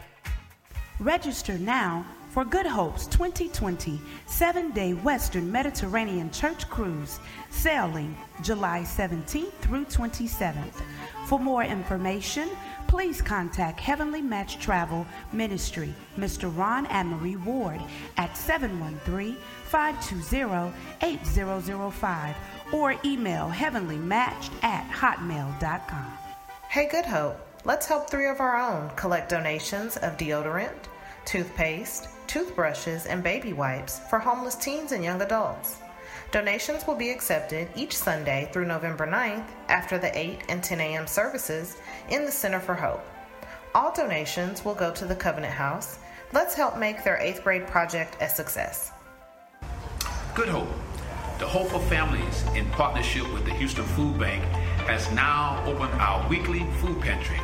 Register 1.00 1.58
now 1.58 2.06
for 2.30 2.46
Good 2.46 2.66
Hope's 2.66 3.08
2020 3.08 4.00
seven 4.26 4.72
day 4.72 4.94
Western 4.94 5.52
Mediterranean 5.52 6.32
Church 6.32 6.70
Cruise, 6.70 7.20
sailing 7.50 8.16
July 8.42 8.84
17th 8.86 9.52
through 9.60 9.84
27th. 9.86 10.82
For 11.26 11.40
more 11.40 11.64
information, 11.64 12.50
please 12.92 13.22
contact 13.22 13.80
Heavenly 13.80 14.22
Match 14.22 14.60
Travel 14.60 15.08
Ministry, 15.32 15.94
Mr. 16.18 16.54
Ron 16.54 16.86
and 16.88 17.08
Marie 17.08 17.38
Ward 17.38 17.80
at 18.18 18.36
713 18.36 19.38
520 19.64 20.74
8005 21.02 22.36
or 22.74 22.96
email 23.06 23.48
heavenlymatched 23.48 24.52
at 24.62 24.86
hotmail.com. 24.92 26.12
Hey, 26.68 26.90
Good 26.90 27.06
Hope, 27.06 27.40
let's 27.64 27.86
help 27.86 28.10
three 28.10 28.28
of 28.28 28.42
our 28.42 28.60
own 28.60 28.90
collect 28.98 29.30
donations 29.30 29.96
of 29.96 30.18
deodorant, 30.18 30.90
toothpaste, 31.24 32.10
toothbrushes, 32.28 33.06
and 33.06 33.24
baby 33.24 33.54
wipes 33.54 34.02
for 34.10 34.20
homeless 34.20 34.56
teens 34.56 34.92
and 34.92 35.02
young 35.02 35.22
adults. 35.22 35.78
Donations 36.32 36.88
will 36.88 36.96
be 36.96 37.10
accepted 37.10 37.68
each 37.76 37.98
Sunday 37.98 38.50
through 38.54 38.66
November 38.66 39.06
9th 39.06 39.48
after 39.68 39.98
the 39.98 40.18
8 40.18 40.44
and 40.48 40.64
10 40.64 40.80
a.m. 40.80 41.06
services 41.06 41.76
in 42.12 42.26
the 42.26 42.32
Center 42.32 42.60
for 42.60 42.76
Hope. 42.76 43.04
All 43.74 43.94
donations 43.94 44.64
will 44.66 44.76
go 44.76 44.92
to 44.92 45.06
the 45.06 45.16
Covenant 45.16 45.54
House. 45.54 45.98
Let's 46.34 46.54
help 46.54 46.78
make 46.78 47.04
their 47.04 47.18
8th 47.18 47.42
grade 47.42 47.68
project 47.68 48.18
a 48.22 48.28
success. 48.28 48.92
Good 50.36 50.50
Hope, 50.50 50.68
the 51.40 51.48
Hope 51.48 51.70
for 51.70 51.80
Families, 51.80 52.44
in 52.54 52.70
partnership 52.72 53.32
with 53.34 53.46
the 53.46 53.54
Houston 53.54 53.86
Food 53.86 54.20
Bank, 54.20 54.44
has 54.88 55.10
now 55.14 55.64
opened 55.66 55.94
our 56.02 56.28
weekly 56.30 56.66
food 56.82 57.00
pantry. 57.02 57.40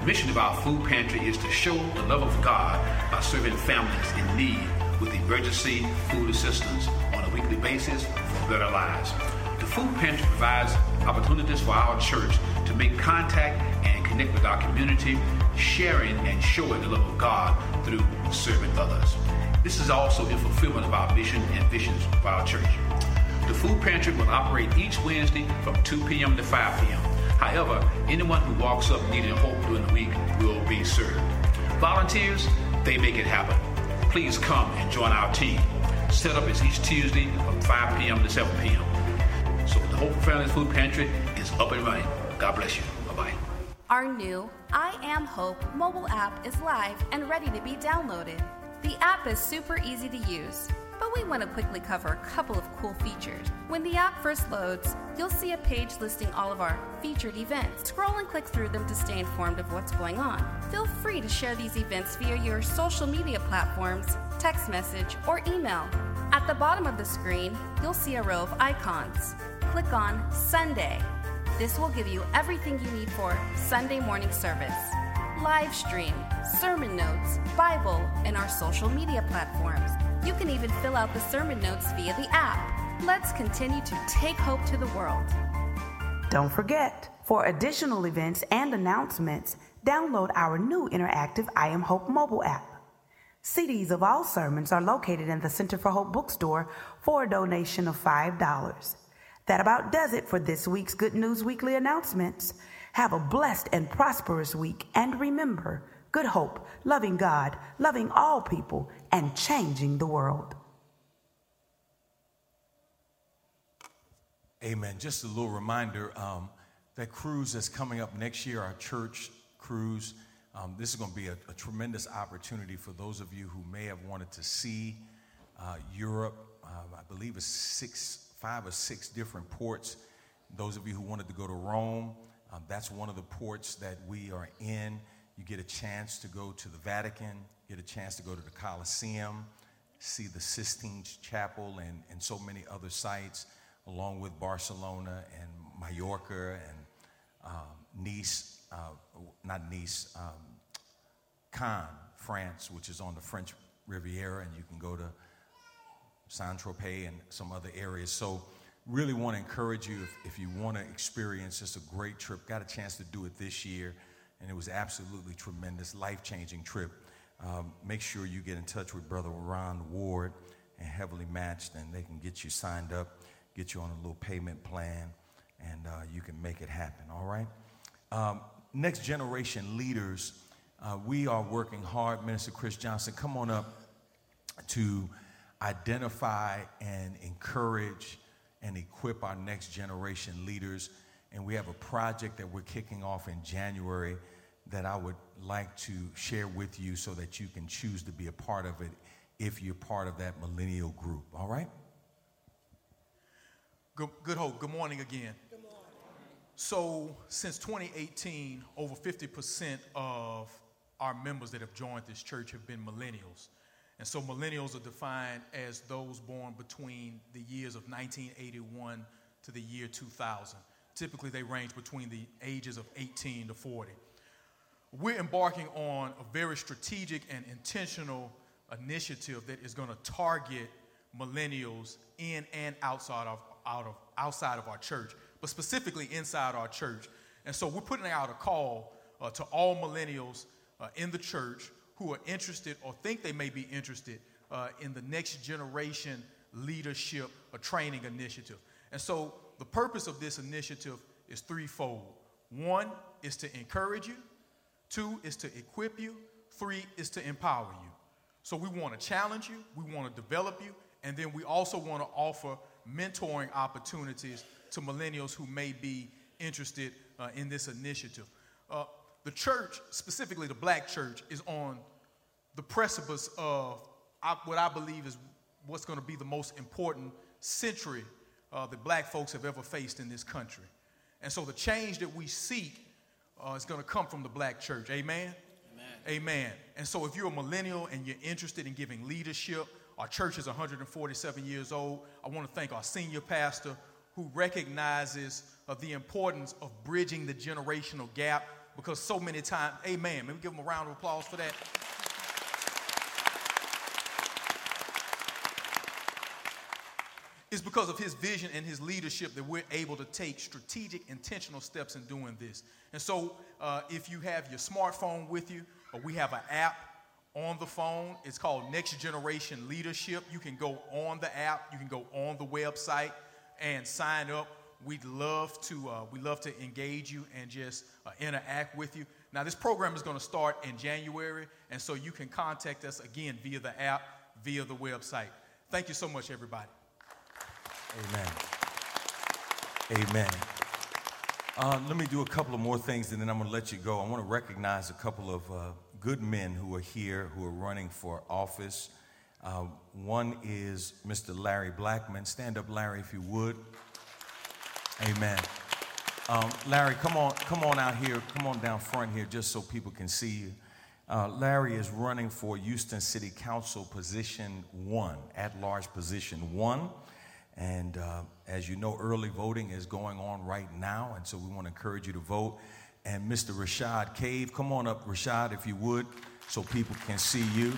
The 0.00 0.06
mission 0.06 0.28
of 0.28 0.38
our 0.38 0.56
food 0.62 0.84
pantry 0.84 1.20
is 1.26 1.36
to 1.38 1.50
show 1.50 1.74
the 1.74 2.02
love 2.02 2.22
of 2.22 2.42
God 2.42 2.80
by 3.12 3.20
serving 3.20 3.56
families 3.56 4.12
in 4.12 4.36
need 4.36 4.60
with 5.00 5.14
emergency 5.14 5.86
food 6.08 6.30
assistance 6.30 6.88
on 7.14 7.24
a 7.24 7.34
weekly 7.34 7.56
basis 7.56 8.04
for 8.04 8.48
better 8.50 8.70
lives. 8.70 9.12
Food 9.70 9.94
pantry 9.98 10.26
provides 10.26 10.74
opportunities 11.06 11.60
for 11.60 11.70
our 11.70 11.98
church 12.00 12.36
to 12.66 12.74
make 12.74 12.98
contact 12.98 13.62
and 13.86 14.04
connect 14.04 14.32
with 14.34 14.44
our 14.44 14.60
community, 14.60 15.16
sharing 15.56 16.16
and 16.26 16.42
showing 16.42 16.80
the 16.80 16.88
love 16.88 17.08
of 17.08 17.16
God 17.16 17.56
through 17.84 18.02
serving 18.32 18.76
others. 18.76 19.14
This 19.62 19.78
is 19.78 19.88
also 19.88 20.26
in 20.26 20.38
fulfillment 20.38 20.86
of 20.86 20.92
our 20.92 21.14
mission 21.14 21.40
and 21.52 21.64
visions 21.70 22.02
for 22.20 22.28
our 22.28 22.44
church. 22.44 22.66
The 23.46 23.54
food 23.54 23.80
pantry 23.80 24.12
will 24.14 24.28
operate 24.28 24.76
each 24.76 24.98
Wednesday 25.04 25.46
from 25.62 25.80
2 25.84 26.04
p.m. 26.04 26.36
to 26.36 26.42
5 26.42 26.80
p.m. 26.80 27.00
However, 27.38 27.88
anyone 28.08 28.42
who 28.42 28.60
walks 28.60 28.90
up 28.90 29.00
needing 29.08 29.36
hope 29.36 29.60
during 29.66 29.86
the 29.86 29.92
week 29.92 30.10
will 30.40 30.60
be 30.68 30.82
served. 30.82 31.20
Volunteers, 31.78 32.48
they 32.82 32.98
make 32.98 33.14
it 33.14 33.24
happen. 33.24 33.56
Please 34.10 34.36
come 34.36 34.68
and 34.72 34.90
join 34.90 35.12
our 35.12 35.32
team. 35.32 35.60
Setup 36.10 36.48
is 36.48 36.60
each 36.64 36.82
Tuesday 36.82 37.26
from 37.36 37.60
5 37.60 37.98
p.m. 38.00 38.20
to 38.24 38.28
7 38.28 38.50
p.m. 38.66 38.82
So 39.70 39.78
the 39.78 39.96
Hope 39.98 40.12
for 40.14 40.20
Families 40.22 40.50
Food 40.50 40.70
Pantry 40.70 41.08
is 41.36 41.52
up 41.52 41.70
and 41.70 41.86
running. 41.86 42.06
God 42.40 42.56
bless 42.56 42.76
you. 42.76 42.82
Bye 43.06 43.14
bye. 43.14 43.34
Our 43.88 44.12
new 44.12 44.50
I 44.72 44.98
Am 45.00 45.24
Hope 45.24 45.62
mobile 45.76 46.08
app 46.08 46.44
is 46.44 46.60
live 46.60 46.96
and 47.12 47.28
ready 47.28 47.46
to 47.52 47.60
be 47.60 47.74
downloaded. 47.76 48.44
The 48.82 48.96
app 49.00 49.28
is 49.28 49.38
super 49.38 49.78
easy 49.84 50.08
to 50.08 50.16
use 50.16 50.68
but 51.00 51.16
we 51.16 51.24
want 51.24 51.42
to 51.42 51.48
quickly 51.48 51.80
cover 51.80 52.08
a 52.08 52.26
couple 52.26 52.56
of 52.56 52.76
cool 52.76 52.94
features. 52.94 53.48
When 53.68 53.82
the 53.82 53.96
app 53.96 54.22
first 54.22 54.48
loads, 54.50 54.94
you'll 55.16 55.30
see 55.30 55.52
a 55.52 55.56
page 55.58 55.98
listing 55.98 56.30
all 56.34 56.52
of 56.52 56.60
our 56.60 56.78
featured 57.00 57.36
events. 57.36 57.88
Scroll 57.88 58.18
and 58.18 58.28
click 58.28 58.46
through 58.46 58.68
them 58.68 58.86
to 58.86 58.94
stay 58.94 59.18
informed 59.18 59.58
of 59.58 59.72
what's 59.72 59.92
going 59.92 60.18
on. 60.18 60.44
Feel 60.70 60.86
free 60.86 61.20
to 61.22 61.28
share 61.28 61.54
these 61.54 61.76
events 61.76 62.16
via 62.16 62.36
your 62.36 62.60
social 62.60 63.06
media 63.06 63.40
platforms, 63.40 64.16
text 64.38 64.68
message, 64.68 65.16
or 65.26 65.42
email. 65.46 65.88
At 66.32 66.46
the 66.46 66.54
bottom 66.54 66.86
of 66.86 66.98
the 66.98 67.04
screen, 67.04 67.56
you'll 67.82 67.94
see 67.94 68.16
a 68.16 68.22
row 68.22 68.42
of 68.42 68.54
icons. 68.60 69.34
Click 69.70 69.92
on 69.92 70.32
Sunday. 70.32 71.00
This 71.58 71.78
will 71.78 71.90
give 71.90 72.08
you 72.08 72.24
everything 72.34 72.80
you 72.84 72.90
need 72.90 73.10
for 73.12 73.38
Sunday 73.54 74.00
morning 74.00 74.32
service 74.32 74.74
live 75.42 75.74
stream, 75.74 76.12
sermon 76.60 76.96
notes, 76.96 77.38
Bible, 77.56 78.00
and 78.24 78.36
our 78.36 78.48
social 78.48 78.88
media 78.90 79.24
platforms. 79.28 79.90
You 80.26 80.34
can 80.34 80.50
even 80.50 80.70
fill 80.82 80.96
out 80.96 81.14
the 81.14 81.20
sermon 81.20 81.60
notes 81.60 81.86
via 81.92 82.14
the 82.16 82.28
app. 82.30 83.02
Let's 83.04 83.32
continue 83.32 83.80
to 83.82 83.98
take 84.06 84.36
hope 84.36 84.64
to 84.66 84.76
the 84.76 84.88
world. 84.88 85.24
Don't 86.30 86.52
forget, 86.52 87.08
for 87.24 87.46
additional 87.46 88.04
events 88.04 88.44
and 88.50 88.74
announcements, 88.74 89.56
download 89.86 90.30
our 90.34 90.58
new 90.58 90.88
interactive 90.90 91.48
I 91.56 91.68
Am 91.68 91.82
Hope 91.82 92.10
mobile 92.10 92.44
app. 92.44 92.66
CDs 93.42 93.90
of 93.90 94.02
all 94.02 94.24
sermons 94.24 94.72
are 94.72 94.82
located 94.82 95.28
in 95.28 95.40
the 95.40 95.48
Center 95.48 95.78
for 95.78 95.90
Hope 95.90 96.12
bookstore 96.12 96.68
for 97.02 97.22
a 97.22 97.30
donation 97.30 97.88
of 97.88 97.96
$5. 97.96 98.96
That 99.50 99.60
about 99.60 99.90
does 99.90 100.12
it 100.12 100.28
for 100.28 100.38
this 100.38 100.68
week's 100.68 100.94
Good 100.94 101.14
News 101.14 101.42
Weekly 101.42 101.74
announcements. 101.74 102.54
Have 102.92 103.12
a 103.12 103.18
blessed 103.18 103.68
and 103.72 103.90
prosperous 103.90 104.54
week, 104.54 104.86
and 104.94 105.18
remember, 105.18 105.82
good 106.12 106.24
hope, 106.24 106.64
loving 106.84 107.16
God, 107.16 107.56
loving 107.80 108.12
all 108.12 108.40
people, 108.40 108.88
and 109.10 109.34
changing 109.34 109.98
the 109.98 110.06
world. 110.06 110.54
Amen. 114.62 114.94
Just 115.00 115.24
a 115.24 115.26
little 115.26 115.48
reminder 115.48 116.16
um, 116.16 116.48
that 116.94 117.10
cruise 117.10 117.54
that's 117.54 117.68
coming 117.68 118.00
up 118.00 118.16
next 118.16 118.46
year, 118.46 118.62
our 118.62 118.74
church 118.74 119.32
cruise. 119.58 120.14
Um, 120.54 120.76
this 120.78 120.90
is 120.90 120.94
going 120.94 121.10
to 121.10 121.16
be 121.16 121.26
a, 121.26 121.36
a, 121.48 121.54
tremendous 121.54 122.06
opportunity 122.06 122.76
for 122.76 122.92
those 122.92 123.20
of 123.20 123.34
you 123.34 123.48
who 123.48 123.64
may 123.68 123.86
have 123.86 124.04
wanted 124.04 124.30
to 124.30 124.44
see 124.44 124.96
uh, 125.58 125.74
Europe. 125.92 126.36
Uh, 126.62 126.68
I 126.94 127.02
believe 127.12 127.36
it's 127.36 127.46
six, 127.46 128.29
five 128.40 128.66
or 128.66 128.70
six 128.70 129.08
different 129.08 129.48
ports. 129.50 129.96
Those 130.56 130.76
of 130.76 130.88
you 130.88 130.94
who 130.94 131.02
wanted 131.02 131.28
to 131.28 131.34
go 131.34 131.46
to 131.46 131.52
Rome, 131.52 132.12
um, 132.52 132.62
that's 132.68 132.90
one 132.90 133.08
of 133.08 133.16
the 133.16 133.22
ports 133.22 133.76
that 133.76 133.98
we 134.08 134.32
are 134.32 134.48
in. 134.60 134.98
You 135.36 135.44
get 135.44 135.60
a 135.60 135.64
chance 135.64 136.18
to 136.20 136.28
go 136.28 136.52
to 136.52 136.68
the 136.68 136.78
Vatican, 136.78 137.44
get 137.68 137.78
a 137.78 137.82
chance 137.82 138.16
to 138.16 138.22
go 138.22 138.34
to 138.34 138.42
the 138.42 138.50
Colosseum, 138.50 139.44
see 139.98 140.26
the 140.26 140.40
Sistine 140.40 141.04
Chapel, 141.22 141.78
and, 141.78 142.02
and 142.10 142.22
so 142.22 142.38
many 142.38 142.64
other 142.70 142.90
sites, 142.90 143.46
along 143.86 144.20
with 144.20 144.38
Barcelona 144.40 145.24
and 145.40 145.48
Mallorca 145.78 146.58
and 146.68 146.78
um, 147.44 148.04
Nice, 148.04 148.62
uh, 148.72 148.76
not 149.44 149.70
Nice, 149.70 150.14
um, 150.18 150.32
Cannes, 151.52 151.88
France, 152.16 152.70
which 152.70 152.88
is 152.88 153.00
on 153.00 153.14
the 153.14 153.20
French 153.20 153.54
Riviera, 153.86 154.42
and 154.42 154.56
you 154.56 154.62
can 154.68 154.78
go 154.78 154.96
to 154.96 155.04
Saint 156.30 156.58
Tropez 156.58 157.06
and 157.06 157.20
some 157.28 157.52
other 157.52 157.70
areas. 157.74 158.10
So, 158.10 158.42
really 158.86 159.12
want 159.12 159.36
to 159.36 159.42
encourage 159.42 159.86
you 159.86 159.98
if, 160.02 160.32
if 160.32 160.38
you 160.38 160.48
want 160.58 160.76
to 160.76 160.82
experience 160.82 161.60
just 161.60 161.76
a 161.76 161.80
great 161.94 162.18
trip, 162.18 162.46
got 162.46 162.62
a 162.62 162.64
chance 162.64 162.96
to 162.96 163.04
do 163.04 163.26
it 163.26 163.36
this 163.36 163.64
year 163.64 163.94
and 164.40 164.50
it 164.50 164.54
was 164.54 164.68
absolutely 164.68 165.34
tremendous, 165.34 165.94
life 165.94 166.22
changing 166.22 166.62
trip. 166.62 166.90
Um, 167.44 167.72
make 167.86 168.00
sure 168.00 168.26
you 168.26 168.40
get 168.40 168.56
in 168.56 168.64
touch 168.64 168.94
with 168.94 169.08
Brother 169.08 169.28
Ron 169.28 169.90
Ward 169.90 170.32
and 170.78 170.88
Heavenly 170.88 171.26
Matched, 171.30 171.74
and 171.74 171.92
they 171.92 172.02
can 172.02 172.18
get 172.18 172.42
you 172.42 172.50
signed 172.50 172.92
up, 172.92 173.22
get 173.54 173.74
you 173.74 173.80
on 173.80 173.90
a 173.90 173.96
little 173.96 174.16
payment 174.20 174.62
plan, 174.64 175.10
and 175.60 175.86
uh, 175.86 176.02
you 176.12 176.20
can 176.20 176.40
make 176.40 176.60
it 176.60 176.68
happen, 176.68 177.04
all 177.12 177.26
right? 177.26 177.46
Um, 178.12 178.40
next 178.72 179.04
generation 179.04 179.76
leaders, 179.76 180.32
uh, 180.82 180.98
we 181.06 181.26
are 181.26 181.42
working 181.42 181.82
hard. 181.82 182.24
Minister 182.24 182.50
Chris 182.50 182.76
Johnson, 182.76 183.14
come 183.14 183.36
on 183.36 183.50
up 183.50 183.82
to 184.68 185.08
identify 185.62 186.60
and 186.80 187.14
encourage 187.22 188.18
and 188.62 188.76
equip 188.76 189.22
our 189.24 189.36
next 189.36 189.72
generation 189.72 190.46
leaders 190.46 190.90
and 191.32 191.44
we 191.44 191.54
have 191.54 191.68
a 191.68 191.74
project 191.74 192.36
that 192.38 192.52
we're 192.52 192.62
kicking 192.62 193.04
off 193.04 193.28
in 193.28 193.36
January 193.44 194.16
that 194.66 194.84
I 194.84 194.96
would 194.96 195.16
like 195.42 195.76
to 195.78 195.92
share 196.14 196.48
with 196.48 196.80
you 196.80 196.96
so 196.96 197.12
that 197.14 197.40
you 197.40 197.48
can 197.48 197.66
choose 197.66 198.02
to 198.04 198.12
be 198.12 198.26
a 198.26 198.32
part 198.32 198.66
of 198.66 198.80
it 198.80 198.90
if 199.38 199.62
you're 199.62 199.74
part 199.74 200.08
of 200.08 200.18
that 200.18 200.34
millennial 200.40 200.90
group. 200.90 201.24
All 201.34 201.48
right? 201.48 201.68
Good, 203.94 204.08
good 204.24 204.36
hope. 204.36 204.58
Good 204.58 204.70
morning 204.70 205.00
again. 205.00 205.34
Good 205.50 205.62
morning. 205.62 205.78
So, 206.56 207.16
since 207.28 207.58
2018, 207.58 208.62
over 208.76 208.94
50% 208.94 209.78
of 209.94 210.50
our 210.98 211.14
members 211.24 211.50
that 211.52 211.62
have 211.62 211.72
joined 211.74 212.02
this 212.06 212.22
church 212.22 212.50
have 212.52 212.66
been 212.66 212.80
millennials. 212.80 213.48
And 214.00 214.08
so, 214.08 214.22
millennials 214.22 214.74
are 214.74 214.82
defined 214.82 215.42
as 215.52 215.80
those 215.80 216.20
born 216.20 216.54
between 216.56 217.20
the 217.34 217.42
years 217.42 217.74
of 217.74 217.82
1981 217.82 219.04
to 219.42 219.52
the 219.52 219.60
year 219.60 219.88
2000. 219.88 220.58
Typically, 220.94 221.28
they 221.28 221.42
range 221.42 221.74
between 221.74 222.08
the 222.08 222.22
ages 222.42 222.78
of 222.78 222.86
18 222.96 223.48
to 223.48 223.54
40. 223.54 223.92
We're 224.98 225.18
embarking 225.18 225.68
on 225.74 226.14
a 226.18 226.32
very 226.32 226.56
strategic 226.56 227.22
and 227.30 227.44
intentional 227.50 228.32
initiative 228.80 229.46
that 229.46 229.62
is 229.62 229.74
going 229.74 229.90
to 229.90 229.96
target 230.10 230.70
millennials 231.18 231.98
in 232.16 232.46
and 232.54 232.74
outside 232.80 233.26
of, 233.26 233.38
out 233.66 233.84
of, 233.84 233.96
outside 234.16 234.58
of 234.58 234.66
our 234.66 234.78
church, 234.78 235.12
but 235.42 235.50
specifically 235.50 236.08
inside 236.10 236.54
our 236.54 236.68
church. 236.68 237.06
And 237.44 237.54
so 237.54 237.68
we're 237.68 237.82
putting 237.82 238.06
out 238.06 238.30
a 238.30 238.34
call 238.34 238.94
uh, 239.20 239.28
to 239.28 239.42
all 239.44 239.76
millennials 239.76 240.46
uh, 240.80 240.88
in 240.96 241.10
the 241.10 241.18
church 241.18 241.70
who 242.00 242.14
are 242.14 242.20
interested 242.26 242.76
or 242.82 242.94
think 243.02 243.22
they 243.22 243.32
may 243.32 243.50
be 243.50 243.68
interested 243.70 244.18
uh, 244.50 244.68
in 244.80 244.94
the 244.94 245.02
next 245.02 245.44
generation 245.44 246.22
leadership 246.54 247.30
or 247.52 247.58
training 247.58 248.00
initiative. 248.04 248.56
And 248.90 249.00
so 249.00 249.34
the 249.58 249.66
purpose 249.66 250.06
of 250.06 250.18
this 250.18 250.38
initiative 250.38 250.98
is 251.28 251.42
threefold. 251.42 252.14
One 252.50 252.88
is 253.22 253.36
to 253.36 253.56
encourage 253.56 254.08
you, 254.08 254.16
two 254.88 255.20
is 255.22 255.36
to 255.36 255.46
equip 255.58 256.00
you, 256.00 256.16
three 256.52 256.84
is 256.96 257.10
to 257.10 257.28
empower 257.28 257.68
you. 257.70 257.90
So 258.42 258.56
we 258.56 258.68
want 258.68 258.98
to 258.98 259.06
challenge 259.06 259.48
you, 259.48 259.62
we 259.76 259.84
want 259.94 260.08
to 260.08 260.20
develop 260.20 260.60
you, 260.64 260.74
and 261.04 261.16
then 261.16 261.32
we 261.32 261.44
also 261.44 261.78
want 261.78 262.02
to 262.02 262.08
offer 262.14 262.56
mentoring 262.90 263.54
opportunities 263.54 264.44
to 264.70 264.80
millennials 264.80 265.34
who 265.34 265.46
may 265.46 265.72
be 265.72 266.08
interested 266.38 266.92
uh, 267.18 267.28
in 267.36 267.50
this 267.50 267.68
initiative. 267.68 268.24
Uh, 268.70 268.84
the 269.24 269.30
church, 269.30 269.80
specifically 269.90 270.46
the 270.46 270.54
black 270.54 270.88
church, 270.88 271.22
is 271.28 271.42
on 271.46 271.78
the 272.56 272.62
precipice 272.62 273.28
of 273.38 273.80
what 274.44 274.58
I 274.58 274.68
believe 274.68 275.06
is 275.06 275.16
what's 275.66 275.84
going 275.84 275.98
to 275.98 276.04
be 276.04 276.16
the 276.16 276.24
most 276.24 276.58
important 276.58 277.12
century 277.40 278.04
uh, 278.52 278.66
that 278.66 278.82
black 278.82 279.10
folks 279.10 279.32
have 279.32 279.44
ever 279.44 279.62
faced 279.62 280.00
in 280.00 280.08
this 280.08 280.24
country. 280.24 280.64
And 281.22 281.30
so 281.32 281.44
the 281.44 281.52
change 281.52 281.98
that 281.98 282.14
we 282.14 282.26
seek 282.26 282.86
uh, 283.42 283.52
is 283.52 283.64
going 283.64 283.80
to 283.80 283.86
come 283.86 284.06
from 284.06 284.22
the 284.22 284.28
black 284.28 284.60
church. 284.60 284.90
Amen? 284.90 285.34
Amen? 286.08 286.22
Amen. 286.22 286.52
And 286.76 286.86
so 286.86 287.04
if 287.04 287.14
you're 287.14 287.28
a 287.28 287.30
millennial 287.30 287.86
and 287.92 288.06
you're 288.06 288.16
interested 288.22 288.66
in 288.66 288.72
giving 288.72 289.06
leadership, 289.06 289.66
our 289.98 290.08
church 290.08 290.38
is 290.38 290.46
147 290.46 291.44
years 291.44 291.72
old. 291.72 292.00
I 292.24 292.28
want 292.28 292.48
to 292.48 292.54
thank 292.54 292.72
our 292.72 292.82
senior 292.82 293.20
pastor 293.20 293.76
who 294.16 294.30
recognizes 294.34 295.42
uh, 295.68 295.74
the 295.74 295.92
importance 295.92 296.54
of 296.62 296.70
bridging 296.84 297.26
the 297.26 297.34
generational 297.34 298.12
gap 298.14 298.46
because 298.76 298.98
so 298.98 299.20
many 299.20 299.42
times, 299.42 299.74
amen. 299.86 300.26
Maybe 300.26 300.38
give 300.42 300.52
him 300.52 300.60
a 300.60 300.62
round 300.62 300.88
of 300.88 300.96
applause 300.96 301.26
for 301.26 301.36
that. 301.36 301.52
It's 307.50 307.60
because 307.60 307.88
of 307.88 307.98
his 307.98 308.14
vision 308.14 308.48
and 308.54 308.64
his 308.64 308.80
leadership 308.80 309.34
that 309.34 309.42
we're 309.42 309.64
able 309.72 309.96
to 309.96 310.04
take 310.04 310.38
strategic, 310.38 311.08
intentional 311.08 311.60
steps 311.60 311.96
in 311.96 312.02
doing 312.02 312.36
this. 312.38 312.62
And 312.92 313.02
so, 313.02 313.36
uh, 313.60 313.80
if 313.90 314.08
you 314.08 314.20
have 314.20 314.48
your 314.50 314.58
smartphone 314.58 315.28
with 315.28 315.50
you, 315.50 315.62
or 315.92 316.00
we 316.00 316.14
have 316.14 316.32
an 316.32 316.40
app 316.48 316.76
on 317.34 317.58
the 317.58 317.66
phone, 317.66 318.14
it's 318.24 318.38
called 318.38 318.70
Next 318.70 319.00
Generation 319.00 319.68
Leadership. 319.68 320.22
You 320.32 320.38
can 320.38 320.56
go 320.56 320.78
on 320.92 321.18
the 321.18 321.36
app, 321.36 321.72
you 321.72 321.78
can 321.78 321.88
go 321.88 322.04
on 322.12 322.38
the 322.38 322.46
website 322.46 323.10
and 323.60 323.84
sign 323.84 324.30
up. 324.30 324.46
We'd 324.84 325.04
love 325.04 325.60
to 325.62 325.88
uh, 325.88 326.00
we 326.10 326.20
love 326.20 326.40
to 326.42 326.62
engage 326.62 327.12
you 327.12 327.26
and 327.38 327.50
just 327.50 327.84
uh, 328.06 328.10
interact 328.20 328.76
with 328.76 328.96
you. 328.96 329.04
Now, 329.32 329.44
this 329.44 329.54
program 329.54 329.94
is 329.94 330.02
going 330.02 330.16
to 330.16 330.22
start 330.22 330.64
in 330.68 330.76
January, 330.76 331.46
and 331.70 331.80
so 331.80 331.94
you 331.94 332.12
can 332.12 332.28
contact 332.28 332.84
us 332.84 333.00
again 333.00 333.38
via 333.42 333.60
the 333.60 333.78
app, 333.80 334.02
via 334.42 334.64
the 334.64 334.74
website. 334.74 335.28
Thank 335.70 335.88
you 335.88 335.94
so 335.94 336.08
much, 336.08 336.30
everybody. 336.30 336.68
Amen. 338.08 338.26
Amen. 339.92 340.30
Uh, 341.56 341.80
let 341.88 341.96
me 341.96 342.06
do 342.06 342.22
a 342.22 342.26
couple 342.26 342.54
of 342.54 342.60
more 342.60 342.78
things 342.78 343.12
and 343.12 343.20
then 343.20 343.28
I'm 343.28 343.36
going 343.36 343.48
to 343.48 343.52
let 343.52 343.72
you 343.72 343.78
go. 343.78 344.00
I 344.00 344.08
want 344.08 344.22
to 344.22 344.28
recognize 344.28 344.88
a 344.88 344.94
couple 344.94 345.34
of 345.34 345.50
uh, 345.50 345.72
good 346.00 346.22
men 346.22 346.54
who 346.54 346.74
are 346.74 346.80
here 346.80 347.30
who 347.34 347.44
are 347.44 347.50
running 347.50 347.88
for 347.88 348.22
office. 348.30 348.90
Uh, 349.42 349.64
one 349.92 350.36
is 350.42 350.94
Mr. 351.06 351.38
Larry 351.38 351.70
blackman 351.70 352.24
Stand 352.24 352.56
up, 352.56 352.70
Larry, 352.70 353.00
if 353.00 353.12
you 353.12 353.20
would. 353.22 353.56
Amen. 355.02 355.38
Um, 356.28 356.50
Larry, 356.68 356.94
come 356.96 357.16
on, 357.16 357.32
come 357.32 357.64
on 357.64 357.78
out 357.78 357.96
here, 357.96 358.22
come 358.34 358.46
on 358.46 358.58
down 358.58 358.78
front 358.78 359.12
here, 359.12 359.26
just 359.28 359.50
so 359.50 359.62
people 359.62 359.90
can 359.90 360.08
see 360.08 360.28
you. 360.28 360.52
Uh, 361.08 361.28
Larry 361.28 361.74
is 361.74 361.88
running 361.90 362.28
for 362.28 362.56
Houston 362.58 363.00
City 363.00 363.32
Council 363.34 363.84
position 363.90 364.62
one, 364.72 365.16
at 365.36 365.58
large 365.60 365.90
position 365.92 366.54
one. 366.54 366.90
And 367.56 367.96
uh, 367.96 368.22
as 368.46 368.68
you 368.68 368.76
know, 368.76 368.96
early 369.00 369.30
voting 369.30 369.70
is 369.70 369.86
going 369.86 370.18
on 370.18 370.44
right 370.44 370.68
now, 370.78 371.14
and 371.16 371.26
so 371.26 371.38
we 371.38 371.52
want 371.52 371.62
to 371.62 371.68
encourage 371.68 372.06
you 372.06 372.12
to 372.12 372.20
vote. 372.20 372.58
And 373.06 373.30
Mr. 373.30 373.52
Rashad 373.52 374.14
Cave, 374.14 374.52
come 374.52 374.70
on 374.70 374.86
up, 374.86 375.08
Rashad, 375.08 375.54
if 375.54 375.66
you 375.66 375.76
would, 375.76 376.06
so 376.48 376.62
people 376.62 376.94
can 377.06 377.16
see 377.16 377.44
you. 377.54 377.72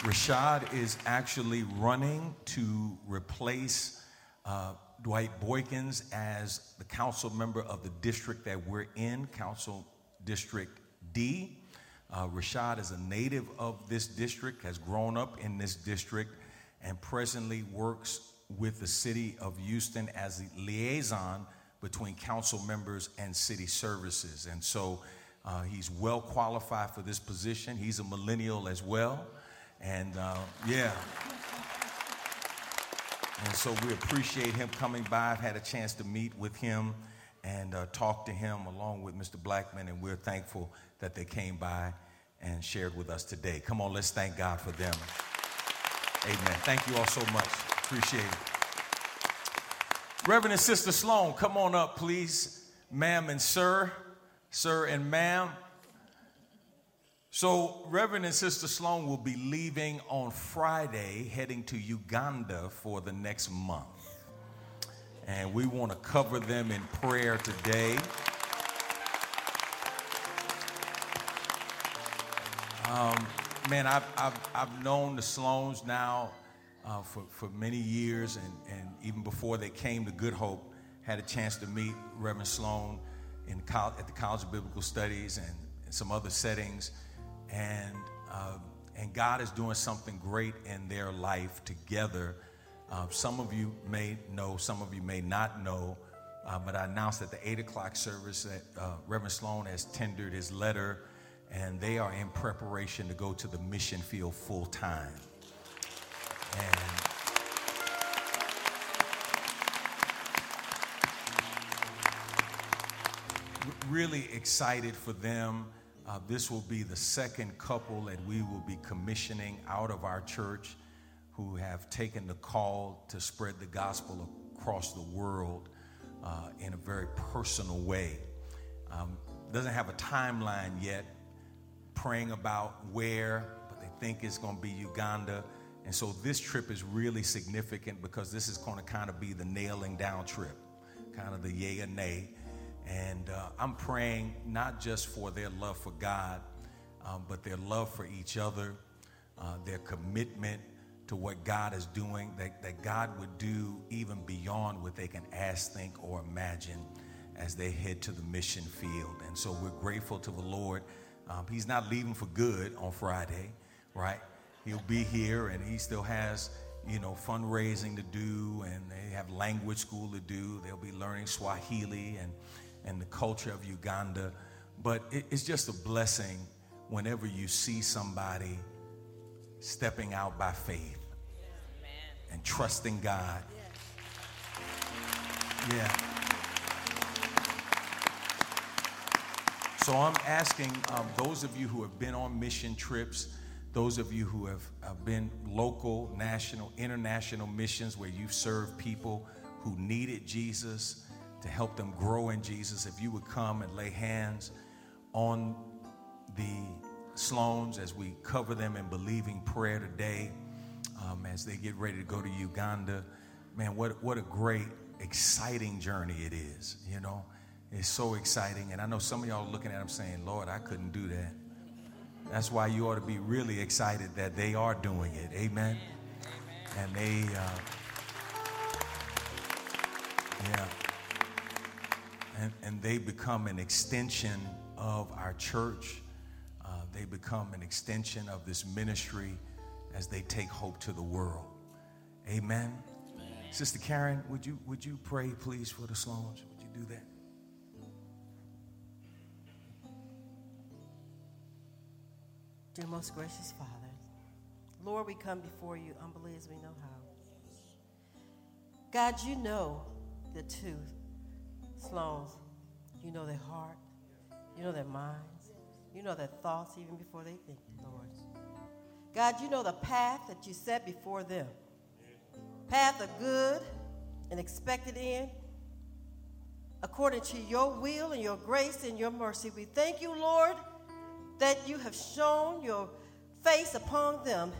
Rashad 0.00 0.74
is 0.74 0.98
actually 1.06 1.62
running 1.78 2.34
to 2.44 2.98
replace 3.06 4.02
uh, 4.44 4.72
Dwight 5.02 5.30
Boykins 5.40 6.12
as 6.12 6.74
the 6.78 6.84
council 6.84 7.30
member 7.30 7.62
of 7.62 7.82
the 7.82 7.88
district 8.02 8.44
that 8.44 8.66
we're 8.66 8.86
in, 8.96 9.26
Council 9.28 9.86
District 10.24 10.80
D. 11.14 11.56
Uh, 12.12 12.28
Rashad 12.28 12.78
is 12.78 12.90
a 12.90 13.00
native 13.00 13.46
of 13.58 13.88
this 13.88 14.06
district, 14.06 14.62
has 14.64 14.76
grown 14.76 15.16
up 15.16 15.38
in 15.40 15.56
this 15.56 15.74
district, 15.74 16.30
and 16.82 17.00
presently 17.00 17.64
works 17.72 18.32
with 18.58 18.78
the 18.78 18.86
city 18.86 19.34
of 19.40 19.56
Houston 19.58 20.10
as 20.10 20.38
the 20.38 20.46
liaison 20.60 21.46
between 21.80 22.14
council 22.16 22.60
members 22.66 23.08
and 23.18 23.34
city 23.34 23.66
services. 23.66 24.46
And 24.50 24.62
so 24.62 25.00
uh, 25.44 25.62
he's 25.62 25.90
well 25.90 26.20
qualified 26.20 26.90
for 26.90 27.00
this 27.00 27.18
position. 27.18 27.78
He's 27.78 27.98
a 27.98 28.04
millennial 28.04 28.68
as 28.68 28.82
well. 28.82 29.26
And 29.80 30.16
uh, 30.16 30.38
yeah. 30.66 30.92
And 33.44 33.54
so 33.54 33.74
we 33.86 33.92
appreciate 33.92 34.54
him 34.54 34.68
coming 34.78 35.06
by. 35.10 35.32
I've 35.32 35.40
had 35.40 35.56
a 35.56 35.60
chance 35.60 35.92
to 35.94 36.04
meet 36.04 36.36
with 36.38 36.56
him 36.56 36.94
and 37.44 37.74
uh, 37.74 37.86
talk 37.92 38.26
to 38.26 38.32
him 38.32 38.66
along 38.66 39.02
with 39.02 39.14
Mr. 39.14 39.40
Blackman, 39.40 39.88
and 39.88 40.02
we're 40.02 40.16
thankful 40.16 40.72
that 40.98 41.14
they 41.14 41.24
came 41.24 41.56
by 41.56 41.92
and 42.40 42.64
shared 42.64 42.96
with 42.96 43.10
us 43.10 43.24
today. 43.24 43.62
Come 43.64 43.80
on, 43.80 43.92
let's 43.92 44.10
thank 44.10 44.36
God 44.36 44.60
for 44.60 44.72
them. 44.72 44.94
Amen. 46.24 46.58
Thank 46.64 46.86
you 46.88 46.96
all 46.96 47.06
so 47.06 47.20
much. 47.32 47.46
Appreciate 47.84 48.24
it. 48.24 48.56
Reverend 50.26 50.52
and 50.52 50.60
Sister 50.60 50.90
Sloan, 50.90 51.34
come 51.34 51.56
on 51.56 51.74
up, 51.74 51.96
please. 51.96 52.68
Ma'am 52.90 53.30
and 53.30 53.40
sir, 53.40 53.92
sir 54.50 54.86
and 54.86 55.08
ma'am. 55.10 55.50
So, 57.38 57.82
Reverend 57.90 58.24
and 58.24 58.34
Sister 58.34 58.66
Sloan 58.66 59.06
will 59.06 59.18
be 59.18 59.36
leaving 59.36 60.00
on 60.08 60.30
Friday, 60.30 61.28
heading 61.28 61.64
to 61.64 61.76
Uganda 61.76 62.70
for 62.70 63.02
the 63.02 63.12
next 63.12 63.50
month. 63.50 64.24
And 65.26 65.52
we 65.52 65.66
want 65.66 65.92
to 65.92 65.98
cover 65.98 66.40
them 66.40 66.70
in 66.70 66.80
prayer 67.02 67.36
today. 67.36 67.98
Um, 72.88 73.26
man, 73.68 73.86
I've, 73.86 74.06
I've, 74.16 74.40
I've 74.54 74.82
known 74.82 75.14
the 75.14 75.20
Sloans 75.20 75.86
now 75.86 76.30
uh, 76.86 77.02
for, 77.02 77.24
for 77.28 77.50
many 77.50 77.76
years, 77.76 78.36
and, 78.36 78.78
and 78.78 78.88
even 79.04 79.22
before 79.22 79.58
they 79.58 79.68
came 79.68 80.06
to 80.06 80.10
Good 80.10 80.32
Hope, 80.32 80.72
had 81.02 81.18
a 81.18 81.22
chance 81.22 81.56
to 81.56 81.66
meet 81.66 81.92
Reverend 82.16 82.48
Sloan 82.48 82.98
in 83.46 83.58
at 83.58 84.06
the 84.06 84.12
College 84.14 84.44
of 84.44 84.50
Biblical 84.50 84.80
Studies 84.80 85.36
and, 85.36 85.54
and 85.84 85.92
some 85.92 86.10
other 86.10 86.30
settings. 86.30 86.92
And, 87.50 87.94
uh, 88.30 88.58
and 88.96 89.12
God 89.12 89.40
is 89.40 89.50
doing 89.50 89.74
something 89.74 90.18
great 90.22 90.54
in 90.64 90.88
their 90.88 91.12
life 91.12 91.64
together. 91.64 92.36
Uh, 92.90 93.06
some 93.10 93.40
of 93.40 93.52
you 93.52 93.74
may 93.90 94.16
know, 94.32 94.56
some 94.56 94.82
of 94.82 94.94
you 94.94 95.02
may 95.02 95.20
not 95.20 95.62
know, 95.62 95.96
uh, 96.46 96.58
but 96.58 96.76
I 96.76 96.84
announced 96.84 97.22
at 97.22 97.30
the 97.30 97.48
8 97.48 97.58
o'clock 97.58 97.96
service 97.96 98.44
that 98.44 98.62
uh, 98.80 98.92
Reverend 99.06 99.32
Sloan 99.32 99.66
has 99.66 99.84
tendered 99.86 100.32
his 100.32 100.52
letter 100.52 101.04
and 101.50 101.80
they 101.80 101.98
are 101.98 102.12
in 102.12 102.28
preparation 102.30 103.08
to 103.08 103.14
go 103.14 103.32
to 103.32 103.46
the 103.46 103.58
mission 103.58 104.00
field 104.00 104.34
full 104.34 104.66
time. 104.66 105.14
And 106.58 106.96
really 113.88 114.28
excited 114.32 114.96
for 114.96 115.12
them. 115.12 115.66
Uh, 116.08 116.20
this 116.28 116.50
will 116.50 116.64
be 116.68 116.84
the 116.84 116.96
second 116.96 117.56
couple 117.58 118.00
that 118.02 118.24
we 118.26 118.40
will 118.42 118.62
be 118.66 118.78
commissioning 118.82 119.58
out 119.68 119.90
of 119.90 120.04
our 120.04 120.20
church 120.20 120.76
who 121.32 121.56
have 121.56 121.90
taken 121.90 122.26
the 122.26 122.34
call 122.34 123.04
to 123.08 123.20
spread 123.20 123.58
the 123.58 123.66
gospel 123.66 124.28
across 124.56 124.92
the 124.92 125.02
world 125.02 125.68
uh, 126.24 126.48
in 126.60 126.72
a 126.74 126.76
very 126.76 127.08
personal 127.16 127.78
way. 127.80 128.18
Um, 128.90 129.18
doesn't 129.52 129.72
have 129.72 129.88
a 129.88 129.94
timeline 129.94 130.72
yet, 130.80 131.04
praying 131.94 132.30
about 132.30 132.86
where, 132.92 133.44
but 133.68 133.80
they 133.80 133.88
think 134.00 134.22
it's 134.22 134.38
going 134.38 134.56
to 134.56 134.62
be 134.62 134.70
Uganda. 134.70 135.44
And 135.84 135.94
so 135.94 136.14
this 136.22 136.38
trip 136.38 136.70
is 136.70 136.84
really 136.84 137.22
significant 137.22 138.00
because 138.00 138.30
this 138.30 138.48
is 138.48 138.56
going 138.58 138.78
to 138.78 138.84
kind 138.84 139.10
of 139.10 139.20
be 139.20 139.32
the 139.32 139.44
nailing 139.44 139.96
down 139.96 140.24
trip, 140.24 140.56
kind 141.14 141.34
of 141.34 141.42
the 141.42 141.52
yay 141.52 141.80
or 141.80 141.86
nay. 141.86 142.30
And 142.86 143.30
uh, 143.30 143.48
I'm 143.58 143.74
praying 143.74 144.34
not 144.46 144.80
just 144.80 145.08
for 145.08 145.30
their 145.30 145.50
love 145.60 145.76
for 145.78 145.92
God, 145.98 146.40
um, 147.04 147.24
but 147.28 147.42
their 147.42 147.56
love 147.56 147.92
for 147.94 148.06
each 148.06 148.36
other, 148.38 148.74
uh, 149.38 149.56
their 149.64 149.78
commitment 149.78 150.60
to 151.08 151.16
what 151.16 151.44
God 151.44 151.74
is 151.74 151.86
doing, 151.86 152.32
that, 152.38 152.62
that 152.62 152.82
God 152.82 153.18
would 153.20 153.38
do 153.38 153.76
even 153.90 154.18
beyond 154.26 154.82
what 154.82 154.96
they 154.96 155.08
can 155.08 155.22
ask, 155.32 155.72
think, 155.72 156.02
or 156.02 156.24
imagine. 156.28 156.80
as 157.36 157.54
they 157.54 157.70
head 157.70 158.00
to 158.02 158.12
the 158.12 158.22
mission 158.22 158.62
field. 158.62 159.16
And 159.26 159.36
so 159.36 159.56
we're 159.62 159.70
grateful 159.70 160.18
to 160.20 160.30
the 160.30 160.42
Lord. 160.42 160.82
Um, 161.28 161.46
he's 161.50 161.68
not 161.68 161.90
leaving 161.90 162.14
for 162.14 162.26
good 162.26 162.74
on 162.78 162.92
Friday, 162.92 163.50
right? 163.94 164.20
He'll 164.64 164.82
be 164.86 165.04
here 165.04 165.48
and 165.48 165.62
he 165.62 165.78
still 165.78 166.02
has, 166.02 166.50
you 166.88 166.98
know, 166.98 167.16
fundraising 167.26 167.96
to 167.96 168.02
do 168.02 168.64
and 168.66 168.82
they 168.90 169.14
have 169.14 169.30
language 169.30 169.78
school 169.78 170.08
to 170.12 170.20
do. 170.20 170.60
They'll 170.64 170.76
be 170.76 170.92
learning 170.92 171.26
Swahili 171.26 172.16
and, 172.20 172.32
and 172.86 173.00
the 173.00 173.06
culture 173.06 173.52
of 173.52 173.64
Uganda. 173.64 174.32
But 174.82 175.02
it, 175.10 175.26
it's 175.30 175.44
just 175.44 175.68
a 175.68 175.72
blessing 175.72 176.38
whenever 176.88 177.26
you 177.26 177.48
see 177.48 177.82
somebody 177.82 178.58
stepping 179.58 180.14
out 180.14 180.38
by 180.38 180.52
faith 180.52 180.98
and 182.30 182.42
trusting 182.44 183.00
God. 183.00 183.42
Yeah. 185.70 186.06
So 189.82 189.96
I'm 189.96 190.16
asking 190.26 190.72
um, 190.92 191.06
those 191.16 191.44
of 191.44 191.56
you 191.56 191.68
who 191.68 191.82
have 191.82 191.98
been 191.98 192.14
on 192.14 192.38
mission 192.38 192.74
trips, 192.74 193.28
those 193.72 193.98
of 193.98 194.12
you 194.12 194.24
who 194.24 194.46
have, 194.46 194.62
have 194.82 195.04
been 195.04 195.30
local, 195.48 196.12
national, 196.16 196.72
international 196.76 197.46
missions 197.46 197.96
where 197.96 198.08
you've 198.08 198.32
served 198.32 198.78
people 198.78 199.26
who 199.60 199.76
needed 199.76 200.26
Jesus 200.26 201.05
to 201.46 201.52
help 201.52 201.76
them 201.76 201.94
grow 201.98 202.30
in 202.30 202.42
Jesus, 202.42 202.86
if 202.86 203.00
you 203.00 203.10
would 203.12 203.24
come 203.24 203.62
and 203.62 203.74
lay 203.76 203.90
hands 203.90 204.50
on 205.12 205.54
the 206.36 206.64
Sloans 207.14 207.78
as 207.78 207.94
we 207.94 208.14
cover 208.22 208.54
them 208.54 208.76
in 208.76 208.86
believing 208.88 209.40
prayer 209.42 209.78
today 209.78 210.32
um, 211.02 211.24
as 211.24 211.46
they 211.46 211.56
get 211.56 211.74
ready 211.76 211.98
to 211.98 212.04
go 212.04 212.20
to 212.20 212.28
Uganda. 212.28 213.04
Man, 213.56 213.76
what, 213.76 214.02
what 214.02 214.18
a 214.18 214.22
great, 214.22 214.66
exciting 215.00 215.80
journey 215.80 216.16
it 216.24 216.32
is, 216.32 216.76
you 216.90 217.00
know? 217.00 217.24
It's 217.72 217.88
so 217.88 218.14
exciting. 218.14 218.72
And 218.72 218.80
I 218.80 218.86
know 218.86 218.98
some 218.98 219.22
of 219.22 219.28
y'all 219.28 219.46
are 219.46 219.52
looking 219.52 219.70
at 219.70 219.78
them 219.78 219.88
saying, 219.88 220.26
Lord, 220.26 220.48
I 220.48 220.58
couldn't 220.58 220.92
do 220.92 221.06
that. 221.08 221.32
That's 222.30 222.50
why 222.50 222.66
you 222.66 222.88
ought 222.88 222.96
to 222.96 223.00
be 223.00 223.18
really 223.18 223.60
excited 223.60 224.10
that 224.16 224.36
they 224.36 224.54
are 224.54 224.74
doing 224.74 225.14
it. 225.14 225.30
Amen. 225.32 225.76
And 226.76 226.94
they, 226.94 227.22
uh, 227.34 227.58
yeah. 230.50 230.66
And, 232.38 232.52
and 232.62 232.82
they 232.82 232.98
become 232.98 233.46
an 233.46 233.58
extension 233.58 234.40
of 234.76 235.10
our 235.12 235.34
church. 235.34 236.02
Uh, 236.64 236.68
they 236.92 237.04
become 237.04 237.52
an 237.54 237.62
extension 237.62 238.28
of 238.28 238.44
this 238.44 238.66
ministry 238.66 239.38
as 239.94 240.06
they 240.06 240.20
take 240.22 240.48
hope 240.48 240.78
to 240.80 240.92
the 240.92 241.02
world. 241.02 241.46
Amen. 242.28 242.72
Amen. 243.14 243.28
Sister 243.50 243.78
Karen, 243.78 244.22
would 244.28 244.44
you 244.44 244.58
would 244.66 244.84
you 244.84 244.98
pray 245.04 245.30
please 245.40 245.70
for 245.70 245.82
the 245.82 245.94
Sloans? 245.94 246.42
Would 246.50 246.60
you 246.60 246.68
do 246.80 246.84
that? 246.94 247.02
Dear 252.74 252.86
most 252.88 253.14
gracious 253.14 253.54
Father, 253.56 253.70
Lord, 254.84 255.06
we 255.06 255.14
come 255.14 255.40
before 255.40 255.78
you 255.78 255.94
humbly 255.98 256.32
as 256.36 256.46
we 256.48 256.56
know 256.56 256.74
how. 256.82 256.88
God, 258.92 259.22
you 259.26 259.36
know 259.36 259.82
the 260.34 260.42
two 260.42 260.76
Sloans. 261.78 262.32
You 263.04 263.12
know 263.12 263.26
their 263.26 263.40
heart. 263.48 263.76
You 264.56 264.64
know 264.64 264.72
their 264.72 264.84
minds. 264.84 265.52
You 265.94 266.02
know 266.02 266.14
their 266.14 266.30
thoughts 266.42 266.76
even 266.78 266.96
before 266.96 267.24
they 267.24 267.36
think, 267.46 267.58
Lord. 267.82 268.08
God, 269.14 269.40
you 269.40 269.48
know 269.48 269.62
the 269.62 269.72
path 269.72 270.20
that 270.28 270.46
you 270.46 270.52
set 270.52 270.84
before 270.84 271.22
them. 271.22 271.46
Path 272.68 273.00
of 273.00 273.08
good 273.18 273.62
and 274.30 274.38
expected 274.38 274.96
end. 274.98 275.30
According 276.82 277.22
to 277.22 277.38
your 277.38 277.70
will 277.80 278.12
and 278.12 278.22
your 278.22 278.36
grace 278.36 278.84
and 278.84 278.98
your 278.98 279.10
mercy, 279.10 279.50
we 279.56 279.64
thank 279.64 280.02
you, 280.02 280.14
Lord 280.14 280.56
that 281.38 281.58
you 281.66 281.78
have 281.78 281.94
shown 281.94 282.62
your 282.62 282.88
face 283.42 283.74
upon 283.74 284.24
them 284.24 284.52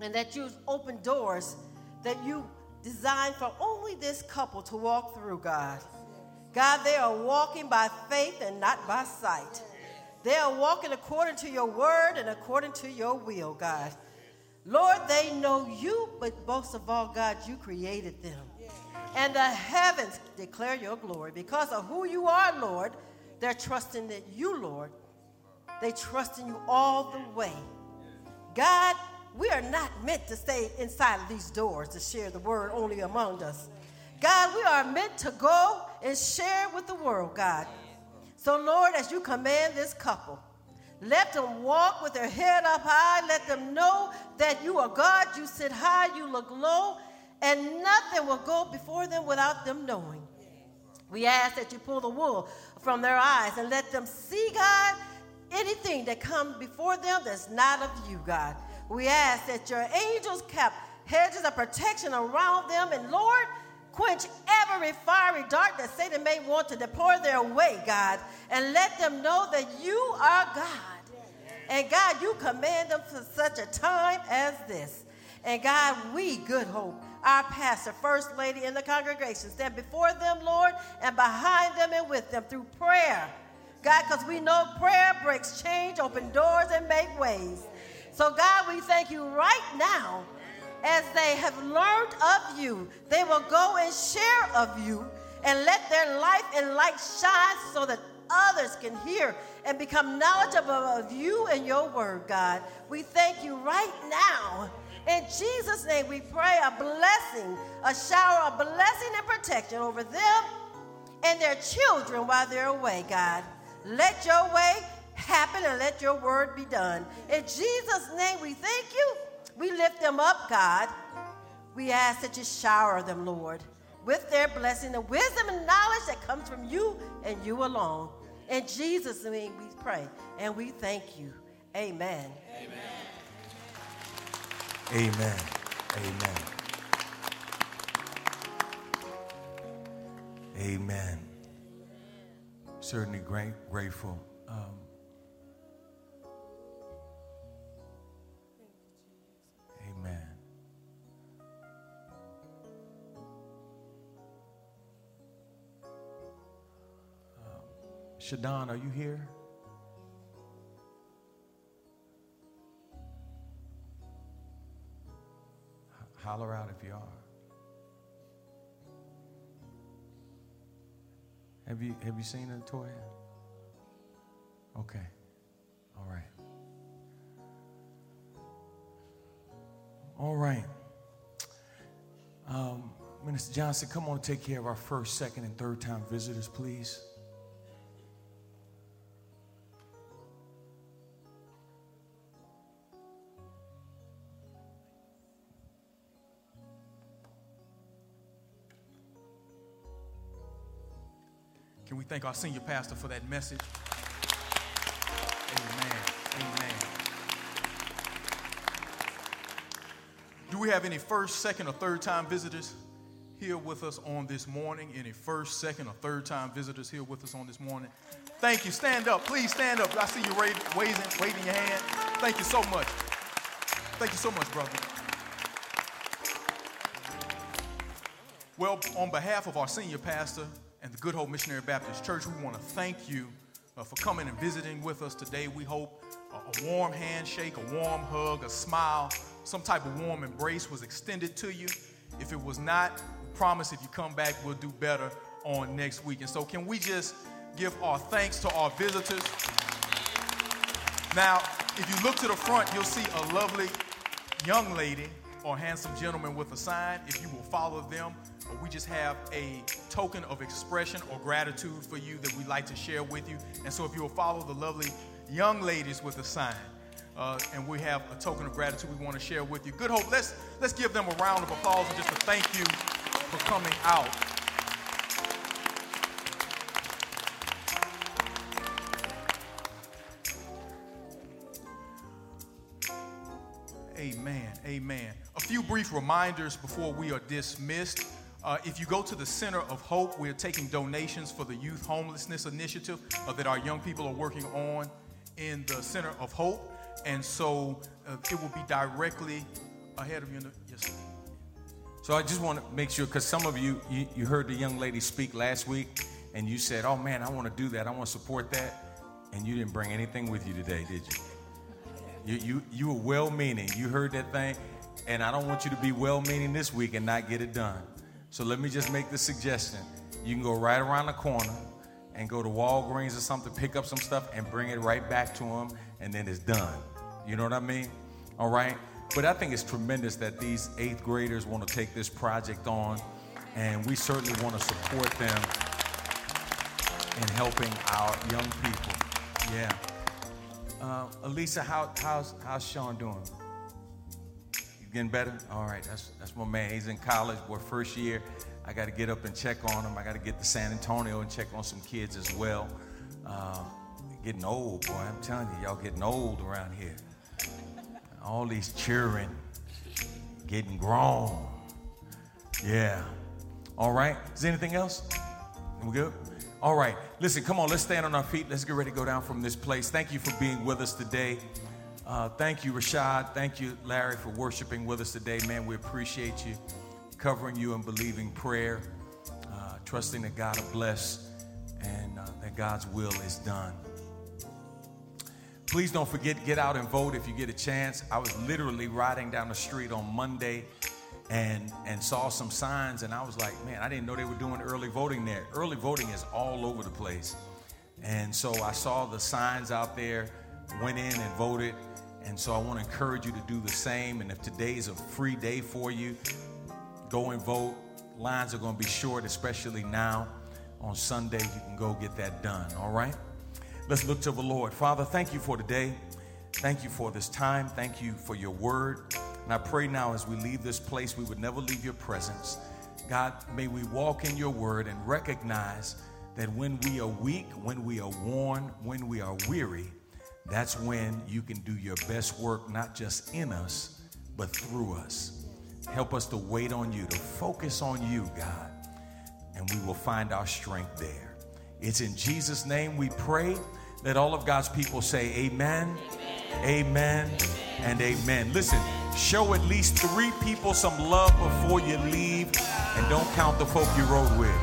and 0.00 0.14
that 0.14 0.36
you've 0.36 0.56
opened 0.68 1.02
doors 1.02 1.56
that 2.02 2.16
you 2.24 2.48
designed 2.82 3.34
for 3.34 3.52
only 3.60 3.94
this 3.96 4.22
couple 4.22 4.62
to 4.62 4.76
walk 4.76 5.14
through, 5.14 5.38
God. 5.38 5.80
God, 6.56 6.80
they 6.84 6.96
are 6.96 7.14
walking 7.14 7.68
by 7.68 7.90
faith 8.08 8.40
and 8.40 8.58
not 8.58 8.88
by 8.88 9.04
sight. 9.04 9.60
They 10.22 10.36
are 10.36 10.58
walking 10.58 10.90
according 10.90 11.36
to 11.36 11.50
your 11.50 11.66
word 11.66 12.14
and 12.16 12.30
according 12.30 12.72
to 12.72 12.90
your 12.90 13.14
will, 13.14 13.52
God. 13.52 13.92
Lord, 14.64 14.96
they 15.06 15.34
know 15.34 15.68
you, 15.78 16.08
but 16.18 16.32
most 16.46 16.74
of 16.74 16.88
all, 16.88 17.08
God, 17.08 17.36
you 17.46 17.56
created 17.56 18.22
them. 18.22 18.40
And 19.16 19.34
the 19.34 19.38
heavens 19.44 20.18
declare 20.38 20.76
your 20.76 20.96
glory. 20.96 21.30
Because 21.34 21.70
of 21.72 21.84
who 21.88 22.06
you 22.06 22.26
are, 22.26 22.58
Lord, 22.58 22.92
they're 23.38 23.52
trusting 23.52 24.08
that 24.08 24.22
you, 24.34 24.58
Lord, 24.58 24.90
they 25.82 25.92
trust 25.92 26.38
in 26.38 26.46
you 26.46 26.56
all 26.66 27.12
the 27.12 27.38
way. 27.38 27.52
God, 28.54 28.96
we 29.36 29.50
are 29.50 29.60
not 29.60 29.90
meant 30.06 30.26
to 30.28 30.36
stay 30.36 30.70
inside 30.78 31.20
of 31.20 31.28
these 31.28 31.50
doors 31.50 31.90
to 31.90 32.00
share 32.00 32.30
the 32.30 32.38
word 32.38 32.70
only 32.72 33.00
among 33.00 33.42
us. 33.42 33.68
God, 34.20 34.54
we 34.54 34.62
are 34.62 34.84
meant 34.92 35.18
to 35.18 35.30
go 35.32 35.82
and 36.02 36.16
share 36.16 36.68
with 36.74 36.86
the 36.86 36.94
world, 36.94 37.34
God. 37.34 37.66
So, 38.36 38.58
Lord, 38.58 38.94
as 38.96 39.10
you 39.10 39.20
command 39.20 39.74
this 39.74 39.92
couple, 39.94 40.38
let 41.02 41.32
them 41.32 41.62
walk 41.62 42.02
with 42.02 42.14
their 42.14 42.28
head 42.28 42.64
up 42.64 42.80
high. 42.82 43.26
Let 43.26 43.46
them 43.46 43.74
know 43.74 44.12
that 44.38 44.62
you 44.64 44.78
are 44.78 44.88
God. 44.88 45.26
You 45.36 45.46
sit 45.46 45.70
high, 45.70 46.16
you 46.16 46.30
look 46.30 46.50
low, 46.50 46.96
and 47.42 47.82
nothing 47.82 48.26
will 48.26 48.38
go 48.38 48.66
before 48.70 49.06
them 49.06 49.26
without 49.26 49.64
them 49.64 49.84
knowing. 49.84 50.22
We 51.10 51.26
ask 51.26 51.56
that 51.56 51.72
you 51.72 51.78
pull 51.78 52.00
the 52.00 52.08
wool 52.08 52.48
from 52.80 53.02
their 53.02 53.16
eyes 53.16 53.58
and 53.58 53.68
let 53.68 53.92
them 53.92 54.06
see, 54.06 54.48
God, 54.54 54.94
anything 55.52 56.04
that 56.06 56.20
comes 56.20 56.56
before 56.56 56.96
them 56.96 57.20
that's 57.24 57.50
not 57.50 57.82
of 57.82 58.10
you, 58.10 58.20
God. 58.26 58.56
We 58.88 59.06
ask 59.06 59.46
that 59.46 59.68
your 59.68 59.86
angels 59.94 60.42
kept 60.48 60.74
hedges 61.04 61.44
of 61.44 61.54
protection 61.54 62.12
around 62.12 62.68
them, 62.68 62.88
and 62.92 63.10
Lord, 63.10 63.46
quench 63.96 64.26
every 64.62 64.92
fiery 64.92 65.44
dart 65.48 65.72
that 65.78 65.90
Satan 65.96 66.22
may 66.22 66.40
want 66.46 66.68
to 66.68 66.76
deploy 66.76 67.16
their 67.22 67.42
way, 67.42 67.82
God, 67.86 68.20
and 68.50 68.72
let 68.72 68.98
them 68.98 69.22
know 69.22 69.48
that 69.50 69.66
you 69.82 69.98
are 70.20 70.46
God. 70.54 70.68
And 71.68 71.90
God, 71.90 72.22
you 72.22 72.34
command 72.34 72.90
them 72.90 73.00
for 73.08 73.24
such 73.32 73.58
a 73.58 73.66
time 73.66 74.20
as 74.30 74.54
this. 74.68 75.04
And 75.44 75.62
God, 75.62 75.96
we, 76.14 76.36
Good 76.36 76.66
Hope, 76.68 77.02
our 77.24 77.42
pastor, 77.44 77.92
first 78.02 78.36
lady 78.36 78.64
in 78.64 78.74
the 78.74 78.82
congregation, 78.82 79.50
stand 79.50 79.74
before 79.74 80.12
them, 80.20 80.38
Lord, 80.44 80.72
and 81.02 81.16
behind 81.16 81.76
them 81.76 81.90
and 81.92 82.08
with 82.08 82.30
them 82.30 82.44
through 82.48 82.66
prayer 82.78 83.28
God, 83.86 84.02
because 84.08 84.26
we 84.26 84.40
know 84.40 84.64
prayer 84.80 85.16
breaks 85.22 85.62
change, 85.62 86.00
open 86.00 86.32
doors, 86.32 86.66
and 86.72 86.88
make 86.88 87.20
ways. 87.20 87.68
So, 88.10 88.34
God, 88.34 88.74
we 88.74 88.80
thank 88.80 89.12
you 89.12 89.22
right 89.26 89.62
now 89.76 90.24
as 90.86 91.04
they 91.14 91.36
have 91.36 91.56
learned 91.64 92.14
of 92.22 92.58
you, 92.58 92.88
they 93.08 93.24
will 93.24 93.42
go 93.50 93.76
and 93.78 93.92
share 93.92 94.50
of 94.54 94.86
you 94.86 95.04
and 95.44 95.64
let 95.64 95.88
their 95.90 96.18
life 96.20 96.44
and 96.54 96.74
light 96.74 96.98
shine 97.20 97.56
so 97.72 97.84
that 97.84 97.98
others 98.30 98.76
can 98.80 98.96
hear 99.06 99.34
and 99.64 99.78
become 99.78 100.18
knowledgeable 100.18 100.70
of 100.70 101.10
you 101.12 101.46
and 101.48 101.66
your 101.66 101.88
word, 101.90 102.22
God. 102.28 102.62
We 102.88 103.02
thank 103.02 103.44
you 103.44 103.56
right 103.56 103.92
now. 104.08 104.70
In 105.08 105.24
Jesus' 105.24 105.84
name, 105.86 106.08
we 106.08 106.20
pray 106.20 106.58
a 106.64 106.70
blessing, 106.70 107.56
a 107.84 107.94
shower 107.94 108.50
of 108.50 108.58
blessing 108.58 109.12
and 109.16 109.26
protection 109.26 109.78
over 109.78 110.02
them 110.02 110.44
and 111.24 111.40
their 111.40 111.56
children 111.56 112.26
while 112.26 112.46
they're 112.46 112.66
away, 112.66 113.04
God. 113.08 113.44
Let 113.84 114.24
your 114.24 114.52
way 114.54 114.74
happen 115.14 115.62
and 115.64 115.78
let 115.78 116.02
your 116.02 116.14
word 116.20 116.56
be 116.56 116.64
done. 116.64 117.06
In 117.32 117.42
Jesus' 117.42 118.10
name, 118.16 118.38
we 118.42 118.54
thank 118.54 118.86
you. 118.92 119.25
We 119.58 119.72
lift 119.72 120.00
them 120.00 120.20
up, 120.20 120.48
God. 120.48 120.88
We 121.74 121.90
ask 121.90 122.20
that 122.22 122.36
you 122.36 122.44
shower 122.44 123.02
them, 123.02 123.24
Lord, 123.26 123.62
with 124.04 124.30
their 124.30 124.48
blessing, 124.48 124.92
the 124.92 125.00
wisdom 125.02 125.48
and 125.48 125.66
knowledge 125.66 126.06
that 126.06 126.20
comes 126.26 126.48
from 126.48 126.64
you 126.68 126.96
and 127.24 127.36
you 127.44 127.64
alone. 127.64 128.08
In 128.48 128.66
Jesus' 128.66 129.24
name, 129.24 129.52
we 129.58 129.66
pray 129.82 130.06
and 130.38 130.56
we 130.56 130.70
thank 130.70 131.18
you. 131.18 131.32
Amen. 131.76 132.30
Amen. 132.56 132.78
Amen. 134.92 135.36
Amen. 135.96 136.36
Amen 140.58 141.26
certainly 142.86 143.18
great, 143.18 143.52
grateful. 143.68 144.16
Um, 144.48 144.78
Shadon, 158.26 158.70
are 158.70 158.76
you 158.76 158.90
here? 158.90 159.28
Holler 166.24 166.52
out 166.52 166.68
if 166.76 166.84
you 166.84 166.92
are. 166.92 167.00
Have 171.68 171.80
you 171.80 171.94
have 172.02 172.16
you 172.16 172.24
seen 172.24 172.48
her, 172.48 172.60
Toya? 172.66 172.88
Okay. 174.76 175.06
All 175.96 176.08
right. 176.10 176.28
All 180.18 180.36
right. 180.36 180.64
Um, 182.48 182.90
Minister 183.24 183.54
Johnson, 183.54 183.88
come 183.88 184.08
on, 184.08 184.20
take 184.20 184.42
care 184.42 184.58
of 184.58 184.66
our 184.66 184.74
first, 184.74 185.14
second, 185.16 185.44
and 185.44 185.56
third 185.56 185.80
time 185.80 186.02
visitors, 186.10 186.48
please. 186.48 187.00
Can 201.86 201.96
we 201.96 202.04
thank 202.04 202.24
our 202.24 202.34
senior 202.34 202.60
pastor 202.60 202.96
for 202.96 203.06
that 203.06 203.28
message? 203.30 203.60
Amen. 205.52 205.96
Amen. 206.34 206.74
Do 210.50 210.58
we 210.58 210.68
have 210.68 210.84
any 210.84 210.98
first, 210.98 211.36
second, 211.36 211.68
or 211.68 211.72
third 211.72 212.02
time 212.02 212.26
visitors 212.26 212.74
here 213.38 213.56
with 213.56 213.84
us 213.84 214.00
on 214.04 214.26
this 214.26 214.48
morning? 214.48 214.92
Any 214.96 215.12
first, 215.12 215.60
second, 215.60 215.86
or 215.86 215.94
third 216.00 216.26
time 216.26 216.50
visitors 216.50 216.90
here 216.90 217.04
with 217.04 217.22
us 217.22 217.36
on 217.36 217.46
this 217.46 217.60
morning? 217.60 217.90
Thank 218.40 218.64
you. 218.64 218.72
Stand 218.72 219.06
up. 219.06 219.24
Please 219.24 219.52
stand 219.52 219.80
up. 219.80 219.96
I 219.96 220.06
see 220.06 220.22
you 220.22 220.34
waving, 220.34 220.60
waving 220.76 221.44
your 221.44 221.54
hand. 221.54 221.80
Thank 222.18 222.38
you 222.38 222.44
so 222.44 222.62
much. 222.64 222.86
Thank 223.98 224.10
you 224.10 224.18
so 224.18 224.32
much, 224.32 224.50
brother. 224.50 224.76
Well, 228.58 228.80
on 228.96 229.10
behalf 229.12 229.46
of 229.46 229.56
our 229.56 229.68
senior 229.68 229.98
pastor, 229.98 230.46
and 230.86 230.94
the 230.94 230.98
Good 230.98 231.16
Hope 231.16 231.28
Missionary 231.28 231.62
Baptist 231.66 232.04
Church, 232.04 232.28
we 232.28 232.44
want 232.44 232.54
to 232.54 232.62
thank 232.62 233.10
you 233.10 233.26
uh, 233.76 233.82
for 233.82 233.96
coming 233.96 234.28
and 234.28 234.38
visiting 234.38 234.80
with 234.84 235.02
us 235.02 235.16
today. 235.16 235.48
We 235.48 235.64
hope 235.64 236.00
a, 236.32 236.64
warm 236.64 236.92
handshake, 236.92 237.54
a 237.56 237.74
warm 237.74 238.02
hug, 238.02 238.44
a 238.44 238.48
smile, 238.48 239.10
some 239.42 239.62
type 239.62 239.84
of 239.84 240.00
warm 240.00 240.22
embrace 240.22 240.70
was 240.70 240.84
extended 240.84 241.36
to 241.38 241.52
you. 241.52 241.66
If 242.20 242.30
it 242.30 242.40
was 242.40 242.60
not, 242.60 243.02
we 243.20 243.36
promise 243.36 243.72
if 243.72 243.82
you 243.82 243.88
come 243.88 244.14
back, 244.14 244.36
we'll 244.44 244.54
do 244.54 244.68
better 244.78 245.10
on 245.42 245.74
next 245.74 246.04
week. 246.04 246.20
And 246.20 246.30
so, 246.30 246.44
can 246.44 246.64
we 246.64 246.78
just 246.78 247.16
give 247.56 247.74
our 247.82 247.98
thanks 247.98 248.38
to 248.42 248.50
our 248.54 248.70
visitors? 248.70 249.24
Now, 251.16 251.38
if 251.78 251.86
you 251.90 252.08
look 252.08 252.14
to 252.16 252.28
the 252.28 252.36
front, 252.36 252.72
you'll 252.72 252.84
see 252.84 253.04
a 253.24 253.34
lovely 253.34 253.66
young 254.46 254.72
lady 254.76 255.08
or 255.42 255.58
handsome 255.58 255.90
gentleman 255.98 256.36
with 256.36 256.52
a 256.52 256.56
sign. 256.56 257.00
If 257.08 257.20
you 257.20 257.28
will 257.30 257.42
follow 257.42 257.80
them, 257.90 258.14
we 258.62 258.68
just 258.68 258.86
have 258.86 259.16
a 259.32 259.62
token 259.90 260.24
of 260.24 260.42
expression 260.42 261.00
or 261.10 261.18
gratitude 261.18 261.84
for 261.88 261.98
you 261.98 262.18
that 262.18 262.36
we'd 262.36 262.48
like 262.48 262.66
to 262.66 262.76
share 262.76 263.02
with 263.02 263.28
you. 263.28 263.36
And 263.64 263.72
so 263.72 263.84
if 263.84 263.94
you 263.94 264.02
will 264.02 264.08
follow 264.08 264.42
the 264.42 264.54
lovely 264.54 264.88
young 265.30 265.60
ladies 265.60 266.02
with 266.02 266.18
a 266.18 266.24
sign, 266.24 266.54
uh, 267.16 267.38
and 267.54 267.66
we 267.66 267.80
have 267.80 268.02
a 268.12 268.20
token 268.20 268.46
of 268.46 268.52
gratitude 268.52 268.90
we 268.98 269.04
want 269.04 269.18
to 269.18 269.24
share 269.24 269.42
with 269.42 269.66
you. 269.66 269.72
Good 269.72 269.90
Hope, 269.90 270.10
let's, 270.10 270.34
let's 270.60 270.72
give 270.72 270.92
them 270.92 271.06
a 271.08 271.14
round 271.14 271.42
of 271.42 271.50
applause 271.50 271.86
and 271.88 271.96
just 271.96 272.10
a 272.10 272.14
thank 272.26 272.44
you 272.58 272.64
for 272.64 273.38
coming 273.44 273.72
out. 273.84 274.08
Amen. 283.98 284.52
Amen. 284.66 285.14
A 285.36 285.40
few 285.40 285.62
brief 285.62 285.92
reminders 285.92 286.56
before 286.56 286.92
we 286.92 287.12
are 287.12 287.20
dismissed. 287.28 288.06
Uh, 288.46 288.58
if 288.62 288.78
you 288.78 288.86
go 288.86 289.02
to 289.02 289.16
the 289.16 289.26
Center 289.26 289.58
of 289.62 289.80
Hope, 289.80 290.20
we're 290.20 290.32
taking 290.32 290.68
donations 290.68 291.32
for 291.32 291.44
the 291.44 291.56
Youth 291.56 291.84
Homelessness 291.84 292.46
Initiative 292.46 293.00
uh, 293.26 293.32
that 293.32 293.48
our 293.48 293.58
young 293.58 293.80
people 293.80 294.06
are 294.06 294.14
working 294.14 294.44
on 294.54 294.88
in 295.36 295.64
the 295.66 295.82
Center 295.82 296.12
of 296.20 296.32
Hope. 296.32 296.72
And 297.04 297.24
so 297.24 297.80
uh, 298.06 298.16
it 298.30 298.40
will 298.40 298.50
be 298.50 298.60
directly 298.68 299.44
ahead 299.98 300.22
of 300.22 300.32
you. 300.32 300.38
The, 300.38 300.52
yes. 300.70 300.96
So 302.04 302.14
I 302.14 302.22
just 302.22 302.40
want 302.40 302.60
to 302.60 302.76
make 302.76 302.88
sure, 302.90 303.04
because 303.04 303.24
some 303.24 303.46
of 303.46 303.58
you, 303.58 303.80
you, 303.90 304.06
you 304.14 304.26
heard 304.26 304.46
the 304.46 304.54
young 304.54 304.78
lady 304.78 305.00
speak 305.00 305.34
last 305.34 305.66
week, 305.66 306.06
and 306.32 306.48
you 306.48 306.56
said, 306.56 306.84
oh 306.84 306.96
man, 306.96 307.24
I 307.24 307.28
want 307.28 307.48
to 307.48 307.62
do 307.62 307.68
that. 307.70 307.88
I 307.88 307.90
want 307.90 308.06
to 308.06 308.12
support 308.12 308.52
that. 308.52 309.02
And 309.32 309.44
you 309.44 309.56
didn't 309.56 309.72
bring 309.72 309.90
anything 309.90 310.30
with 310.30 310.46
you 310.46 310.54
today, 310.54 310.86
did 310.88 311.02
you? 311.08 311.20
You, 312.24 312.34
you, 312.46 312.62
you 312.70 312.88
were 312.88 313.00
well 313.00 313.28
meaning. 313.28 313.70
You 313.76 313.88
heard 313.88 314.12
that 314.12 314.30
thing. 314.30 314.54
And 315.08 315.20
I 315.20 315.32
don't 315.32 315.48
want 315.48 315.64
you 315.64 315.70
to 315.72 315.76
be 315.78 315.90
well 315.90 316.20
meaning 316.20 316.52
this 316.52 316.72
week 316.72 316.94
and 316.94 317.04
not 317.04 317.28
get 317.28 317.42
it 317.42 317.52
done. 317.52 317.82
So 318.30 318.44
let 318.44 318.60
me 318.60 318.68
just 318.68 318.92
make 318.92 319.10
the 319.10 319.18
suggestion. 319.18 319.80
You 320.24 320.34
can 320.34 320.42
go 320.42 320.54
right 320.54 320.80
around 320.80 321.06
the 321.06 321.12
corner 321.12 321.54
and 322.14 322.28
go 322.28 322.42
to 322.42 322.48
Walgreens 322.48 323.16
or 323.16 323.20
something, 323.20 323.52
pick 323.54 323.76
up 323.76 323.86
some 323.86 323.98
stuff, 323.98 324.28
and 324.34 324.50
bring 324.50 324.70
it 324.70 324.80
right 324.80 325.08
back 325.08 325.34
to 325.34 325.44
them, 325.44 325.68
and 326.00 326.12
then 326.12 326.26
it's 326.26 326.38
done. 326.38 326.78
You 327.26 327.36
know 327.36 327.44
what 327.44 327.52
I 327.52 327.60
mean? 327.60 327.88
All 328.38 328.48
right? 328.48 328.76
But 329.14 329.24
I 329.24 329.32
think 329.32 329.52
it's 329.52 329.62
tremendous 329.62 330.16
that 330.16 330.40
these 330.40 330.70
eighth 330.78 331.04
graders 331.04 331.46
want 331.46 331.66
to 331.66 331.74
take 331.74 331.94
this 331.94 332.08
project 332.08 332.66
on, 332.66 333.00
and 333.54 333.84
we 333.86 333.94
certainly 333.94 334.40
want 334.42 334.58
to 334.58 334.66
support 334.66 335.10
them 335.12 335.42
in 337.20 337.28
helping 337.28 337.72
our 337.92 338.14
young 338.30 338.50
people. 338.62 338.92
Yeah. 339.52 339.72
Uh, 340.80 341.06
Elisa, 341.24 341.62
how, 341.62 341.90
how's, 341.98 342.34
how's 342.44 342.66
Sean 342.66 342.96
doing? 342.96 343.22
Getting 344.96 345.10
better? 345.10 345.36
All 345.50 345.66
right, 345.66 345.82
that's 345.82 346.12
that's 346.18 346.34
my 346.36 346.46
man. 346.46 346.72
He's 346.72 346.86
in 346.86 346.96
college, 346.96 347.36
boy, 347.46 347.58
first 347.58 347.98
year. 347.98 348.22
I 348.64 348.72
got 348.72 348.86
to 348.86 348.90
get 348.90 349.10
up 349.10 349.26
and 349.26 349.36
check 349.36 349.58
on 349.74 349.84
him. 349.84 349.98
I 349.98 350.02
got 350.02 350.14
to 350.14 350.18
get 350.18 350.38
to 350.38 350.44
San 350.46 350.72
Antonio 350.72 351.20
and 351.20 351.30
check 351.30 351.48
on 351.54 351.64
some 351.64 351.82
kids 351.82 352.16
as 352.16 352.34
well. 352.34 352.66
Uh, 353.26 353.62
getting 354.24 354.42
old, 354.42 354.86
boy. 354.86 354.94
I'm 354.94 355.20
telling 355.20 355.48
you, 355.48 355.64
y'all 355.64 355.76
getting 355.76 356.02
old 356.02 356.40
around 356.40 356.74
here. 356.76 356.96
All 358.24 358.46
these 358.46 358.72
children 358.72 359.28
getting 360.46 360.78
grown. 360.78 361.46
Yeah. 362.64 363.04
All 363.76 363.92
right. 363.92 364.16
Is 364.34 364.40
there 364.40 364.50
anything 364.50 364.76
else? 364.76 365.06
We 365.84 365.92
good? 365.92 366.14
All 366.62 366.74
right. 366.74 366.96
Listen, 367.20 367.44
come 367.44 367.60
on. 367.60 367.68
Let's 367.68 367.82
stand 367.82 368.06
on 368.06 368.14
our 368.14 368.22
feet. 368.22 368.46
Let's 368.48 368.64
get 368.64 368.72
ready 368.72 368.92
to 368.92 368.96
go 368.96 369.04
down 369.04 369.20
from 369.20 369.42
this 369.42 369.56
place. 369.56 369.90
Thank 369.90 370.10
you 370.10 370.18
for 370.18 370.32
being 370.40 370.64
with 370.64 370.80
us 370.80 370.94
today. 370.94 371.36
Uh, 372.06 372.28
thank 372.28 372.64
you, 372.64 372.72
Rashad. 372.72 373.34
Thank 373.34 373.60
you, 373.60 373.76
Larry, 373.84 374.14
for 374.16 374.28
worshiping 374.28 374.86
with 374.86 375.00
us 375.00 375.12
today. 375.12 375.40
Man, 375.48 375.66
we 375.66 375.74
appreciate 375.74 376.46
you 376.46 376.56
covering 377.18 377.56
you 377.56 377.74
and 377.74 377.84
believing 377.84 378.30
prayer, 378.30 378.80
uh, 379.52 379.78
trusting 379.84 380.22
that 380.22 380.36
God 380.36 380.56
will 380.56 380.70
bless 380.70 381.28
and 381.82 382.16
uh, 382.16 382.26
that 382.42 382.54
God's 382.54 382.86
will 382.86 383.12
is 383.22 383.38
done. 383.38 383.72
Please 385.66 385.90
don't 385.90 386.08
forget, 386.08 386.38
to 386.38 386.46
get 386.46 386.58
out 386.58 386.76
and 386.76 386.88
vote 386.88 387.16
if 387.16 387.26
you 387.26 387.34
get 387.34 387.50
a 387.50 387.52
chance. 387.52 388.04
I 388.12 388.18
was 388.18 388.38
literally 388.46 388.86
riding 388.86 389.32
down 389.32 389.48
the 389.48 389.54
street 389.56 389.90
on 389.90 390.06
Monday 390.14 390.64
and 391.28 391.72
and 391.86 392.00
saw 392.00 392.28
some 392.28 392.52
signs 392.52 393.02
and 393.02 393.12
I 393.12 393.24
was 393.24 393.36
like, 393.40 393.52
man, 393.64 393.82
I 393.82 393.88
didn't 393.88 394.06
know 394.06 394.14
they 394.14 394.24
were 394.24 394.34
doing 394.34 394.60
early 394.60 394.88
voting 394.88 395.24
there. 395.24 395.44
Early 395.52 395.74
voting 395.74 396.08
is 396.10 396.24
all 396.32 396.66
over 396.66 396.84
the 396.84 396.90
place. 396.90 397.34
And 398.00 398.32
so 398.32 398.54
I 398.62 398.70
saw 398.70 399.06
the 399.06 399.18
signs 399.18 399.72
out 399.72 399.96
there, 399.96 400.28
went 400.80 400.98
in 400.98 401.20
and 401.20 401.34
voted. 401.34 401.74
And 402.26 402.38
so 402.38 402.52
I 402.52 402.58
want 402.58 402.80
to 402.80 402.84
encourage 402.84 403.24
you 403.24 403.32
to 403.32 403.42
do 403.46 403.60
the 403.60 403.70
same. 403.70 404.20
And 404.20 404.30
if 404.32 404.42
today's 404.42 404.88
a 404.88 404.94
free 404.94 405.36
day 405.36 405.60
for 405.60 405.92
you, 405.92 406.16
go 407.08 407.30
and 407.30 407.40
vote. 407.40 407.74
Lines 408.18 408.52
are 408.52 408.58
going 408.58 408.74
to 408.74 408.78
be 408.78 408.88
short, 408.88 409.24
especially 409.24 409.84
now. 409.84 410.28
On 410.80 410.94
Sunday, 410.94 411.40
you 411.40 411.60
can 411.66 411.76
go 411.76 411.94
get 411.94 412.16
that 412.16 412.42
done, 412.42 412.66
all 412.74 412.90
right? 412.90 413.14
Let's 413.88 414.04
look 414.04 414.20
to 414.22 414.32
the 414.32 414.42
Lord. 414.42 414.74
Father, 414.74 415.04
thank 415.04 415.32
you 415.32 415.38
for 415.38 415.56
today. 415.56 415.94
Thank 416.54 416.82
you 416.82 416.90
for 416.90 417.10
this 417.10 417.28
time. 417.28 417.68
Thank 417.68 418.02
you 418.02 418.12
for 418.12 418.34
your 418.34 418.50
word. 418.50 419.14
And 419.44 419.52
I 419.52 419.58
pray 419.58 419.86
now 419.86 420.12
as 420.12 420.26
we 420.26 420.36
leave 420.36 420.62
this 420.62 420.80
place, 420.80 421.16
we 421.16 421.24
would 421.24 421.38
never 421.38 421.60
leave 421.60 421.84
your 421.84 421.94
presence. 421.94 422.58
God, 423.08 423.32
may 423.54 423.68
we 423.68 423.84
walk 423.84 424.24
in 424.24 424.36
your 424.36 424.50
word 424.50 424.88
and 424.88 425.06
recognize 425.06 425.96
that 426.36 426.52
when 426.52 426.78
we 426.80 427.00
are 427.00 427.06
weak, 427.06 427.46
when 427.62 427.84
we 427.84 428.00
are 428.00 428.10
worn, 428.24 428.64
when 428.82 429.06
we 429.06 429.20
are 429.20 429.36
weary, 429.48 429.86
that's 430.48 430.78
when 430.80 431.20
you 431.28 431.42
can 431.42 431.58
do 431.60 431.76
your 431.76 431.96
best 432.08 432.38
work, 432.38 432.70
not 432.70 432.94
just 432.94 433.34
in 433.34 433.52
us, 433.52 434.00
but 434.36 434.50
through 434.50 434.94
us. 434.94 435.44
Help 435.90 436.14
us 436.14 436.26
to 436.26 436.36
wait 436.36 436.72
on 436.72 436.92
you, 436.92 437.06
to 437.06 437.16
focus 437.16 437.82
on 437.82 438.02
you, 438.10 438.28
God, 438.36 438.70
and 439.56 439.68
we 439.70 439.86
will 439.86 439.94
find 439.94 440.32
our 440.32 440.46
strength 440.46 440.96
there. 440.96 441.36
It's 441.80 442.00
in 442.00 442.16
Jesus' 442.16 442.66
name 442.66 442.96
we 442.96 443.08
pray. 443.10 443.56
Let 444.04 444.16
all 444.16 444.34
of 444.34 444.44
God's 444.44 444.68
people 444.68 445.00
say 445.02 445.32
amen, 445.34 445.96
amen, 446.64 446.64
amen 446.64 447.30
and 447.80 448.00
amen. 448.00 448.52
Listen, 448.52 448.80
show 449.16 449.54
at 449.54 449.62
least 449.64 449.98
three 449.98 450.32
people 450.42 450.74
some 450.74 450.98
love 450.98 451.32
before 451.38 451.80
you 451.80 451.98
leave, 452.10 452.50
and 452.96 453.08
don't 453.08 453.30
count 453.34 453.58
the 453.58 453.66
folk 453.66 453.88
you 453.96 454.04
rode 454.04 454.38
with. 454.38 454.56